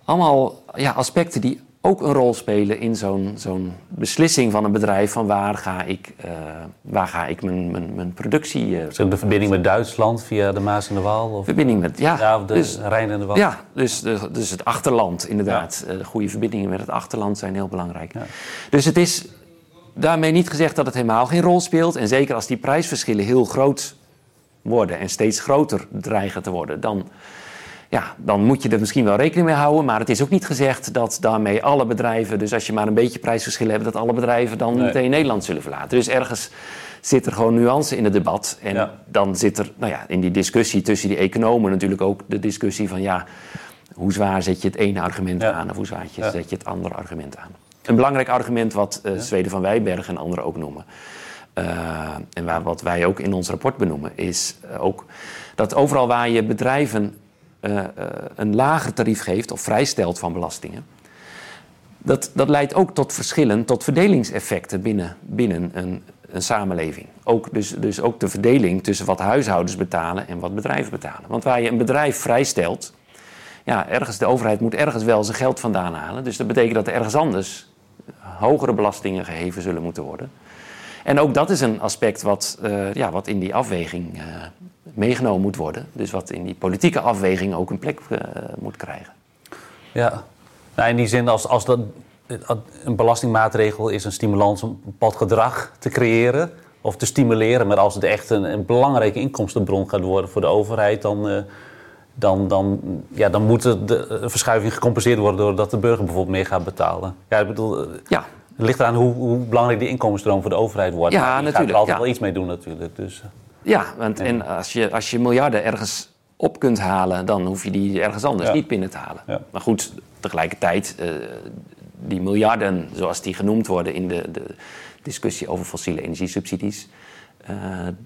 allemaal 0.05 0.63
ja, 0.75 0.91
aspecten 0.91 1.41
die 1.41 1.61
ook 1.85 2.01
een 2.01 2.13
rol 2.13 2.35
spelen 2.35 2.81
in 2.81 2.97
zo'n 2.97 3.33
zo'n 3.37 3.73
beslissing 3.89 4.53
van 4.53 4.65
een 4.65 4.73
bedrijf 4.73 5.13
van 5.13 5.27
waar 5.27 5.55
ga 5.55 5.83
ik, 5.83 6.15
uh, 6.25 6.31
waar 6.81 7.07
ga 7.07 7.27
ik 7.27 7.43
mijn, 7.43 7.71
mijn, 7.71 7.95
mijn 7.95 8.13
productie... 8.13 8.69
Uh, 8.69 9.09
de 9.11 9.17
verbinding 9.17 9.51
met 9.51 9.65
Duitsland 9.65 10.25
via 10.25 10.53
de 10.53 10.61
Maas 10.61 10.89
en 10.89 10.95
de 10.95 11.01
Waal? 11.01 11.31
Of? 11.31 11.45
Verbinding 11.45 11.81
met, 11.81 11.99
ja. 11.99 12.17
ja 12.19 12.41
of 12.41 12.47
de 12.47 12.55
dus, 12.55 12.79
Rijn 12.79 13.11
en 13.11 13.19
de 13.19 13.25
Waal? 13.25 13.37
Ja, 13.37 13.61
dus, 13.73 14.01
dus 14.33 14.51
het 14.51 14.65
achterland 14.65 15.29
inderdaad. 15.29 15.85
Ja. 15.87 15.93
Uh, 15.93 15.99
de 15.99 16.05
goede 16.05 16.29
verbindingen 16.29 16.71
met 16.71 16.81
het 16.81 16.91
achterland 16.91 17.39
zijn 17.39 17.55
heel 17.55 17.69
belangrijk. 17.69 18.13
Ja. 18.13 18.23
Dus 18.71 18.85
het 18.85 18.97
is 18.97 19.25
daarmee 19.95 20.33
niet 20.33 20.51
gezegd 20.51 20.77
dat 20.77 20.87
het 20.87 20.95
helemaal 20.95 21.27
geen 21.27 21.43
rol 21.43 21.61
speelt. 21.61 21.97
En 21.97 22.09
zeker 22.09 22.35
als 22.35 22.47
die 22.47 22.57
prijsverschillen 22.57 23.25
heel 23.25 23.45
groot 23.45 23.95
worden 24.63 24.99
en 24.99 25.09
steeds 25.09 25.41
groter 25.41 25.87
dreigen 25.91 26.43
te 26.43 26.51
worden... 26.51 26.81
dan 26.81 27.09
ja, 27.93 28.15
dan 28.17 28.45
moet 28.45 28.63
je 28.63 28.69
er 28.69 28.79
misschien 28.79 29.05
wel 29.05 29.17
rekening 29.17 29.47
mee 29.47 29.57
houden. 29.57 29.85
Maar 29.85 29.99
het 29.99 30.09
is 30.09 30.23
ook 30.23 30.31
niet 30.31 30.47
gezegd 30.47 30.95
dat 30.95 31.19
daarmee 31.21 31.63
alle 31.63 31.87
bedrijven, 31.87 32.39
dus 32.39 32.53
als 32.53 32.67
je 32.67 32.73
maar 32.73 32.87
een 32.87 32.95
beetje 32.95 33.19
prijsverschil 33.19 33.69
hebt, 33.69 33.85
dat 33.85 33.97
alle 33.97 34.13
bedrijven 34.13 34.59
dan 34.59 34.75
nee. 34.75 34.85
meteen 34.85 35.11
Nederland 35.11 35.45
zullen 35.45 35.63
verlaten. 35.63 35.89
Dus 35.89 36.09
ergens 36.09 36.51
zit 37.01 37.27
er 37.27 37.33
gewoon 37.33 37.55
nuance 37.55 37.97
in 37.97 38.05
het 38.05 38.13
debat. 38.13 38.59
En 38.63 38.75
ja. 38.75 38.99
dan 39.07 39.37
zit 39.37 39.59
er 39.59 39.73
nou 39.77 39.93
ja, 39.93 40.05
in 40.09 40.21
die 40.21 40.31
discussie 40.31 40.83
tussen 40.83 41.09
die 41.09 41.19
economen 41.19 41.71
natuurlijk 41.71 42.01
ook 42.01 42.21
de 42.27 42.39
discussie 42.39 42.89
van 42.89 43.03
ja, 43.03 43.25
hoe 43.95 44.13
zwaar 44.13 44.43
zet 44.43 44.63
je 44.63 44.69
het 44.69 44.77
ene 44.77 45.01
argument 45.01 45.43
ja. 45.43 45.53
aan 45.53 45.71
of 45.71 45.77
hoe 45.77 45.87
zwaar 45.87 46.07
je, 46.11 46.21
ja. 46.21 46.31
zet 46.31 46.51
je 46.51 46.57
het 46.57 46.65
andere 46.65 46.95
argument 46.95 47.37
aan. 47.37 47.51
Een 47.83 47.97
belangrijk 47.97 48.29
argument 48.29 48.73
wat 48.73 49.01
uh, 49.03 49.19
Zweden 49.19 49.51
van 49.51 49.61
Wijberg 49.61 50.09
en 50.09 50.17
anderen 50.17 50.45
ook 50.45 50.57
noemen. 50.57 50.85
Uh, 51.59 51.65
en 52.33 52.45
waar, 52.45 52.63
wat 52.63 52.83
wij 52.83 53.07
ook 53.07 53.21
in 53.21 53.33
ons 53.33 53.49
rapport 53.49 53.77
benoemen, 53.77 54.13
is 54.15 54.57
uh, 54.65 54.85
ook 54.85 55.05
dat 55.55 55.75
overal 55.75 56.07
waar 56.07 56.29
je 56.29 56.43
bedrijven 56.43 57.17
een 58.35 58.55
lager 58.55 58.93
tarief 58.93 59.23
geeft 59.23 59.51
of 59.51 59.61
vrijstelt 59.61 60.19
van 60.19 60.33
belastingen. 60.33 60.85
Dat, 61.99 62.31
dat 62.35 62.49
leidt 62.49 62.75
ook 62.75 62.95
tot 62.95 63.13
verschillen, 63.13 63.65
tot 63.65 63.85
verdelingseffecten 63.85 64.83
binnen, 64.83 65.17
binnen 65.21 65.71
een, 65.75 66.03
een 66.31 66.43
samenleving. 66.43 67.07
Ook, 67.25 67.55
dus, 67.55 67.71
dus 67.71 68.01
ook 68.01 68.21
de 68.21 68.29
verdeling 68.29 68.83
tussen 68.83 69.07
wat 69.07 69.19
huishoudens 69.19 69.77
betalen 69.77 70.29
en 70.29 70.39
wat 70.39 70.55
bedrijven 70.55 70.91
betalen. 70.91 71.29
Want 71.29 71.45
waar 71.45 71.61
je 71.61 71.69
een 71.69 71.77
bedrijf 71.77 72.17
vrijstelt, 72.17 72.93
ja, 73.65 73.89
ergens, 73.89 74.19
de 74.19 74.27
overheid 74.27 74.61
moet 74.61 74.75
ergens 74.75 75.05
wel 75.05 75.25
zijn 75.25 75.37
geld 75.37 75.61
vandaan 75.61 75.95
halen. 75.95 76.25
Dus 76.25 76.37
dat 76.37 76.47
betekent 76.47 76.75
dat 76.75 76.87
er 76.87 76.95
ergens 76.95 77.15
anders 77.15 77.71
hogere 78.19 78.73
belastingen 78.75 79.25
geheven 79.25 79.63
zullen 79.63 79.83
moeten 79.83 80.03
worden. 80.03 80.31
En 81.05 81.19
ook 81.19 81.35
dat 81.35 81.51
is 81.51 81.61
een 81.61 81.81
aspect 81.81 82.23
wat, 82.23 82.59
uh, 82.63 82.95
ja, 82.95 83.11
wat 83.11 83.27
in 83.27 83.39
die 83.39 83.55
afweging 83.55 84.23
meegenomen 84.95 85.41
moet 85.41 85.57
worden. 85.57 85.87
Dus 85.93 86.11
wat 86.11 86.31
in 86.31 86.45
die 86.45 86.55
politieke 86.55 87.01
afweging 87.01 87.55
ook 87.55 87.71
een 87.71 87.79
plek 87.79 88.01
uh, 88.09 88.19
moet 88.59 88.77
krijgen. 88.77 89.13
Ja, 89.93 90.23
nou, 90.75 90.91
in 90.91 90.97
die 90.97 91.07
zin 91.07 91.29
als, 91.29 91.49
als 91.49 91.65
dat 91.65 91.79
een 92.85 92.97
belastingmaatregel 92.97 93.89
is 93.89 94.05
een 94.05 94.13
stimulans 94.13 94.63
om 94.63 94.69
een 94.69 94.81
bepaald 94.85 95.17
gedrag 95.17 95.73
te 95.79 95.89
creëren 95.89 96.51
of 96.81 96.97
te 96.97 97.07
stimuleren. 97.07 97.67
Maar 97.67 97.79
als 97.79 97.95
het 97.95 98.05
echt 98.05 98.31
een, 98.31 98.45
een 98.45 98.67
belangrijke 98.67 99.21
inkomstenbron 99.21 99.89
gaat 99.89 100.01
worden 100.01 100.31
voor 100.31 100.41
de 100.41 100.47
overheid, 100.47 101.03
dan, 101.03 101.45
dan, 102.15 102.49
dan, 102.49 102.81
ja, 103.09 103.29
dan 103.29 103.47
moet 103.47 103.63
de 103.63 104.23
verschuiving 104.25 104.75
gecompenseerd 104.75 105.19
worden 105.19 105.41
doordat 105.41 105.71
de 105.71 105.77
burger 105.77 106.05
bijvoorbeeld 106.05 106.37
meer 106.37 106.47
gaat 106.47 106.65
betalen. 106.65 107.15
Ja, 107.29 107.39
ik 107.39 107.47
bedoel, 107.47 107.87
ja. 108.07 108.25
Het 108.57 108.67
ligt 108.67 108.81
eraan 108.81 108.95
hoe, 108.95 109.15
hoe, 109.15 109.39
belangrijk 109.39 109.79
die 109.79 109.89
inkomensstroom 109.89 110.41
voor 110.41 110.51
de 110.51 110.57
overheid 110.57 110.95
wordt. 110.95 111.15
Ja, 111.15 111.21
maar 111.21 111.29
natuurlijk. 111.29 111.57
gaat 111.57 111.69
er 111.69 111.75
altijd 111.75 111.97
ja. 111.97 112.03
wel 112.03 112.11
iets 112.11 112.19
mee 112.19 112.33
doen 112.33 112.47
natuurlijk. 112.47 112.97
Dus. 112.97 113.23
Ja, 113.63 113.85
want 113.97 114.21
en 114.21 114.47
als, 114.47 114.73
je, 114.73 114.91
als 114.91 115.11
je 115.11 115.19
miljarden 115.19 115.65
ergens 115.65 116.11
op 116.37 116.59
kunt 116.59 116.79
halen, 116.79 117.27
dan 117.27 117.47
hoef 117.47 117.65
je 117.65 117.71
die 117.71 118.03
ergens 118.03 118.25
anders 118.25 118.49
ja. 118.49 118.55
niet 118.55 118.67
binnen 118.67 118.91
te 118.91 118.97
halen. 118.97 119.23
Ja. 119.27 119.41
Maar 119.51 119.61
goed, 119.61 119.93
tegelijkertijd, 120.21 120.97
uh, 121.01 121.07
die 121.99 122.21
miljarden, 122.21 122.89
zoals 122.95 123.23
die 123.23 123.35
genoemd 123.35 123.67
worden 123.67 123.95
in 123.95 124.09
de, 124.09 124.31
de 124.33 124.45
discussie 125.03 125.49
over 125.49 125.65
fossiele 125.65 126.03
energiesubsidies. 126.03 126.89
Uh, 127.51 127.57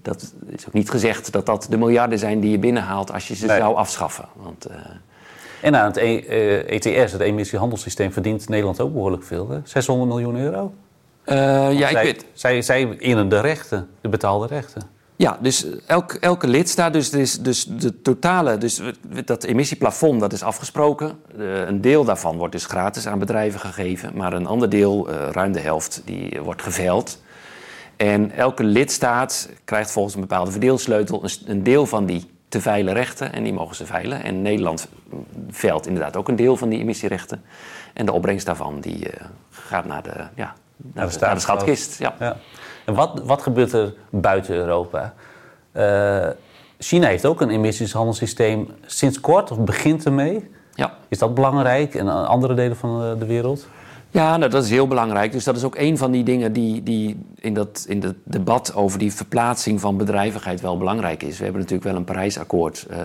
dat 0.01 0.33
is 0.45 0.67
ook 0.67 0.73
niet 0.73 0.89
gezegd 0.89 1.31
dat 1.31 1.45
dat 1.45 1.67
de 1.69 1.77
miljarden 1.77 2.19
zijn 2.19 2.39
die 2.39 2.51
je 2.51 2.59
binnenhaalt 2.59 3.11
als 3.11 3.27
je 3.27 3.35
ze 3.35 3.45
nee. 3.45 3.57
zou 3.57 3.75
afschaffen. 3.75 4.25
Want, 4.33 4.67
en 5.61 5.75
aan 5.75 5.85
het 5.85 5.97
e 5.97 6.17
ETS, 6.67 7.11
het 7.11 7.21
emissiehandelssysteem, 7.21 8.11
verdient 8.11 8.49
Nederland 8.49 8.79
ook 8.79 8.93
behoorlijk 8.93 9.23
veel. 9.23 9.49
Hè? 9.49 9.59
600 9.63 10.09
miljoen 10.09 10.37
euro. 10.37 10.73
Ja, 11.25 11.71
zij, 11.71 11.91
ik 11.91 11.97
weet... 11.97 12.25
zij, 12.33 12.61
zij 12.61 12.95
innen 12.97 13.29
de 13.29 13.39
rechten, 13.39 13.89
de 14.01 14.09
betaalde 14.09 14.47
rechten. 14.47 14.81
Ja, 15.17 15.37
dus 15.41 15.65
elk, 15.85 16.13
elke 16.13 16.47
lidstaat, 16.47 16.93
dus, 16.93 17.09
dus, 17.09 17.35
dus 17.35 17.65
de 17.65 18.01
totale, 18.01 18.57
dus 18.57 18.81
dat 19.25 19.43
emissieplafond 19.43 20.19
dat 20.19 20.33
is 20.33 20.43
afgesproken. 20.43 21.19
Uh, 21.37 21.59
een 21.67 21.81
deel 21.81 22.03
daarvan 22.03 22.37
wordt 22.37 22.53
dus 22.53 22.65
gratis 22.65 23.07
aan 23.07 23.19
bedrijven 23.19 23.59
gegeven, 23.59 24.11
maar 24.15 24.33
een 24.33 24.45
ander 24.45 24.69
deel, 24.69 25.09
uh, 25.09 25.29
ruim 25.31 25.51
de 25.51 25.59
helft, 25.59 26.01
die 26.05 26.39
wordt 26.41 26.61
geveild. 26.61 27.21
En 27.95 28.31
elke 28.31 28.63
lidstaat 28.63 29.49
krijgt 29.63 29.91
volgens 29.91 30.15
een 30.15 30.21
bepaalde 30.21 30.51
verdeelsleutel 30.51 31.23
een, 31.45 31.63
deel 31.63 31.85
van 31.85 32.05
die 32.05 32.29
te 32.49 32.61
veilen 32.61 32.93
rechten 32.93 33.33
en 33.33 33.43
die 33.43 33.53
mogen 33.53 33.75
ze 33.75 33.85
veilen. 33.85 34.23
En 34.23 34.41
Nederland 34.41 34.87
veilt 35.49 35.87
inderdaad 35.87 36.17
ook 36.17 36.27
een 36.27 36.35
deel 36.35 36.57
van 36.57 36.69
die 36.69 36.79
emissierechten. 36.79 37.43
En 37.93 38.05
de 38.05 38.11
opbrengst 38.11 38.45
daarvan 38.45 38.79
die, 38.79 39.07
gaat 39.49 39.85
naar 39.85 40.03
de, 40.03 40.27
ja, 40.35 40.53
naar 40.93 41.09
de, 41.09 41.17
naar 41.19 41.35
de 41.35 41.41
schatkist. 41.41 41.99
Ja. 41.99 42.15
ja. 42.19 42.37
En 42.87 42.93
wat, 42.93 43.21
wat 43.23 43.41
gebeurt 43.41 43.73
er 43.73 43.93
buiten 44.09 44.55
Europa? 44.55 45.13
Uh, 45.73 46.27
China 46.79 47.07
heeft 47.07 47.25
ook 47.25 47.41
een 47.41 47.49
emissieshandelssysteem 47.49 48.67
sinds 48.85 49.19
kort, 49.19 49.51
of 49.51 49.59
begint 49.59 50.05
ermee. 50.05 50.49
Ja. 50.73 50.93
Is 51.07 51.17
dat 51.17 51.33
belangrijk 51.33 51.93
in 51.93 52.09
andere 52.09 52.53
delen 52.53 52.77
van 52.77 53.19
de 53.19 53.25
wereld? 53.25 53.67
Ja, 54.09 54.37
nou, 54.37 54.51
dat 54.51 54.63
is 54.63 54.69
heel 54.69 54.87
belangrijk. 54.87 55.31
Dus 55.31 55.43
dat 55.43 55.55
is 55.55 55.63
ook 55.63 55.75
een 55.75 55.97
van 55.97 56.11
die 56.11 56.23
dingen 56.23 56.53
die, 56.53 56.83
die 56.83 57.19
in, 57.35 57.53
dat, 57.53 57.85
in 57.87 58.03
het 58.03 58.15
debat 58.23 58.75
over 58.75 58.99
die 58.99 59.13
verplaatsing 59.13 59.81
van 59.81 59.97
bedrijvigheid 59.97 60.61
wel 60.61 60.77
belangrijk 60.77 61.23
is. 61.23 61.37
We 61.37 61.43
hebben 61.43 61.61
natuurlijk 61.61 61.89
wel 61.89 61.99
een 61.99 62.05
Parijsakkoord 62.05 62.87
uh, 62.91 62.97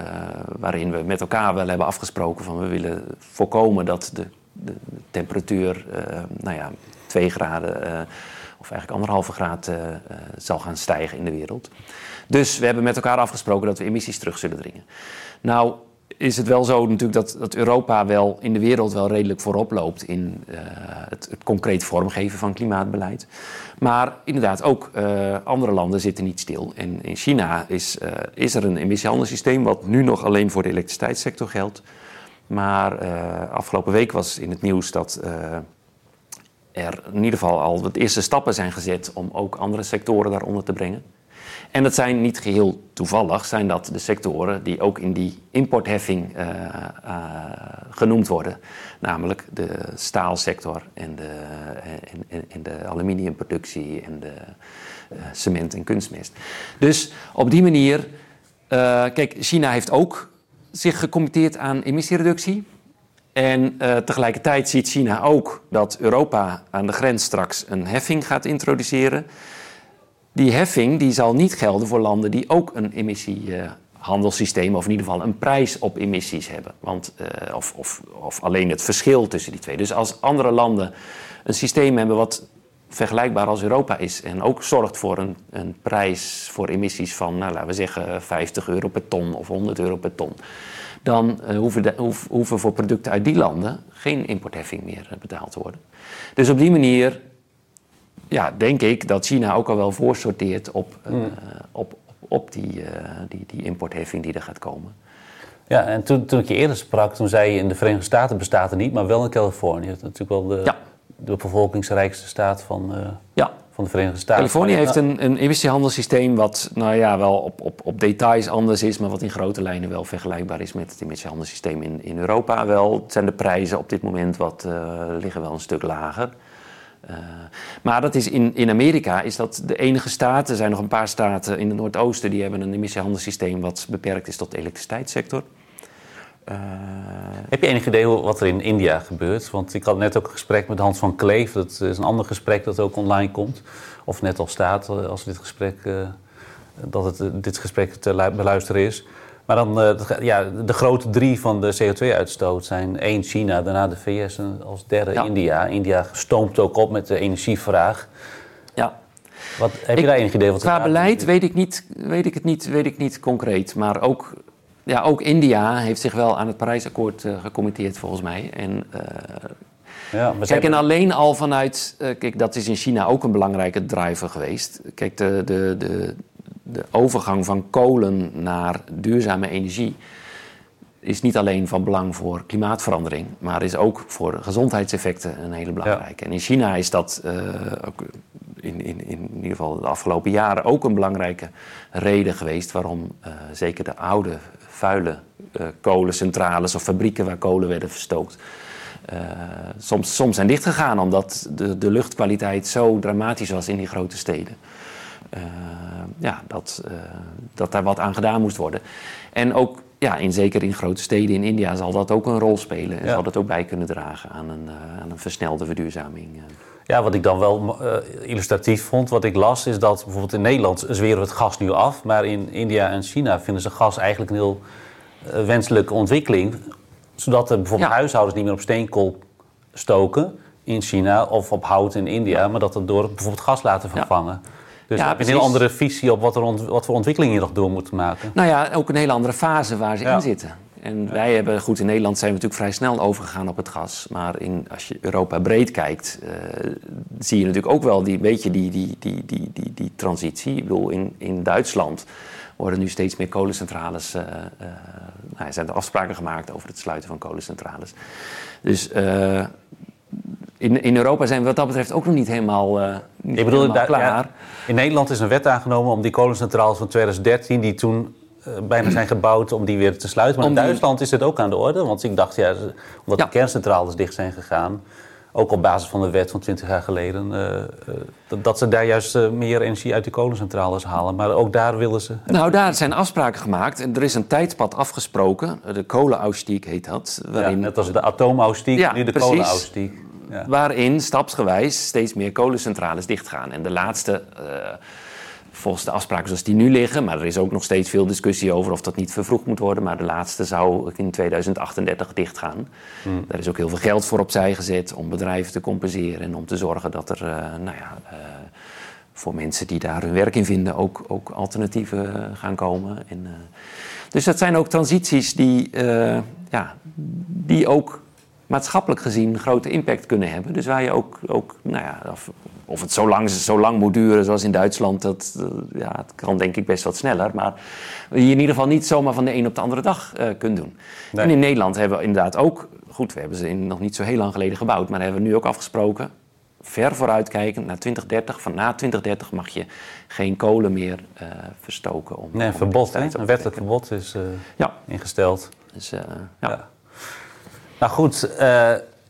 waarin 0.59 0.91
we 0.91 1.03
met 1.03 1.21
elkaar 1.21 1.55
wel 1.55 1.69
hebben 1.69 1.87
afgesproken 1.87 2.45
van 2.45 2.59
we 2.59 2.67
willen 2.67 3.05
voorkomen 3.19 3.85
dat 3.85 4.11
de, 4.15 4.27
de, 4.53 4.73
de 4.85 5.01
temperatuur, 5.11 5.87
uh, 5.95 6.23
nou 6.41 6.57
ja, 6.57 6.71
2 7.07 7.31
graden 7.31 7.87
uh, 7.87 8.01
of 8.63 8.71
eigenlijk 8.71 9.01
anderhalve 9.01 9.33
graad 9.33 9.71
zal 10.37 10.59
gaan 10.59 10.77
stijgen 10.77 11.19
in 11.19 11.25
de 11.25 11.31
wereld. 11.31 11.71
Dus 12.27 12.59
we 12.59 12.65
hebben 12.65 12.85
met 12.85 12.97
elkaar 12.97 13.19
afgesproken 13.19 13.67
dat 13.67 13.79
we 13.79 13.85
emissies 13.85 14.19
terug 14.19 14.39
zullen 14.39 14.57
dringen. 14.57 14.85
Nou, 15.41 15.75
is 16.17 16.37
het 16.37 16.47
wel 16.47 16.65
zo 16.65 16.87
natuurlijk 16.87 17.13
dat, 17.13 17.37
dat 17.39 17.55
Europa 17.55 18.07
wel 18.07 18.39
in 18.41 18.53
de 18.53 18.59
wereld 18.59 18.93
wel 18.93 19.09
redelijk 19.09 19.41
voorop 19.41 19.71
loopt 19.71 20.03
in 20.03 20.45
uh, 20.49 20.57
het, 21.09 21.29
het, 21.31 21.45
concreet 21.45 21.85
vormgeven 21.85 22.39
van 22.39 22.53
klimaatbeleid. 22.53 23.27
Maar 23.79 24.17
inderdaad, 24.25 24.63
ook 24.63 24.91
andere 25.45 25.73
landen 25.73 26.01
zitten 26.01 26.25
niet 26.25 26.41
stil. 26.41 26.73
En 26.77 27.03
in 27.03 27.17
China 27.17 27.65
is, 27.69 27.99
is 28.35 28.55
er 28.55 28.65
een 28.65 28.77
emissiehandelssysteem 28.77 29.63
wat 29.63 29.87
nu 29.87 30.03
nog 30.03 30.25
alleen 30.25 30.51
voor 30.51 30.63
de 30.63 30.69
elektriciteitssector 30.69 31.49
geldt. 31.49 31.83
Maar 32.47 33.09
afgelopen 33.49 33.93
week 33.93 34.13
was 34.13 34.39
in 34.39 34.51
het 34.51 34.63
nieuws 34.63 34.91
dat 34.91 35.21
er 36.73 37.03
in 37.13 37.25
ieder 37.25 37.39
geval 37.39 37.61
al 37.61 37.81
de 37.81 38.01
eerste 38.01 38.23
stappen 38.23 38.55
zijn 38.55 38.73
gezet 38.73 39.11
om 39.13 39.29
ook 39.33 39.55
andere 39.55 39.83
sectoren 39.83 40.31
daaronder 40.31 40.65
te 40.65 40.73
brengen. 40.73 41.03
En 41.71 41.83
dat 41.83 41.95
zijn 41.95 42.21
niet 42.21 42.39
geheel 42.39 42.83
toevallig, 42.93 43.45
zijn 43.45 43.69
dat 43.69 43.91
de 43.93 43.99
sectoren 43.99 44.63
die 44.63 44.81
ook 44.81 44.99
in 44.99 45.13
die 45.13 45.39
importheffing 45.51 46.37
uh, 46.37 46.49
uh, 47.05 47.45
genoemd 47.91 48.29
worden. 48.29 48.59
Namelijk 48.99 49.45
de 49.51 49.79
staalsector 49.95 50.83
en 50.95 51.15
de, 51.17 51.31
en 52.49 52.63
de 52.63 52.87
aluminiumproductie 52.87 54.01
en 54.01 54.21
de 54.21 54.33
cement 55.33 55.75
en 55.75 55.85
kunstmest. 55.85 56.33
Dus 56.79 57.13
op 57.33 57.51
die 57.51 57.63
manier, 57.63 58.07
kijk, 59.15 59.35
China 59.39 59.71
heeft 59.71 59.91
ook 59.91 60.31
zich 60.71 60.99
gecommitteerd 60.99 61.57
aan 61.57 61.83
emissiereductie. 61.83 62.65
En 63.33 63.77
tegelijkertijd 64.05 64.69
ziet 64.69 64.89
China 64.89 65.23
ook 65.23 65.63
dat 65.71 65.97
Europa 66.01 66.63
aan 66.71 66.87
de 66.87 66.93
grens 66.93 67.25
straks 67.25 67.65
een 67.69 67.87
heffing 67.87 68.27
gaat 68.27 68.45
introduceren 68.45 69.27
die 70.33 70.53
heffing 70.53 70.99
die 70.99 71.13
zal 71.13 71.35
niet 71.35 71.55
gelden 71.55 71.89
voor 71.89 72.01
landen 72.01 72.31
die 72.31 72.49
ook 72.49 72.71
een 72.75 72.93
emissiehandelssysteem, 72.93 74.75
of 74.75 74.85
in 74.85 74.91
ieder 74.91 75.07
geval 75.07 75.23
een 75.23 75.39
prijs 75.39 75.79
op 75.79 75.97
emissies 75.97 76.49
hebben. 76.49 76.73
Want, 76.81 77.15
uh, 77.21 77.55
of, 77.55 77.75
of, 77.77 78.03
of 78.21 78.43
alleen 78.43 78.71
het 78.71 78.83
verschil 78.83 79.29
tussen 79.29 79.53
die 79.53 79.61
twee. 79.61 79.77
Dus 79.77 79.93
als 79.93 80.21
andere 80.21 80.51
landen 80.51 80.93
een 81.45 81.55
systeem 81.55 81.97
hebben 81.97 82.17
wat 82.17 82.47
vergelijkbaar 82.89 83.47
als 83.47 83.63
Europa 83.63 83.97
is 83.97 84.23
en 84.23 84.43
ook 84.43 84.63
zorgt 84.63 84.97
voor 84.97 85.19
een, 85.19 85.37
een 85.51 85.77
prijs 85.83 86.49
voor 86.53 86.69
emissies 86.69 87.15
van, 87.15 87.39
nou, 87.39 87.53
laten 87.53 87.69
we 87.69 87.75
zeggen, 87.75 88.23
50 88.23 88.69
euro 88.69 88.89
per 88.89 89.09
ton 89.09 89.35
of 89.35 89.49
100 89.49 89.79
euro 89.79 89.97
per 89.97 90.15
ton. 90.15 90.33
Dan 91.03 91.41
uh, 91.49 91.57
hoeven, 91.57 91.83
de, 91.83 91.95
hoeven 92.29 92.59
voor 92.59 92.73
producten 92.73 93.13
uit 93.13 93.25
die 93.25 93.37
landen 93.37 93.81
geen 93.89 94.27
importheffing 94.27 94.83
meer 94.83 95.09
betaald 95.21 95.51
te 95.51 95.59
worden. 95.59 95.81
Dus 96.35 96.49
op 96.49 96.59
die 96.59 96.71
manier 96.71 97.21
ja, 98.29 98.55
denk 98.57 98.83
ik 98.83 99.09
dat 99.09 99.27
China 99.27 99.55
ook 99.55 99.69
al 99.69 99.77
wel 99.77 99.93
voorsorteert 99.93 100.71
op, 100.71 100.97
mm. 101.09 101.31
op, 101.73 101.95
op 102.19 102.53
die, 102.53 102.85
die, 103.29 103.45
die 103.47 103.63
importheffing 103.63 104.23
die 104.23 104.33
er 104.33 104.43
gaat 104.43 104.59
komen. 104.59 104.95
Ja, 105.69 105.87
en 105.87 106.03
toen, 106.03 106.25
toen 106.25 106.39
ik 106.41 106.49
je 106.49 106.55
eerder 106.55 106.77
sprak, 106.77 107.15
toen 107.15 107.29
zei 107.29 107.51
je 107.51 107.59
in 107.59 107.69
de 107.69 107.75
Verenigde 107.75 108.05
Staten 108.05 108.39
bestaat 108.39 108.71
er 108.71 108.77
niet, 108.77 108.93
maar 108.93 109.07
wel 109.07 109.25
in 109.25 109.31
Californië. 109.31 109.87
Dat 109.87 109.97
is 109.97 110.03
natuurlijk 110.03 110.31
wel 110.31 110.47
de, 110.47 110.61
ja. 110.65 110.77
de 111.17 111.37
bevolkingsrijkste 111.37 112.29
staat 112.29 112.63
van, 112.63 112.99
uh, 112.99 113.09
ja. 113.33 113.53
Van 113.73 113.85
de 113.85 113.91
Verenigde 113.91 114.19
Staten. 114.19 114.37
Californië 114.37 114.75
heeft 114.75 114.97
een, 114.97 115.25
een 115.25 115.37
emissiehandelssysteem 115.37 116.35
wat 116.35 116.71
nou 116.75 116.95
ja, 116.95 117.19
wel 117.19 117.39
op, 117.39 117.61
op, 117.61 117.81
op 117.85 118.01
details 118.01 118.49
anders 118.49 118.83
is, 118.83 118.99
maar 118.99 119.11
wat 119.11 119.23
in 119.23 119.31
grote 119.31 119.63
lijnen 119.63 119.89
wel 119.89 120.05
vergelijkbaar 120.05 120.61
is 120.61 120.73
met 120.73 120.91
het 120.91 121.01
emissiehandelssysteem 121.01 121.83
in, 121.83 122.05
in 122.05 122.19
Europa. 122.19 122.67
Wel 122.67 123.05
zijn 123.09 123.27
de 123.27 123.33
prijzen 123.33 123.79
op 123.79 123.89
dit 123.89 124.03
moment 124.03 124.37
wat, 124.37 124.65
uh, 124.67 125.05
liggen 125.21 125.41
wel 125.41 125.53
een 125.53 125.61
stuk 125.61 125.83
lager. 125.83 126.31
Uh, 127.11 127.17
maar 127.83 128.01
dat 128.01 128.15
is 128.15 128.31
in, 128.31 128.55
in 128.55 128.71
Amerika 128.71 129.23
is 129.23 129.37
dat 129.37 129.63
de 129.67 129.77
enige 129.77 130.09
staat. 130.09 130.49
Er 130.49 130.57
zijn 130.57 130.71
nog 130.71 130.79
een 130.79 130.89
paar 130.89 131.09
staten 131.09 131.59
in 131.59 131.69
het 131.69 131.77
Noordoosten 131.77 132.31
die 132.31 132.43
hebben 132.43 132.61
een 132.61 132.75
emissiehandelssysteem 132.75 133.61
wat 133.61 133.87
beperkt 133.91 134.29
is 134.29 134.37
tot 134.37 134.51
de 134.51 134.59
elektriciteitssector. 134.59 135.43
Uh, 136.49 136.57
Heb 137.49 137.61
je 137.61 137.67
enig 137.67 137.87
idee 137.87 138.07
wat 138.07 138.41
er 138.41 138.47
in 138.47 138.61
India 138.61 138.99
gebeurt? 138.99 139.51
Want 139.51 139.75
ik 139.75 139.85
had 139.85 139.99
net 139.99 140.17
ook 140.17 140.25
een 140.25 140.31
gesprek 140.31 140.69
met 140.69 140.79
Hans 140.79 140.99
van 140.99 141.17
Kleef. 141.17 141.53
Dat 141.53 141.81
is 141.81 141.99
een 141.99 142.05
ander 142.05 142.25
gesprek 142.25 142.65
dat 142.65 142.81
ook 142.81 142.97
online 142.97 143.31
komt. 143.31 143.63
Of 144.05 144.23
net 144.23 144.39
al 144.39 144.47
staat 144.47 144.89
eh, 144.89 145.07
als 145.07 145.25
dit 145.25 145.39
gesprek, 145.39 145.77
uh, 145.85 145.95
dat 146.75 147.05
het, 147.05 147.43
dit 147.45 147.59
gesprek 147.59 147.95
te 147.95 148.33
beluisteren 148.37 148.83
is. 148.83 149.07
Maar 149.45 149.57
dan, 149.57 149.97
ja, 150.21 150.45
de 150.65 150.73
grote 150.73 151.11
drie 151.11 151.41
van 151.41 151.61
de 151.61 151.77
CO2-uitstoot 151.83 152.65
zijn 152.65 152.99
één 152.99 153.23
China, 153.23 153.63
daarna 153.63 153.89
de 153.89 153.97
VS 153.97 154.39
en 154.39 154.63
als 154.65 154.87
derde 154.87 155.15
India. 155.15 155.67
India 155.67 156.07
stoomt 156.13 156.59
ook 156.59 156.77
op 156.77 156.91
met 156.91 157.07
de 157.07 157.19
energievraag. 157.19 158.09
Ja. 158.75 158.99
Wat, 159.59 159.71
heb 159.87 159.99
je 159.99 160.07
daar 160.07 160.17
enig 160.17 160.35
idee 160.35 160.51
wat 160.51 160.61
Qua 160.61 160.83
beleid 160.83 161.25
weet 161.25 161.43
ik, 161.43 161.55
niet, 161.55 161.87
weet 161.97 162.27
ik 162.27 162.35
het 162.35 162.45
niet, 162.45 162.69
weet 162.69 162.87
ik 162.87 162.99
niet 162.99 163.21
concreet. 163.21 163.75
Maar 163.75 164.01
ook 164.01 164.33
ja, 164.85 165.03
ook 165.03 165.23
India 165.23 165.77
heeft 165.77 166.01
zich 166.01 166.13
wel 166.13 166.39
aan 166.39 166.47
het 166.47 166.57
Parijsakkoord 166.57 167.25
uh, 167.25 167.41
gecommitteerd 167.41 167.99
volgens 167.99 168.23
mij. 168.23 168.51
En, 168.55 168.85
uh, 168.95 169.01
ja, 170.13 170.35
kijk, 170.41 170.65
en 170.65 170.75
alleen 170.75 171.13
al 171.13 171.35
vanuit, 171.35 171.97
uh, 171.99 172.09
kijk, 172.19 172.39
dat 172.39 172.57
is 172.57 172.69
in 172.69 172.77
China 172.77 173.05
ook 173.05 173.25
een 173.25 173.33
belangrijke 173.33 173.87
driver 173.87 174.29
geweest. 174.29 174.81
Kijk, 174.95 175.17
de, 175.17 175.43
de, 175.45 175.77
de, 175.79 176.15
de 176.63 176.85
overgang 176.91 177.45
van 177.45 177.71
kolen 177.71 178.31
naar 178.35 178.81
duurzame 178.93 179.49
energie 179.49 179.97
is 181.01 181.23
niet 181.23 181.37
alleen 181.37 181.69
van 181.69 181.85
belang 181.85 182.17
voor 182.17 182.45
klimaatverandering, 182.47 183.27
maar 183.39 183.63
is 183.63 183.77
ook 183.77 184.05
voor 184.07 184.39
gezondheidseffecten 184.43 185.45
een 185.45 185.53
hele 185.53 185.73
belangrijke. 185.73 186.25
En 186.25 186.33
in 186.33 186.39
China 186.39 186.75
is 186.75 186.91
dat 186.91 187.23
ook 187.87 188.05
in, 188.61 188.81
in, 188.81 189.07
in 189.07 189.31
ieder 189.35 189.51
geval 189.51 189.81
de 189.81 189.87
afgelopen 189.87 190.31
jaren 190.31 190.65
ook 190.65 190.85
een 190.85 190.95
belangrijke 190.95 191.49
reden 191.91 192.35
geweest 192.35 192.73
waarom 192.73 193.13
zeker 193.53 193.85
de 193.85 193.97
oude 193.97 194.39
vuile 194.73 195.19
uh, 195.61 195.67
kolencentrales 195.81 196.75
of 196.75 196.83
fabrieken 196.83 197.25
waar 197.25 197.37
kolen 197.37 197.69
werden 197.69 197.91
verstookt. 197.91 198.37
Uh, 199.13 199.19
soms, 199.79 200.15
soms 200.15 200.35
zijn 200.35 200.47
dichtgegaan 200.47 200.99
omdat 200.99 201.49
de, 201.51 201.79
de 201.79 201.91
luchtkwaliteit 201.91 202.67
zo 202.67 202.99
dramatisch 202.99 203.51
was 203.51 203.69
in 203.69 203.77
die 203.77 203.87
grote 203.87 204.17
steden. 204.17 204.57
Uh, 205.37 205.43
ja, 206.19 206.43
dat, 206.47 206.85
dat 207.55 207.73
daar 207.73 207.83
wat 207.83 207.99
aan 207.99 208.15
gedaan 208.15 208.41
moest 208.41 208.57
worden. 208.57 208.81
En 209.33 209.55
ook, 209.55 209.83
ja, 209.99 210.17
in, 210.17 210.33
zeker 210.33 210.63
in 210.63 210.75
grote 210.75 211.03
steden 211.03 211.35
in 211.35 211.45
India 211.45 211.75
zal 211.75 211.93
dat 211.93 212.11
ook 212.11 212.27
een 212.27 212.39
rol 212.39 212.57
spelen. 212.57 213.01
En 213.01 213.09
zal 213.09 213.23
dat 213.23 213.37
ook 213.37 213.47
bij 213.47 213.65
kunnen 213.65 213.87
dragen 213.87 214.31
aan 214.31 214.51
een, 214.51 214.69
aan 215.03 215.11
een 215.11 215.19
versnelde 215.19 215.65
verduurzaming. 215.65 216.29
Ja, 216.93 217.03
wat 217.03 217.15
ik 217.15 217.23
dan 217.23 217.39
wel 217.39 217.77
uh, 217.83 217.97
illustratief 218.21 218.85
vond, 218.85 219.09
wat 219.09 219.25
ik 219.25 219.37
las, 219.37 219.67
is 219.67 219.79
dat 219.79 220.03
bijvoorbeeld 220.05 220.33
in 220.33 220.41
Nederland 220.41 220.85
zweren 220.89 221.17
we 221.17 221.23
het 221.23 221.33
gas 221.33 221.59
nu 221.59 221.71
af. 221.71 222.05
Maar 222.05 222.25
in 222.25 222.53
India 222.53 222.89
en 222.89 223.03
China 223.03 223.41
vinden 223.41 223.63
ze 223.63 223.71
gas 223.71 223.99
eigenlijk 223.99 224.31
een 224.31 224.37
heel 224.37 224.61
uh, 225.27 225.45
wenselijke 225.45 225.95
ontwikkeling. 225.95 226.55
Zodat 227.15 227.51
er 227.51 227.57
bijvoorbeeld 227.57 227.91
huishoudens 227.91 228.35
niet 228.35 228.45
meer 228.45 228.53
op 228.53 228.61
steenkool 228.61 229.19
stoken 229.73 230.39
in 230.65 230.83
China 230.83 231.25
of 231.25 231.53
op 231.53 231.65
hout 231.65 231.95
in 231.95 232.07
India, 232.07 232.49
maar 232.49 232.61
dat 232.61 232.75
het 232.75 232.89
door 232.89 233.07
bijvoorbeeld 233.07 233.41
gas 233.41 233.63
laten 233.63 233.91
vervangen. 233.91 234.41
Ja. 234.43 234.51
Dus 234.87 234.99
ja, 234.99 235.09
heb 235.09 235.19
je 235.19 235.25
een 235.25 235.31
heel 235.31 235.41
andere 235.41 235.69
visie 235.69 236.13
op 236.13 236.21
wat, 236.21 236.37
er 236.37 236.67
wat 236.67 236.85
voor 236.85 236.95
ontwikkelingen 236.95 237.35
je 237.35 237.41
nog 237.41 237.53
door 237.53 237.71
moet 237.71 237.93
maken. 237.93 238.31
Nou 238.35 238.49
ja, 238.49 238.71
ook 238.75 238.89
een 238.89 238.97
hele 238.97 239.13
andere 239.13 239.33
fase 239.33 239.77
waar 239.77 239.97
ze 239.97 240.05
in 240.05 240.21
zitten. 240.21 240.57
En 240.83 241.11
wij 241.11 241.35
hebben, 241.35 241.61
goed, 241.61 241.79
in 241.79 241.87
Nederland 241.87 242.19
zijn 242.19 242.35
we 242.35 242.37
natuurlijk 242.37 242.63
vrij 242.63 242.89
snel 242.89 243.01
overgegaan 243.01 243.49
op 243.49 243.57
het 243.57 243.69
gas. 243.69 244.07
Maar 244.11 244.41
in, 244.41 244.67
als 244.71 244.89
je 244.89 244.99
Europa 245.01 245.39
breed 245.39 245.71
kijkt, 245.71 246.19
uh, 246.23 246.29
zie 247.19 247.39
je 247.39 247.47
natuurlijk 247.47 247.73
ook 247.73 247.83
wel 247.83 248.03
die, 248.03 248.19
beetje 248.19 248.51
die, 248.51 248.71
die, 248.71 248.97
die, 248.99 249.23
die, 249.27 249.51
die, 249.53 249.73
die 249.75 249.93
transitie. 249.97 250.57
Ik 250.57 250.63
bedoel, 250.63 250.91
in, 250.91 251.15
in 251.19 251.43
Duitsland 251.43 252.07
worden 252.57 252.79
nu 252.79 252.89
steeds 252.89 253.17
meer 253.17 253.29
kolencentrales. 253.29 254.15
Uh, 254.15 254.21
uh, 254.23 254.27
nou, 255.35 255.47
er 255.47 255.53
zijn 255.53 255.69
er 255.69 255.75
afspraken 255.75 256.15
gemaakt 256.15 256.53
over 256.53 256.69
het 256.69 256.79
sluiten 256.79 257.09
van 257.09 257.19
kolencentrales. 257.19 257.93
Dus 258.63 258.89
in, 260.59 260.83
in 260.83 260.97
Europa 260.97 261.27
zijn 261.27 261.41
we 261.41 261.47
wat 261.47 261.57
dat 261.57 261.67
betreft 261.67 261.93
ook 261.93 262.07
nog 262.07 262.15
niet 262.15 262.29
helemaal, 262.29 262.79
niet 263.17 263.39
Ik 263.39 263.45
bedoel, 263.45 263.61
helemaal 263.61 263.87
klaar. 263.87 264.01
Ja, 264.01 264.31
in 264.67 264.75
Nederland 264.75 265.11
is 265.11 265.21
een 265.21 265.29
wet 265.29 265.47
aangenomen 265.47 265.93
om 265.93 266.03
die 266.03 266.11
kolencentrales 266.11 266.79
van 266.79 266.89
2013, 266.89 267.61
die 267.61 267.75
toen 267.75 268.15
uh, 268.15 268.22
bijna 268.63 268.91
zijn 268.91 269.07
gebouwd 269.07 269.53
om 269.53 269.65
die 269.65 269.79
weer 269.79 269.99
te 269.99 270.09
sluiten. 270.09 270.41
Maar 270.41 270.49
in 270.49 270.55
Duitsland 270.55 271.01
is 271.01 271.11
het 271.11 271.23
ook 271.23 271.41
aan 271.41 271.51
de 271.51 271.57
orde. 271.57 271.85
Want 271.85 272.03
ik 272.03 272.17
dacht, 272.17 272.37
ja, 272.37 272.55
omdat 273.05 273.27
de 273.27 273.33
kerncentrales 273.39 273.95
dicht 273.95 274.15
zijn 274.15 274.33
gegaan... 274.33 274.83
ook 275.33 275.53
op 275.53 275.63
basis 275.63 275.89
van 275.89 276.01
de 276.01 276.11
wet 276.11 276.31
van 276.31 276.41
20 276.41 276.69
jaar 276.69 276.83
geleden... 276.83 277.33
Uh, 277.33 278.43
dat 278.43 278.59
ze 278.59 278.69
daar 278.69 278.85
juist 278.85 279.31
meer 279.31 279.63
energie 279.63 279.95
uit 279.95 280.05
die 280.05 280.13
kolencentrales 280.13 280.85
halen. 280.85 281.15
Maar 281.15 281.31
ook 281.31 281.53
daar 281.53 281.77
willen 281.77 282.01
ze... 282.01 282.17
Nou, 282.27 282.51
daar 282.51 282.75
zijn 282.75 282.93
afspraken 282.93 283.41
gemaakt. 283.41 283.81
En 283.81 283.97
er 283.97 284.03
is 284.03 284.15
een 284.15 284.27
tijdspad 284.27 284.75
afgesproken. 284.75 285.61
De 285.73 285.83
kolenausstieg 285.83 286.65
heet 286.65 286.85
dat. 286.85 287.21
Waarin... 287.29 287.59
Ja, 287.59 287.65
net 287.65 287.79
als 287.79 287.93
de 287.93 288.03
atoomausstieg, 288.03 288.79
ja, 288.79 288.93
nu 288.93 289.05
de 289.05 289.13
kolenausstieg. 289.13 289.91
Ja. 290.31 290.45
Waarin 290.49 291.01
stapsgewijs 291.01 291.87
steeds 291.87 292.15
meer 292.15 292.33
kolencentrales 292.33 293.07
dichtgaan. 293.07 293.53
En 293.53 293.63
de 293.63 293.71
laatste 293.71 294.23
volgens 295.53 295.85
de 295.85 295.91
afspraken 295.91 296.27
zoals 296.27 296.43
die 296.43 296.55
nu 296.55 296.71
liggen. 296.71 297.05
Maar 297.05 297.19
er 297.19 297.27
is 297.27 297.39
ook 297.39 297.53
nog 297.53 297.65
steeds 297.65 297.91
veel 297.91 298.07
discussie 298.07 298.53
over 298.53 298.73
of 298.73 298.81
dat 298.81 298.97
niet 298.97 299.13
vervroegd 299.13 299.47
moet 299.47 299.59
worden. 299.59 299.83
Maar 299.83 299.97
de 299.97 300.05
laatste 300.05 300.45
zou 300.45 300.93
in 300.97 301.11
2038 301.11 302.13
dichtgaan. 302.13 302.69
Hmm. 303.03 303.25
Daar 303.29 303.39
is 303.39 303.49
ook 303.49 303.57
heel 303.57 303.69
veel 303.69 303.79
geld 303.79 304.05
voor 304.05 304.19
opzij 304.19 304.55
gezet 304.55 304.93
om 304.93 305.09
bedrijven 305.09 305.53
te 305.53 305.61
compenseren. 305.61 306.21
En 306.21 306.35
om 306.35 306.47
te 306.47 306.57
zorgen 306.57 306.91
dat 306.91 307.11
er, 307.11 307.23
uh, 307.23 307.29
nou 307.65 307.77
ja, 307.77 307.99
uh, 308.05 308.19
voor 309.13 309.35
mensen 309.35 309.67
die 309.67 309.79
daar 309.79 310.03
hun 310.03 310.13
werk 310.13 310.37
in 310.37 310.45
vinden, 310.45 310.77
ook, 310.77 311.05
ook 311.07 311.31
alternatieven 311.31 312.31
gaan 312.37 312.55
komen. 312.55 313.09
En, 313.09 313.27
dus 314.09 314.25
dat 314.25 314.39
zijn 314.39 314.57
ook 314.57 314.69
transities 314.69 315.35
die, 315.35 315.71
ja, 316.51 316.75
die 317.27 317.69
ook 317.69 318.03
maatschappelijk 318.47 319.01
gezien 319.01 319.39
grote 319.39 319.71
impact 319.71 320.07
kunnen 320.07 320.31
hebben. 320.31 320.53
Dus 320.53 320.67
waar 320.67 320.83
je 320.83 320.93
ook, 320.93 321.21
ook 321.27 321.57
nou 321.63 321.85
ja, 321.85 322.03
of 322.65 322.81
het 322.81 322.93
zo 322.93 323.09
lang, 323.09 323.31
zo 323.31 323.59
lang 323.59 323.79
moet 323.79 323.95
duren 323.95 324.25
zoals 324.25 324.45
in 324.45 324.51
Duitsland, 324.51 325.03
dat 325.03 325.35
uh, 325.39 325.47
ja, 325.81 325.93
het 325.97 326.15
kan 326.15 326.39
denk 326.39 326.57
ik 326.57 326.67
best 326.67 326.85
wat 326.85 326.97
sneller. 326.97 327.31
Maar 327.35 327.55
je 328.11 328.21
in 328.21 328.29
ieder 328.29 328.49
geval 328.49 328.67
niet 328.67 328.87
zomaar 328.87 329.15
van 329.15 329.25
de 329.25 329.35
een 329.35 329.47
op 329.47 329.55
de 329.55 329.61
andere 329.61 329.81
dag 329.81 330.13
uh, 330.21 330.29
kunt 330.39 330.57
doen. 330.57 330.77
En 331.13 331.31
in 331.31 331.39
Nederland 331.39 331.77
hebben 331.77 331.99
we 331.99 332.05
inderdaad 332.05 332.37
ook, 332.37 332.69
goed, 332.89 333.13
we 333.13 333.21
hebben 333.21 333.39
ze 333.39 333.49
in, 333.49 333.67
nog 333.67 333.81
niet 333.81 333.97
zo 333.97 334.03
heel 334.03 334.17
lang 334.17 334.33
geleden 334.33 334.57
gebouwd, 334.57 334.89
maar 334.89 335.01
hebben 335.01 335.23
we 335.23 335.29
nu 335.29 335.35
ook 335.35 335.47
afgesproken, 335.47 336.11
ver 336.61 336.95
vooruitkijkend 336.95 337.67
naar 337.67 337.79
2030. 337.79 338.41
Van 338.41 338.55
na 338.55 338.75
2030 338.75 339.33
mag 339.33 339.49
je 339.49 339.67
geen 340.07 340.37
kolen 340.37 340.73
meer 340.73 341.05
uh, 341.23 341.29
verstoken. 341.61 342.17
Om, 342.17 342.29
nee, 342.33 342.47
een 342.47 342.55
verbod, 342.55 342.95
een 342.95 343.27
wettelijk 343.27 343.57
verbod 343.57 343.91
is 343.91 344.17
ja. 344.57 344.73
ingesteld. 344.87 345.49
Dus, 345.73 345.91
ja. 345.91 346.05
ja. 346.41 346.69
Nou 347.79 347.93
goed, 347.93 348.31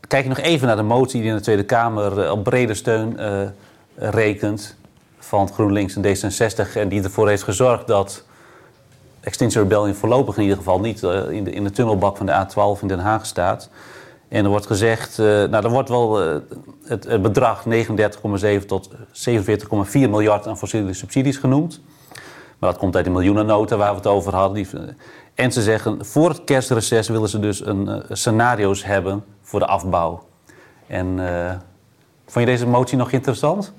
kijk 0.07 0.27
nog 0.27 0.39
even 0.39 0.67
naar 0.67 0.75
de 0.75 0.81
motie 0.81 1.21
die 1.21 1.29
in 1.29 1.35
de 1.35 1.41
Tweede 1.41 1.63
Kamer 1.63 2.23
eh, 2.23 2.31
op 2.31 2.43
brede 2.43 2.73
steun 2.73 3.15
uh, 3.19 3.41
rekent 3.95 4.75
van 5.19 5.47
GroenLinks 5.47 5.95
en 5.95 6.03
D66 6.03 6.75
en 6.75 6.89
die 6.89 7.03
ervoor 7.03 7.29
heeft 7.29 7.43
gezorgd 7.43 7.87
dat 7.87 8.23
Extinction 9.19 9.63
Rebellion 9.63 9.95
voorlopig 9.95 10.35
in 10.35 10.41
ieder 10.41 10.57
geval 10.57 10.79
niet 10.79 11.01
uh, 11.03 11.29
in, 11.29 11.43
de, 11.43 11.51
in 11.51 11.63
de 11.63 11.71
tunnelbak 11.71 12.17
van 12.17 12.25
de 12.25 12.45
A12 12.45 12.81
in 12.81 12.87
Den 12.87 12.99
Haag 12.99 13.25
staat. 13.25 13.69
En 14.27 14.43
er 14.43 14.49
wordt 14.49 14.65
gezegd, 14.65 15.17
uh, 15.19 15.25
nou 15.25 15.63
er 15.63 15.69
wordt 15.69 15.89
wel 15.89 16.17
het, 16.83 17.03
het, 17.03 17.21
bedrag 17.21 17.63
39,7 18.59 18.65
tot 18.65 18.89
47,4 18.89 18.95
miljard 19.91 20.47
aan 20.47 20.57
fossiele 20.57 20.93
subsidies 20.93 21.37
genoemd. 21.37 21.81
Maar 22.59 22.71
dat 22.71 22.81
komt 22.81 22.95
uit 22.95 23.05
de 23.05 23.11
miljoenennota 23.11 23.77
waar 23.77 23.89
we 23.89 23.95
het 23.95 24.07
over 24.07 24.35
hadden. 24.35 24.53
Die, 24.53 24.67
en 25.35 25.51
ze 25.51 25.61
zeggen, 25.61 26.05
voor 26.05 26.29
het 26.29 26.43
kerstreces 26.43 27.07
willen 27.07 27.29
ze 27.29 27.39
dus 27.39 27.65
een, 27.65 28.03
scenario's 28.09 28.85
hebben 28.85 29.23
voor 29.41 29.59
de 29.59 29.65
afbouw. 29.65 30.27
En 30.87 31.17
uh, 31.17 31.51
vond 32.25 32.45
je 32.45 32.51
deze 32.51 32.67
motie 32.67 32.97
nog 32.97 33.11
interessant? 33.11 33.73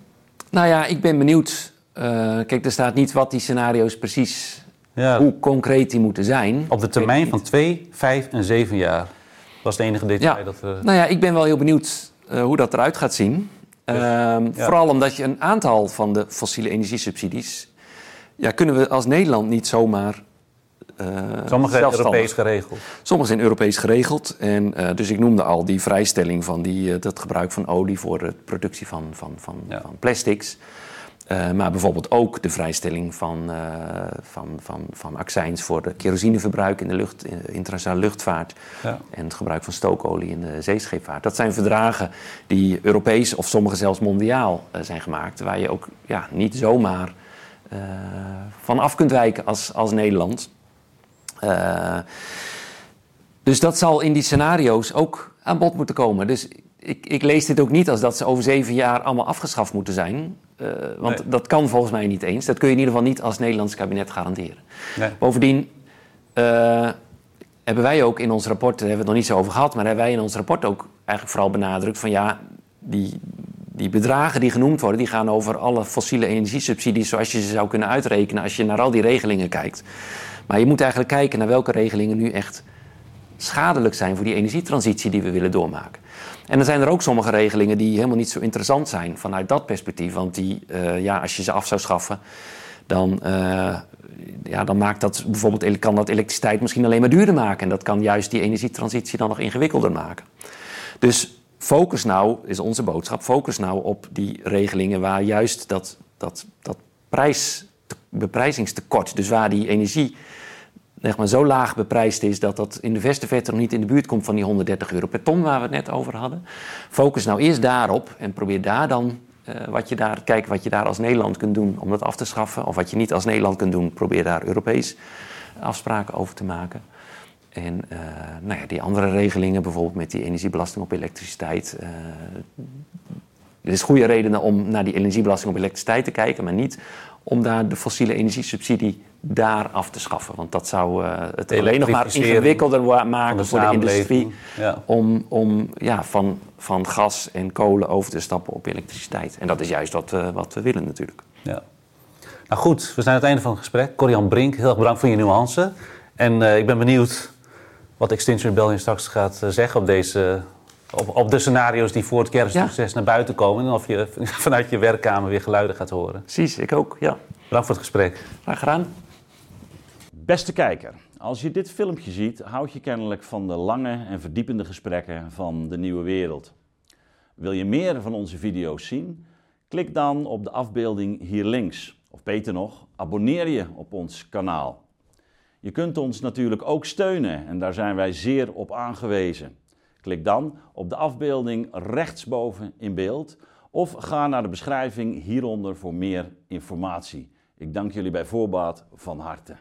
Nou 0.51 0.67
ja, 0.67 0.87
ik 0.87 1.01
ben 1.01 1.19
benieuwd. 1.19 1.73
Uh, 1.99 2.03
kijk, 2.47 2.65
er 2.65 2.73
staat 2.73 2.95
niet 2.95 3.13
wat 3.13 3.31
die 3.31 3.41
scenario's 3.41 3.99
precies 3.99 4.63
Ja. 4.93 5.19
Hoe 5.19 5.39
concreet 5.41 5.91
die 5.91 6.01
moeten 6.01 6.25
zijn. 6.25 6.67
Op 6.69 6.81
de 6.81 6.89
termijn 6.89 7.29
van 7.29 7.43
2, 7.43 7.89
5 7.91 8.29
en 8.29 8.45
7 8.45 8.77
jaar. 8.77 9.07
was 9.63 9.77
het 9.77 9.87
enige 9.87 10.07
detail 10.07 10.37
Ja. 10.39 10.45
dat. 10.45 10.63
Nou 10.63 10.97
ja, 10.97 11.07
ik 11.07 11.21
ben 11.21 11.35
wel 11.35 11.45
heel 11.45 11.57
benieuwd 11.57 12.13
eh, 12.29 12.43
hoe 12.43 12.57
dat 12.57 12.73
eruit 12.73 12.97
gaat 12.97 13.15
zien. 13.15 13.51
Ehm, 13.85 13.99
ja. 13.99 14.41
Vooral 14.53 14.89
omdat 14.89 15.17
je 15.17 15.23
een 15.23 15.41
aantal 15.43 15.89
van 15.89 16.13
de 16.13 16.27
fossiele 16.29 16.71
energiesubsidies... 16.71 17.73
Ja, 18.37 18.51
kunnen 18.51 18.77
we 18.79 18.89
als 18.89 19.07
Nederland 19.07 19.49
niet 19.49 19.67
zomaar 19.67 20.15
eh 20.15 20.34
Sommige 21.47 21.73
zijn. 21.73 21.93
Europees 21.93 22.33
geregeld. 22.33 22.79
Sommige 23.03 23.29
zijn 23.29 23.43
Europees 23.43 23.77
geregeld. 23.77 24.37
En, 24.39 24.75
eh, 24.75 24.95
dus 24.95 25.11
ik 25.11 25.19
noemde 25.19 25.43
al 25.43 25.65
die 25.65 25.83
vrijstelling 25.83 26.45
van 26.45 26.63
die, 26.63 26.95
eh, 26.95 27.01
dat 27.01 27.19
gebruik 27.19 27.53
van 27.53 27.67
olie 27.67 27.99
voor 27.99 28.19
de 28.19 28.33
productie 28.45 28.87
van, 28.87 29.09
van, 29.13 29.33
van, 29.37 29.57
Ja. 29.69 29.81
van 29.81 29.97
plastics. 29.99 30.57
Eh, 31.25 31.51
maar 31.51 31.71
bijvoorbeeld 31.71 32.11
ook 32.11 32.43
de 32.43 32.51
vrijstelling 32.51 33.15
van, 33.15 33.51
eh, 33.51 33.57
van, 34.23 34.59
van, 34.63 34.87
van 34.91 35.17
accijns 35.17 35.63
voor 35.63 35.83
de 35.83 35.95
kerosineverbruik 35.95 36.81
in 36.81 36.89
de 36.89 36.95
lucht, 36.95 37.25
in 37.27 37.41
internationale 37.47 38.01
luchtvaart. 38.01 38.55
Ja. 38.83 38.99
En 39.11 39.25
het 39.25 39.35
gebruik 39.35 39.65
van 39.65 39.73
stookolie 39.73 40.31
in 40.31 40.41
de 40.41 40.63
zeescheepvaart. 40.63 41.23
Dat 41.23 41.37
zijn 41.37 41.53
verdragen 41.53 42.11
die 42.47 42.79
Europees 42.83 43.35
of 43.35 43.49
sommige 43.49 43.77
zelfs 43.77 43.99
mondiaal 43.99 44.65
eh, 44.71 44.83
zijn 44.83 45.01
gemaakt. 45.01 45.41
Waar 45.41 45.59
je 45.59 45.71
ook 45.71 45.89
ja, 46.07 46.29
niet 46.31 46.55
zomaar 46.55 47.15
eh, 47.69 47.79
van 48.61 48.79
af 48.79 48.95
kunt 48.95 49.11
wijken 49.11 49.45
als, 49.47 49.75
als 49.75 49.91
Nederland. 49.91 50.51
Eh, 51.49 51.99
dus 53.43 53.61
dat 53.61 53.79
zal 53.79 54.01
in 54.01 54.13
die 54.13 54.23
scenario's 54.23 54.93
ook 54.93 55.35
aan 55.43 55.59
bod 55.59 55.75
moeten 55.75 55.95
komen. 55.95 56.27
Dus 56.27 56.49
ik, 56.79 57.07
ik 57.07 57.23
lees 57.23 57.47
dit 57.47 57.61
ook 57.61 57.71
niet 57.71 57.91
als 57.91 58.01
dat 58.01 58.17
ze 58.17 58.25
over 58.25 58.43
zeven 58.43 58.75
jaar 58.75 59.03
allemaal 59.03 59.27
afgeschaft 59.27 59.73
moeten 59.73 59.95
zijn. 59.95 60.37
Eh, 60.57 60.69
want 60.99 61.19
Nee. 61.19 61.29
dat 61.29 61.47
kan 61.47 61.69
volgens 61.69 61.93
mij 61.93 62.07
niet 62.07 62.23
eens. 62.23 62.47
Dat 62.47 62.59
kun 62.59 62.69
je 62.69 62.75
in 62.75 62.81
ieder 62.81 62.95
geval 62.95 63.09
niet 63.09 63.23
als 63.23 63.39
Nederlands 63.39 63.75
kabinet 63.75 64.11
garanderen. 64.11 64.57
Nee. 64.97 65.11
Bovendien 65.19 65.71
eh, 66.33 66.89
hebben 67.65 67.85
wij 67.85 68.03
ook 68.03 68.21
in 68.21 68.31
ons 68.31 68.47
rapport, 68.47 68.79
daar 68.79 68.89
hebben 68.89 69.07
we 69.07 69.13
het 69.13 69.21
nog 69.21 69.29
niet 69.29 69.37
zo 69.37 69.39
over 69.39 69.53
gehad, 69.53 69.75
maar 69.75 69.85
hebben 69.87 70.05
wij 70.05 70.13
in 70.13 70.21
ons 70.21 70.35
rapport 70.35 70.65
ook 70.65 70.89
eigenlijk 71.05 71.37
vooral 71.37 71.51
benadrukt 71.51 71.99
van 71.99 72.11
ja, 72.11 72.41
die, 72.79 73.21
die 73.73 73.89
bedragen 73.89 74.41
die 74.41 74.51
genoemd 74.51 74.81
worden, 74.81 74.99
die 74.99 75.09
gaan 75.09 75.31
over 75.31 75.57
alle 75.57 75.85
fossiele 75.85 76.27
energiesubsidies 76.27 77.09
zoals 77.09 77.33
je 77.33 77.41
ze 77.41 77.49
zou 77.49 77.69
kunnen 77.69 77.89
uitrekenen 77.89 78.43
als 78.43 78.57
je 78.57 78.65
naar 78.65 78.81
al 78.81 78.91
die 78.91 79.03
regelingen 79.03 79.49
kijkt. 79.49 79.83
Maar 80.47 80.59
je 80.59 80.67
moet 80.67 80.81
eigenlijk 80.81 81.11
kijken 81.11 81.39
naar 81.39 81.49
welke 81.49 81.73
regelingen 81.73 82.17
nu 82.17 82.31
echt 82.31 82.63
schadelijk 83.37 83.95
zijn 83.95 84.17
voor 84.17 84.25
die 84.25 84.35
energietransitie 84.35 85.11
die 85.11 85.23
we 85.23 85.31
willen 85.31 85.51
doormaken. 85.51 86.03
En 86.47 86.57
dan 86.57 86.67
zijn 86.67 86.81
er 86.81 86.89
ook 86.89 87.03
sommige 87.03 87.31
regelingen 87.31 87.79
die 87.79 87.95
helemaal 87.95 88.17
niet 88.17 88.31
zo 88.31 88.41
interessant 88.41 88.89
zijn 88.89 89.19
vanuit 89.19 89.49
dat 89.49 89.67
perspectief. 89.67 90.13
Want 90.13 90.35
die, 90.35 90.63
eh, 90.69 91.03
ja, 91.03 91.19
als 91.19 91.37
je 91.37 91.43
ze 91.43 91.53
af 91.53 91.67
zou 91.67 91.81
schaffen, 91.81 92.19
dan, 92.87 93.23
eh, 93.23 93.79
ja, 94.45 94.65
dan 94.65 94.79
maakt 94.79 95.01
dat 95.01 95.25
bijvoorbeeld, 95.27 95.79
kan 95.79 95.95
dat 95.95 96.09
elektriciteit 96.09 96.61
misschien 96.61 96.85
alleen 96.85 97.01
maar 97.01 97.09
duurder 97.09 97.35
maken. 97.35 97.63
En 97.63 97.69
dat 97.69 97.83
kan 97.83 98.03
juist 98.03 98.31
die 98.31 98.41
energietransitie 98.41 99.19
dan 99.19 99.29
nog 99.29 99.39
ingewikkelder 99.39 99.93
maken. 99.93 100.27
Dus 100.99 101.43
focus 101.59 102.05
nou, 102.05 102.37
is 102.45 102.59
onze 102.59 102.83
boodschap, 102.83 103.23
focus 103.23 103.59
nou 103.59 103.85
op 103.85 104.09
die 104.11 104.41
regelingen 104.43 105.01
waar 105.01 105.23
juist 105.23 105.69
dat, 105.69 105.97
dat, 106.17 106.47
dat 106.63 106.77
prijs, 107.09 107.67
beprijzingstekort, 108.19 109.17
dus 109.17 109.29
waar 109.29 109.51
die 109.51 109.69
energie 109.69 110.17
zeg 111.01 111.17
maar, 111.17 111.27
zo 111.27 111.47
laag 111.47 111.77
beprijsd 111.77 112.23
is 112.23 112.41
dat 112.41 112.57
dat 112.57 112.79
in 112.81 112.95
de 112.95 113.01
verste 113.01 113.27
verte 113.27 113.51
nog 113.51 113.61
niet 113.61 113.73
in 113.73 113.81
de 113.81 113.87
buurt 113.87 114.07
komt 114.07 114.25
van 114.25 114.35
die 114.35 114.45
130 114.45 114.93
euro 114.93 115.07
per 115.07 115.23
ton 115.23 115.43
waar 115.43 115.57
we 115.57 115.63
het 115.63 115.71
net 115.71 115.91
over 115.91 116.17
hadden. 116.17 116.45
Focus 116.91 117.25
nou 117.25 117.41
eerst 117.41 117.63
daarop 117.63 118.15
en 118.19 118.33
probeer 118.33 118.61
daar 118.61 118.89
dan 118.89 119.19
eh, 119.45 119.69
wat 119.69 119.89
je 119.89 119.97
daar, 119.97 120.23
kijk 120.23 120.47
wat 120.47 120.63
je 120.63 120.71
daar 120.71 120.85
als 120.85 120.99
Nederland 120.99 121.37
kunt 121.37 121.55
doen 121.55 121.77
om 121.79 121.91
dat 121.91 122.03
af 122.03 122.17
te 122.17 122.25
schaffen. 122.25 122.67
Of 122.67 122.77
wat 122.77 122.91
je 122.91 122.97
niet 122.97 123.13
als 123.13 123.25
Nederland 123.25 123.57
kunt 123.57 123.73
doen, 123.73 123.93
probeer 123.93 124.25
daar 124.25 124.45
Europees 124.45 124.97
afspraken 125.61 126.15
over 126.15 126.35
te 126.35 126.45
maken. 126.45 126.83
En 127.49 127.81
eh, 127.89 127.99
nou 128.41 128.61
ja, 128.61 128.67
die 128.67 128.83
andere 128.83 129.11
regelingen, 129.11 129.63
bijvoorbeeld 129.63 129.95
met 129.95 130.11
die 130.11 130.25
energiebelasting 130.25 130.85
op 130.85 130.93
elektriciteit. 130.93 131.77
eh, 131.81 131.89
er 133.61 133.73
is 133.73 133.83
goede 133.83 134.05
redenen 134.05 134.41
om 134.41 134.69
naar 134.69 134.85
die 134.85 134.95
energiebelasting 134.95 135.51
op 135.51 135.59
elektriciteit 135.59 136.05
te 136.05 136.11
kijken, 136.11 136.45
maar 136.45 136.53
niet 136.53 136.79
om 137.25 137.43
daar 137.43 137.69
de 137.69 137.77
fossiele 137.77 138.15
energiesubsidie 138.15 139.03
daar 139.21 139.69
af 139.69 139.91
te 139.91 140.01
schaffen. 140.01 140.35
Want 140.37 140.53
dat 140.53 140.69
zou 140.69 141.05
eh, 141.05 141.23
het 141.35 141.53
alleen 141.53 141.81
nog 141.81 141.89
maar 141.89 142.15
ingewikkelder 142.15 143.07
maken 143.07 143.47
voor 143.47 143.61
de 143.61 143.73
industrie. 143.73 144.35
Ja. 144.57 144.83
om, 144.85 145.27
om 145.29 145.71
ja, 145.75 146.03
van, 146.03 146.39
van 146.59 146.87
gas 146.87 147.31
en 147.33 147.53
kolen 147.53 147.89
over 147.89 148.11
te 148.11 148.21
stappen 148.21 148.53
op 148.53 148.67
elektriciteit. 148.67 149.37
En 149.39 149.47
dat 149.47 149.61
is 149.61 149.69
juist 149.69 149.93
wat, 149.93 150.11
we 150.11 150.33
wat 150.33 150.55
we 150.55 150.61
willen 150.61 150.85
natuurlijk. 150.85 151.23
Ja. 151.43 151.63
Nou 152.49 152.61
goed, 152.61 152.93
we 152.97 153.03
zijn 153.03 153.15
aan 153.15 153.21
het 153.21 153.25
einde 153.25 153.43
van 153.43 153.51
het 153.51 153.61
gesprek. 153.61 153.97
Corian 153.97 154.29
Brink, 154.29 154.55
heel 154.55 154.69
erg 154.69 154.79
bedankt 154.79 155.01
voor 155.01 155.09
je 155.09 155.17
nuance. 155.17 155.73
En 156.15 156.43
eh, 156.43 156.59
ik 156.59 156.67
ben 156.67 156.79
benieuwd 156.79 157.31
wat 157.97 158.13
Extinction 158.13 158.55
Rebellion 158.55 158.79
straks 158.79 159.09
gaat 159.09 159.43
eh, 159.43 159.49
zeggen 159.49 159.81
op, 159.81 159.87
deze, 159.87 160.41
op, 160.97 161.17
op 161.17 161.31
de 161.31 161.39
scenario's 161.39 161.93
die 161.93 162.05
voor 162.05 162.19
het 162.21 162.29
kerstproces 162.29 162.93
naar 162.93 163.05
buiten 163.05 163.35
komen. 163.35 163.67
En 163.67 163.73
of 163.73 163.87
je 163.87 164.07
vanuit 164.47 164.71
je 164.71 164.79
werkkamer 164.79 165.31
weer 165.31 165.41
geluiden 165.41 165.77
gaat 165.77 165.91
horen. 165.91 166.23
Precies, 166.23 166.59
ik 166.59 166.73
ook. 166.73 166.97
Ja, 167.01 167.19
Bedankt 167.45 167.67
voor 167.67 167.77
het 167.77 167.85
gesprek. 167.85 168.25
graag 168.43 168.59
gedaan. 168.59 168.87
Beste 170.13 170.53
kijker, 170.53 170.95
als 171.19 171.41
je 171.41 171.51
dit 171.51 171.71
filmpje 171.71 172.11
ziet, 172.11 172.41
houd 172.41 172.73
je 172.73 172.81
kennelijk 172.81 173.23
van 173.23 173.49
de 173.49 173.55
lange 173.55 174.05
en 174.09 174.21
verdiepende 174.21 174.65
gesprekken 174.65 175.33
van 175.33 175.69
de 175.69 175.79
nieuwe 175.79 176.03
wereld. 176.03 176.53
Wil 177.35 177.53
je 177.53 177.65
meer 177.65 178.03
van 178.03 178.15
onze 178.15 178.39
video's 178.39 178.87
zien? 178.87 179.27
Klik 179.69 179.95
dan 179.95 180.27
op 180.27 180.45
de 180.45 180.51
afbeelding 180.51 181.21
hier 181.21 181.45
links. 181.45 181.99
Of 182.11 182.23
beter 182.23 182.53
nog, 182.53 182.87
abonneer 182.97 183.49
je 183.49 183.67
op 183.75 183.93
ons 183.93 184.29
kanaal. 184.29 184.83
Je 185.61 185.71
kunt 185.71 185.99
ons 185.99 186.21
natuurlijk 186.21 186.63
ook 186.69 186.85
steunen 186.85 187.47
en 187.47 187.59
daar 187.59 187.75
zijn 187.75 187.97
wij 187.97 188.13
zeer 188.13 188.53
op 188.53 188.73
aangewezen. 188.73 189.57
Klik 190.05 190.25
dan 190.25 190.59
op 190.73 190.89
de 190.89 190.97
afbeelding 190.97 191.69
rechtsboven 191.73 192.73
in 192.79 192.95
beeld 192.95 193.39
of 193.71 193.93
ga 193.93 194.27
naar 194.27 194.43
de 194.43 194.49
beschrijving 194.49 195.23
hieronder 195.23 195.77
voor 195.77 195.95
meer 195.95 196.37
informatie. 196.49 197.31
Ik 197.57 197.75
dank 197.75 197.93
jullie 197.93 198.11
bij 198.11 198.25
voorbaat 198.25 198.87
van 198.93 199.19
harte. 199.21 199.57